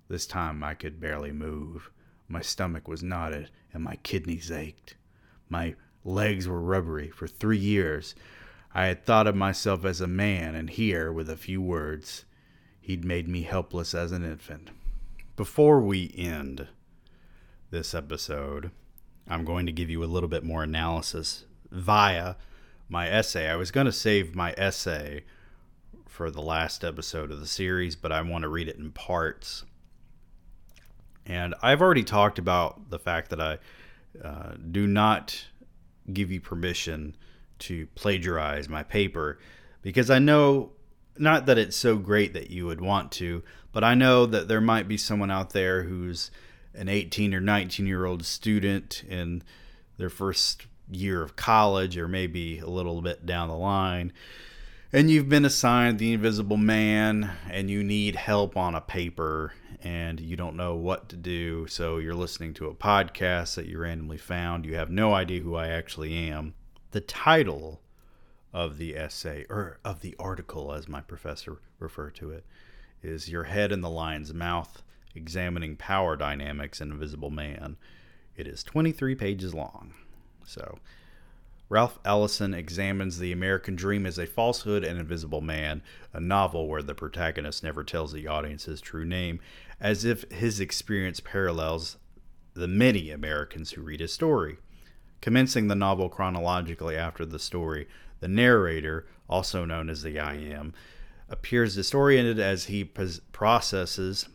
This 0.10 0.26
time 0.26 0.64
I 0.64 0.74
could 0.74 1.00
barely 1.00 1.32
move. 1.32 1.92
My 2.28 2.42
stomach 2.42 2.88
was 2.88 3.04
knotted 3.04 3.50
and 3.74 3.84
my 3.84 3.96
kidneys 3.98 4.52
ached. 4.52 4.96
My 5.48 5.76
legs 6.04 6.48
were 6.48 6.60
rubbery. 6.60 7.10
For 7.10 7.28
three 7.28 7.58
years, 7.58 8.16
I 8.74 8.86
had 8.86 9.06
thought 9.06 9.28
of 9.28 9.36
myself 9.36 9.86
as 9.86 10.02
a 10.02 10.08
man, 10.08 10.56
and 10.56 10.70
here, 10.70 11.12
with 11.12 11.30
a 11.30 11.38
few 11.38 11.62
words, 11.62 12.26
he'd 12.82 13.04
made 13.06 13.28
me 13.28 13.44
helpless 13.44 13.94
as 13.94 14.12
an 14.12 14.24
infant. 14.24 14.70
Before 15.36 15.80
we 15.80 16.14
end 16.16 16.68
this 17.72 17.94
episode, 17.94 18.72
I'm 19.30 19.46
going 19.46 19.68
to 19.68 19.72
give 19.72 19.90
you 19.90 20.04
a 20.04 20.06
little 20.06 20.30
bit 20.30 20.44
more 20.44 20.64
analysis 20.64 21.46
via 21.72 22.36
my 22.90 23.08
essay. 23.08 23.48
I 23.48 23.56
was 23.56 23.72
going 23.72 23.86
to 23.86 23.92
save 23.92 24.36
my 24.36 24.54
essay 24.58 25.24
for 26.08 26.32
the 26.32 26.42
last 26.42 26.84
episode 26.84 27.32
of 27.32 27.40
the 27.40 27.48
series, 27.48 27.96
but 27.96 28.12
I 28.12 28.22
want 28.22 28.42
to 28.42 28.50
read 28.50 28.68
it 28.68 28.78
in 28.78 28.92
parts. 28.92 29.64
And 31.26 31.54
I've 31.62 31.82
already 31.82 32.04
talked 32.04 32.40
about 32.40 32.90
the 32.90 32.98
fact 32.98 33.30
that 33.30 33.40
I 33.40 33.60
uh, 34.24 34.54
do 34.72 34.88
not 34.88 35.46
give 36.12 36.32
you 36.32 36.42
permission 36.42 37.16
to 37.60 37.86
plagiarize 37.94 38.68
my 38.68 38.82
paper 38.82 39.38
because 39.82 40.10
I 40.10 40.18
know 40.18 40.72
not 41.18 41.46
that 41.46 41.58
it's 41.58 41.76
so 41.76 41.98
great 41.98 42.34
that 42.34 42.50
you 42.50 42.66
would 42.66 42.82
want 42.82 43.12
to, 43.14 43.44
but 43.72 43.84
I 43.84 43.94
know 43.94 44.26
that 44.26 44.48
there 44.48 44.62
might 44.62 44.88
be 44.88 44.98
someone 44.98 45.30
out 45.30 45.52
there 45.52 45.84
who's 45.84 46.32
an 46.80 46.88
18 46.88 47.34
or 47.34 47.42
19 47.42 47.86
year 47.86 48.06
old 48.06 48.26
student 48.26 49.04
in 49.08 49.44
their 49.98 50.10
first 50.10 50.66
year 50.90 51.22
of 51.22 51.36
college 51.36 51.98
or 51.98 52.08
maybe 52.08 52.60
a 52.60 52.68
little 52.68 53.02
bit 53.02 53.26
down 53.26 53.50
the 53.50 53.56
line. 53.56 54.14
And 54.92 55.12
you've 55.12 55.30
been 55.30 55.46
assigned 55.46 56.00
the 56.00 56.14
invisible 56.14 56.58
man 56.58 57.32
and 57.52 57.70
you 57.70 57.84
need 57.84 58.16
help 58.16 58.58
on 58.58 58.74
a 58.74 58.82
paper 58.82 59.54
and 59.84 60.20
you 60.20 60.36
don't 60.36 60.56
know 60.56 60.76
what 60.76 61.10
to 61.10 61.16
do. 61.16 61.68
So 61.68 61.98
you're 61.98 62.16
listening 62.16 62.54
to 62.56 62.68
a 62.68 62.74
podcast 62.74 63.56
that 63.56 63.68
you 63.68 63.78
randomly 63.78 64.18
found. 64.18 64.66
You 64.66 64.76
have 64.76 64.90
no 64.90 65.14
idea 65.14 65.42
who 65.42 65.56
i 65.56 65.68
actually 65.68 66.14
am. 66.16 66.56
The 66.92 67.02
title 67.02 67.82
of 68.52 68.78
the 68.78 68.96
essay 68.98 69.46
or 69.50 69.80
of 69.84 70.02
the 70.02 70.16
article 70.18 70.74
as 70.74 70.88
my 70.88 71.02
professor 71.02 71.60
referred 71.78 72.16
to 72.16 72.32
it 72.32 72.46
is 73.04 73.30
your 73.30 73.44
head 73.44 73.72
in 73.72 73.82
the 73.82 73.90
lion's 73.90 74.34
mouth 74.34 74.82
examining 75.16 75.76
power 75.76 76.16
dynamics 76.16 76.82
in 76.82 76.92
invisible 76.92 77.30
man 77.30 77.78
it 78.36 78.48
is 78.48 78.64
23 78.64 79.16
pages 79.16 79.54
long 79.54 79.94
so 80.46 80.80
Ralph 81.70 82.00
Ellison 82.04 82.56
examines 82.56 83.20
the 83.20 83.32
American 83.32 83.76
dream 83.76 84.08
as 84.08 84.18
a 84.18 84.26
falsehood 84.26 84.84
and 84.84 85.00
invisible 85.00 85.40
man, 85.42 85.84
a 86.12 86.20
novel 86.20 86.68
where 86.68 86.82
the 86.82 86.96
protagonist 86.96 87.64
never 87.64 87.84
tells 87.84 88.12
the 88.12 88.26
audience 88.26 88.66
his 88.66 88.82
true 88.82 89.06
name, 89.06 89.40
as 89.80 90.04
if 90.04 90.24
his 90.32 90.60
experience 90.60 91.20
parallels 91.20 91.98
the 92.56 92.68
many 92.68 93.12
Americans 93.12 93.72
who 93.72 93.84
read 93.84 94.00
his 94.00 94.12
story. 94.12 94.58
Commencing 95.22 95.68
the 95.68 95.76
novel 95.76 96.10
chronologically 96.10 96.98
after 96.98 97.24
the 97.24 97.38
story, 97.38 97.88
the 98.20 98.28
narrator, 98.28 99.06
also 99.30 99.64
known 99.64 99.90
as 99.90 100.02
the 100.02 100.20
I 100.20 100.34
Am, 100.36 100.74
appears 101.30 101.76
disoriented 101.76 102.40
as 102.40 102.66
he 102.66 102.84
processes 102.84 104.28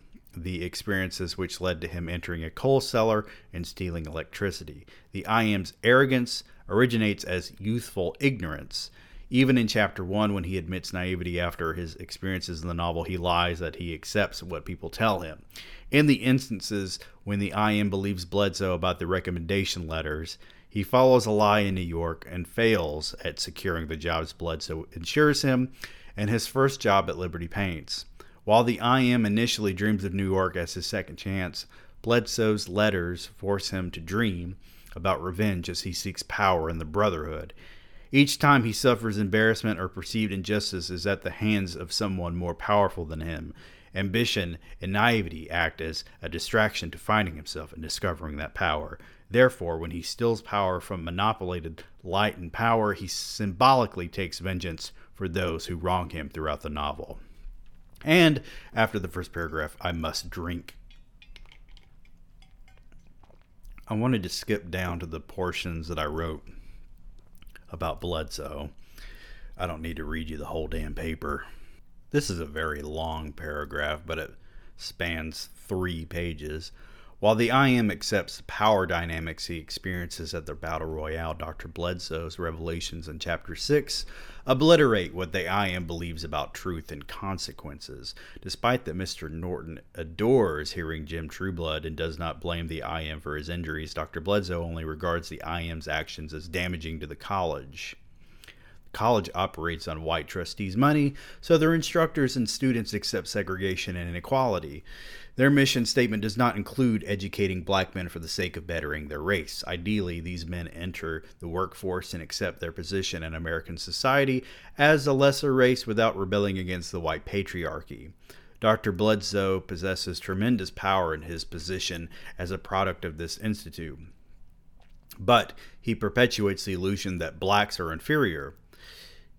the 0.42 0.64
experiences 0.64 1.38
which 1.38 1.60
led 1.60 1.80
to 1.80 1.88
him 1.88 2.08
entering 2.08 2.42
a 2.44 2.50
coal 2.50 2.80
cellar 2.80 3.26
and 3.52 3.66
stealing 3.66 4.06
electricity. 4.06 4.86
The 5.12 5.26
I 5.26 5.44
Am's 5.44 5.72
arrogance, 5.82 6.44
originates 6.68 7.24
as 7.24 7.52
youthful 7.58 8.16
ignorance. 8.20 8.90
Even 9.30 9.58
in 9.58 9.66
chapter 9.66 10.04
one, 10.04 10.34
when 10.34 10.44
he 10.44 10.58
admits 10.58 10.92
naivety 10.92 11.40
after 11.40 11.74
his 11.74 11.96
experiences 11.96 12.62
in 12.62 12.68
the 12.68 12.74
novel, 12.74 13.04
he 13.04 13.16
lies 13.16 13.58
that 13.58 13.76
he 13.76 13.94
accepts 13.94 14.42
what 14.42 14.64
people 14.64 14.90
tell 14.90 15.20
him. 15.20 15.42
In 15.90 16.06
the 16.06 16.22
instances 16.22 16.98
when 17.24 17.38
the 17.38 17.52
IM 17.56 17.90
believes 17.90 18.24
Bledsoe 18.24 18.74
about 18.74 18.98
the 18.98 19.06
recommendation 19.06 19.86
letters, 19.86 20.38
he 20.68 20.82
follows 20.82 21.26
a 21.26 21.30
lie 21.30 21.60
in 21.60 21.74
New 21.74 21.80
York 21.80 22.26
and 22.30 22.46
fails 22.46 23.14
at 23.24 23.38
securing 23.38 23.86
the 23.86 23.96
jobs 23.96 24.32
Bledsoe 24.32 24.86
ensures 24.92 25.42
him 25.42 25.72
and 26.16 26.28
his 26.30 26.46
first 26.46 26.80
job 26.80 27.08
at 27.08 27.18
Liberty 27.18 27.48
Paints. 27.48 28.06
While 28.44 28.64
the 28.64 28.78
IM 28.78 29.24
initially 29.24 29.72
dreams 29.72 30.04
of 30.04 30.12
New 30.12 30.30
York 30.30 30.54
as 30.54 30.74
his 30.74 30.86
second 30.86 31.16
chance, 31.16 31.66
Bledsoe's 32.02 32.68
letters 32.68 33.26
force 33.26 33.70
him 33.70 33.90
to 33.92 34.00
dream 34.00 34.56
about 34.94 35.22
revenge 35.22 35.70
as 35.70 35.82
he 35.82 35.92
seeks 35.92 36.22
power 36.22 36.68
in 36.68 36.78
the 36.78 36.84
Brotherhood. 36.84 37.54
Each 38.12 38.38
time 38.38 38.64
he 38.64 38.72
suffers 38.72 39.16
embarrassment 39.16 39.80
or 39.80 39.88
perceived 39.88 40.30
injustice 40.30 40.90
is 40.90 41.06
at 41.06 41.22
the 41.22 41.30
hands 41.30 41.74
of 41.74 41.92
someone 41.92 42.36
more 42.36 42.54
powerful 42.54 43.06
than 43.06 43.22
him. 43.22 43.54
Ambition 43.94 44.58
and 44.80 44.92
naivety 44.92 45.50
act 45.50 45.80
as 45.80 46.04
a 46.20 46.28
distraction 46.28 46.90
to 46.90 46.98
finding 46.98 47.36
himself 47.36 47.72
and 47.72 47.82
discovering 47.82 48.36
that 48.36 48.54
power. 48.54 48.98
Therefore, 49.30 49.78
when 49.78 49.90
he 49.90 50.02
steals 50.02 50.42
power 50.42 50.80
from 50.80 51.02
monopolated 51.02 51.82
light 52.02 52.36
and 52.36 52.52
power, 52.52 52.92
he 52.92 53.06
symbolically 53.06 54.06
takes 54.06 54.38
vengeance 54.38 54.92
for 55.14 55.28
those 55.28 55.66
who 55.66 55.76
wrong 55.76 56.10
him 56.10 56.28
throughout 56.28 56.60
the 56.60 56.68
novel. 56.68 57.18
And 58.04 58.42
after 58.74 58.98
the 58.98 59.08
first 59.08 59.32
paragraph, 59.32 59.76
I 59.80 59.92
must 59.92 60.30
drink 60.30 60.76
I 63.86 63.92
wanted 63.92 64.22
to 64.22 64.30
skip 64.30 64.70
down 64.70 64.98
to 65.00 65.06
the 65.06 65.20
portions 65.20 65.88
that 65.88 65.98
I 65.98 66.06
wrote 66.06 66.42
about 67.70 68.00
Bledsoe. 68.00 68.70
I 69.58 69.66
don't 69.66 69.82
need 69.82 69.96
to 69.96 70.04
read 70.04 70.30
you 70.30 70.38
the 70.38 70.46
whole 70.46 70.68
damn 70.68 70.94
paper. 70.94 71.44
This 72.10 72.30
is 72.30 72.40
a 72.40 72.46
very 72.46 72.80
long 72.80 73.32
paragraph, 73.32 74.00
but 74.06 74.18
it 74.18 74.34
spans 74.78 75.50
three 75.68 76.06
pages. 76.06 76.72
While 77.24 77.36
the 77.36 77.52
I 77.52 77.68
Am 77.68 77.90
accepts 77.90 78.36
the 78.36 78.42
power 78.42 78.84
dynamics 78.84 79.46
he 79.46 79.56
experiences 79.56 80.34
at 80.34 80.44
the 80.44 80.52
Battle 80.52 80.88
Royale, 80.88 81.32
Dr. 81.32 81.68
Bledsoe's 81.68 82.38
revelations 82.38 83.08
in 83.08 83.18
Chapter 83.18 83.56
6 83.56 84.04
obliterate 84.44 85.14
what 85.14 85.32
the 85.32 85.48
I 85.48 85.68
Am 85.68 85.86
believes 85.86 86.22
about 86.22 86.52
truth 86.52 86.92
and 86.92 87.06
consequences. 87.06 88.14
Despite 88.42 88.84
that 88.84 88.98
Mr. 88.98 89.30
Norton 89.30 89.80
adores 89.94 90.72
hearing 90.72 91.06
Jim 91.06 91.30
Trueblood 91.30 91.86
and 91.86 91.96
does 91.96 92.18
not 92.18 92.42
blame 92.42 92.68
the 92.68 92.82
I 92.82 93.00
Am 93.00 93.22
for 93.22 93.38
his 93.38 93.48
injuries, 93.48 93.94
Dr. 93.94 94.20
Bledsoe 94.20 94.62
only 94.62 94.84
regards 94.84 95.30
the 95.30 95.42
I 95.42 95.62
Am's 95.62 95.88
actions 95.88 96.34
as 96.34 96.46
damaging 96.46 97.00
to 97.00 97.06
the 97.06 97.16
college 97.16 97.96
The 98.44 98.98
college 98.98 99.30
operates 99.34 99.88
on 99.88 100.02
white 100.02 100.28
trustees' 100.28 100.76
money, 100.76 101.14
so 101.40 101.56
their 101.56 101.74
instructors 101.74 102.36
and 102.36 102.50
students 102.50 102.92
accept 102.92 103.28
segregation 103.28 103.96
and 103.96 104.10
inequality. 104.10 104.84
Their 105.36 105.50
mission 105.50 105.84
statement 105.84 106.22
does 106.22 106.36
not 106.36 106.56
include 106.56 107.02
educating 107.06 107.62
black 107.62 107.94
men 107.94 108.08
for 108.08 108.20
the 108.20 108.28
sake 108.28 108.56
of 108.56 108.68
bettering 108.68 109.08
their 109.08 109.20
race. 109.20 109.64
Ideally, 109.66 110.20
these 110.20 110.46
men 110.46 110.68
enter 110.68 111.24
the 111.40 111.48
workforce 111.48 112.14
and 112.14 112.22
accept 112.22 112.60
their 112.60 112.70
position 112.70 113.24
in 113.24 113.34
American 113.34 113.76
society 113.76 114.44
as 114.78 115.06
a 115.06 115.12
lesser 115.12 115.52
race 115.52 115.88
without 115.88 116.16
rebelling 116.16 116.56
against 116.56 116.92
the 116.92 117.00
white 117.00 117.24
patriarchy. 117.24 118.12
Dr. 118.60 118.92
Bledsoe 118.92 119.58
possesses 119.58 120.20
tremendous 120.20 120.70
power 120.70 121.12
in 121.12 121.22
his 121.22 121.44
position 121.44 122.08
as 122.38 122.52
a 122.52 122.58
product 122.58 123.04
of 123.04 123.18
this 123.18 123.36
institute. 123.36 123.98
But 125.18 125.52
he 125.80 125.96
perpetuates 125.96 126.64
the 126.64 126.74
illusion 126.74 127.18
that 127.18 127.40
blacks 127.40 127.80
are 127.80 127.92
inferior. 127.92 128.54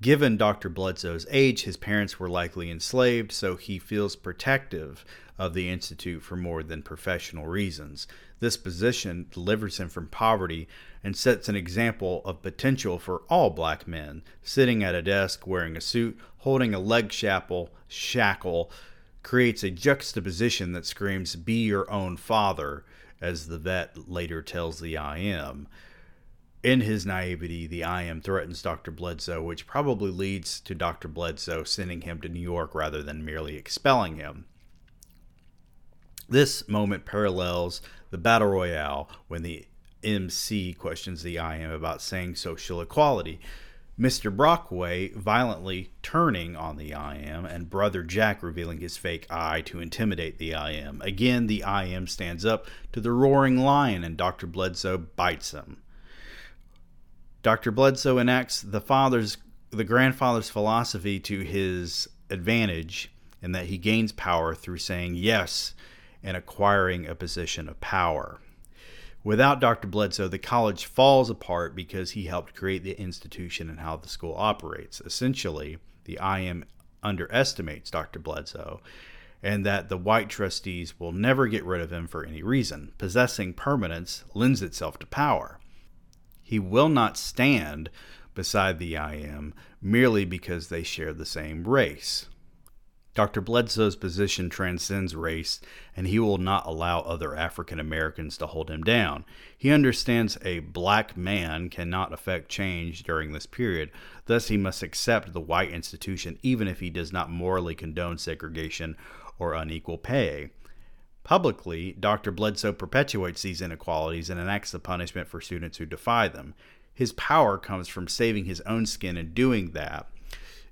Given 0.02 0.36
Dr. 0.36 0.70
Bledsoe's 0.70 1.26
age, 1.32 1.64
his 1.64 1.78
parents 1.78 2.20
were 2.20 2.30
likely 2.30 2.70
enslaved, 2.70 3.32
so 3.32 3.56
he 3.56 3.80
feels 3.80 4.18
protective 4.18 5.06
of 5.38 5.54
the 5.54 5.70
Institute 5.70 6.24
for 6.24 6.36
more 6.36 6.64
than 6.64 6.82
professional 6.82 7.48
reasons. 7.48 8.08
This 8.40 8.58
position 8.58 9.28
delivers 9.32 9.80
him 9.80 9.90
from 9.90 10.08
poverty 10.08 10.68
and 11.04 11.16
sets 11.16 11.50
an 11.50 11.56
example 11.56 12.22
of 12.26 12.42
potential 12.42 13.00
for 13.00 13.24
all 13.30 13.50
black 13.50 13.88
men. 13.88 14.24
Sitting 14.42 14.84
at 14.84 14.96
a 14.96 15.02
desk 15.02 15.46
wearing 15.46 15.76
a 15.76 15.82
suit, 15.82 16.18
holding 16.40 16.74
a 16.74 16.80
leg 16.80 17.12
shackle, 17.12 17.70
shackle 17.88 18.72
creates 19.24 19.64
a 19.64 19.72
juxtaposition 19.72 20.72
that 20.74 20.86
screams, 20.86 21.36
Be 21.36 21.66
your 21.66 21.90
own 21.92 22.16
father, 22.16 22.86
as 23.20 23.48
the 23.48 23.58
vet 23.58 24.10
later 24.10 24.42
tells 24.42 24.80
the 24.80 24.98
I 24.98 25.18
am. 25.18 25.68
In 26.64 26.82
his 26.82 27.06
naivety, 27.06 27.68
the 27.68 27.84
I 27.84 28.04
am 28.04 28.22
threatens 28.22 28.62
Dr. 28.62 28.90
Bledsoe, 28.90 29.44
which 29.44 29.68
probably 29.68 30.10
leads 30.10 30.60
to 30.62 30.74
Dr. 30.74 31.08
Bledsoe 31.08 31.64
sending 31.64 32.02
him 32.02 32.20
to 32.22 32.30
New 32.30 32.40
York 32.40 32.74
rather 32.74 33.04
than 33.04 33.24
merely 33.24 33.56
expelling 33.56 34.16
him. 34.16 34.46
This 36.28 36.68
moment 36.68 37.06
parallels 37.06 37.82
the 38.10 38.18
battle 38.18 38.48
royale 38.48 39.10
when 39.28 39.44
the 39.44 39.66
MC 40.04 40.74
questions 40.74 41.24
the 41.24 41.40
I 41.40 41.58
am 41.58 41.72
about 41.72 42.02
saying 42.02 42.36
social 42.36 42.82
equality. 42.82 43.40
Mr. 44.00 44.36
Brockway 44.36 45.10
violently 45.10 45.92
turning 46.02 46.56
on 46.56 46.76
the 46.76 46.94
I 46.94 47.16
am, 47.16 47.46
and 47.46 47.70
Brother 47.70 48.04
Jack 48.04 48.44
revealing 48.44 48.80
his 48.82 48.98
fake 48.98 49.26
eye 49.30 49.62
to 49.62 49.80
intimidate 49.80 50.38
the 50.38 50.54
I 50.54 50.72
am. 50.72 51.02
Again, 51.02 51.48
the 51.48 51.64
I 51.64 51.86
am 51.86 52.06
stands 52.08 52.46
up 52.46 52.68
to 52.92 53.00
the 53.00 53.14
roaring 53.14 53.58
lion, 53.58 54.04
and 54.04 54.18
Dr. 54.18 54.48
Bledsoe 54.48 54.98
bites 54.98 55.52
him. 55.52 55.78
Dr. 57.42 57.72
Bledsoe 57.72 58.18
enacts 58.18 58.62
the 58.62 58.82
father's 58.82 59.38
the 59.70 59.84
grandfather's 59.84 60.50
philosophy 60.50 61.20
to 61.20 61.42
his 61.42 62.08
advantage 62.30 63.12
in 63.42 63.52
that 63.52 63.66
he 63.66 63.78
gains 63.78 64.12
power 64.12 64.56
through 64.56 64.78
saying 64.78 65.16
yes 65.16 65.74
and 66.26 66.36
acquiring 66.36 67.08
a 67.08 67.16
position 67.16 67.70
of 67.70 67.80
power. 67.80 68.40
Without 69.24 69.62
Dr. 69.62 69.88
Bledsoe, 69.88 70.28
the 70.28 70.38
college 70.38 70.86
falls 70.86 71.30
apart 71.30 71.76
because 71.76 72.12
he 72.12 72.26
helped 72.26 72.56
create 72.56 72.84
the 72.84 73.00
institution 73.00 73.70
and 73.70 73.80
how 73.80 73.96
the 73.96 74.10
school 74.10 74.36
operates. 74.36 75.02
Essentially, 75.02 75.78
the 76.04 76.20
IM 76.22 76.66
underestimates 77.02 77.92
Dr. 77.92 78.20
Bledsoe 78.20 78.82
and 79.44 79.64
that 79.66 79.90
the 79.90 79.98
white 79.98 80.30
trustees 80.30 81.00
will 81.00 81.12
never 81.12 81.48
get 81.48 81.64
rid 81.64 81.80
of 81.80 81.94
him 81.94 82.08
for 82.08 82.26
any 82.26 82.42
reason. 82.42 82.92
Possessing 82.98 83.54
permanence 83.54 84.24
lends 84.34 84.64
itself 84.64 84.98
to 85.00 85.06
power. 85.06 85.60
He 86.42 86.58
will 86.58 86.90
not 86.90 87.18
stand 87.18 87.92
beside 88.34 88.80
the 88.80 88.96
IM 88.96 89.54
merely 89.82 90.26
because 90.26 90.70
they 90.70 90.82
share 90.82 91.14
the 91.14 91.26
same 91.26 91.68
race. 91.68 92.28
Dr. 93.16 93.40
Bledsoe's 93.40 93.96
position 93.96 94.50
transcends 94.50 95.16
race, 95.16 95.62
and 95.96 96.06
he 96.06 96.20
will 96.20 96.38
not 96.38 96.66
allow 96.66 97.00
other 97.00 97.34
African 97.34 97.80
Americans 97.80 98.38
to 98.38 98.46
hold 98.46 98.70
him 98.70 98.84
down. 98.84 99.24
He 99.58 99.72
understands 99.72 100.38
a 100.44 100.60
black 100.60 101.16
man 101.16 101.70
cannot 101.70 102.12
affect 102.12 102.50
change 102.50 103.04
during 103.04 103.32
this 103.32 103.46
period, 103.46 103.90
thus, 104.26 104.50
he 104.50 104.58
must 104.58 104.84
accept 104.84 105.32
the 105.32 105.40
white 105.40 105.72
institution 105.72 106.38
even 106.44 106.68
if 106.68 106.82
he 106.82 106.90
does 106.90 107.14
not 107.14 107.32
morally 107.32 107.74
condone 107.74 108.18
segregation 108.18 108.98
or 109.40 109.54
unequal 109.54 109.98
pay. 109.98 110.50
Publicly, 111.24 111.94
Dr. 111.94 112.32
Bledsoe 112.32 112.74
perpetuates 112.74 113.42
these 113.42 113.62
inequalities 113.62 114.30
and 114.30 114.40
enacts 114.40 114.72
the 114.72 114.80
punishment 114.80 115.30
for 115.30 115.40
students 115.40 115.78
who 115.78 115.86
defy 115.86 116.28
them. 116.28 116.54
His 116.94 117.14
power 117.14 117.58
comes 117.58 117.88
from 117.88 118.10
saving 118.10 118.44
his 118.46 118.62
own 118.62 118.86
skin 118.86 119.16
and 119.16 119.34
doing 119.34 119.72
that, 119.72 120.08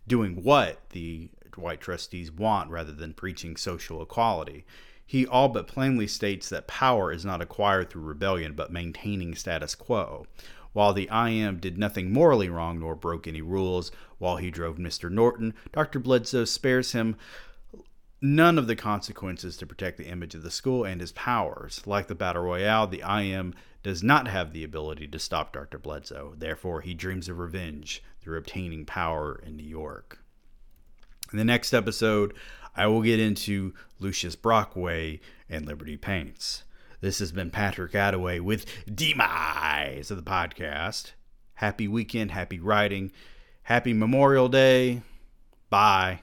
doing 0.05 0.43
what 0.43 0.89
the 0.89 1.29
white 1.57 1.81
trustees 1.81 2.31
want 2.31 2.69
rather 2.69 2.91
than 2.91 3.13
preaching 3.13 3.55
social 3.55 4.01
equality. 4.01 4.65
He 5.05 5.27
all 5.27 5.49
but 5.49 5.67
plainly 5.67 6.07
states 6.07 6.49
that 6.49 6.67
power 6.67 7.11
is 7.11 7.25
not 7.25 7.41
acquired 7.41 7.89
through 7.89 8.03
rebellion, 8.03 8.53
but 8.53 8.71
maintaining 8.71 9.35
status 9.35 9.75
quo. 9.75 10.25
While 10.71 10.93
the 10.93 11.09
IM 11.11 11.59
did 11.59 11.77
nothing 11.77 12.11
morally 12.11 12.49
wrong 12.49 12.79
nor 12.79 12.95
broke 12.95 13.27
any 13.27 13.41
rules 13.41 13.91
while 14.17 14.37
he 14.37 14.49
drove 14.49 14.77
Mr. 14.77 15.11
Norton, 15.11 15.53
Dr. 15.71 15.99
Bledsoe 15.99 16.45
spares 16.45 16.93
him 16.93 17.15
none 18.23 18.57
of 18.57 18.67
the 18.67 18.75
consequences 18.75 19.57
to 19.57 19.67
protect 19.67 19.97
the 19.97 20.07
image 20.07 20.33
of 20.33 20.43
the 20.43 20.49
school 20.49 20.85
and 20.85 21.01
his 21.01 21.11
powers. 21.11 21.85
Like 21.85 22.07
the 22.07 22.15
Battle 22.15 22.43
Royale, 22.43 22.87
the 22.87 23.03
IM 23.07 23.53
does 23.83 24.01
not 24.01 24.29
have 24.29 24.53
the 24.53 24.63
ability 24.63 25.07
to 25.09 25.19
stop 25.19 25.51
Dr. 25.51 25.77
Bledsoe. 25.77 26.33
Therefore, 26.37 26.81
he 26.81 26.93
dreams 26.93 27.27
of 27.27 27.37
revenge 27.37 28.01
through 28.21 28.37
obtaining 28.37 28.85
power 28.85 29.39
in 29.45 29.57
New 29.57 29.67
York. 29.67 30.22
In 31.33 31.39
the 31.39 31.43
next 31.43 31.73
episode, 31.73 32.35
I 32.75 32.85
will 32.85 33.01
get 33.01 33.19
into 33.19 33.73
Lucius 33.99 34.35
Brockway 34.35 35.19
and 35.49 35.65
Liberty 35.65 35.97
Paints. 35.97 36.63
This 37.01 37.17
has 37.17 37.31
been 37.31 37.49
Patrick 37.49 37.93
Attaway 37.93 38.39
with 38.39 38.67
Demise 38.85 40.11
of 40.11 40.17
the 40.17 40.29
podcast. 40.31 41.13
Happy 41.55 41.87
weekend, 41.87 42.29
happy 42.29 42.59
writing, 42.59 43.11
happy 43.63 43.93
Memorial 43.93 44.47
Day. 44.47 45.01
Bye. 45.71 46.21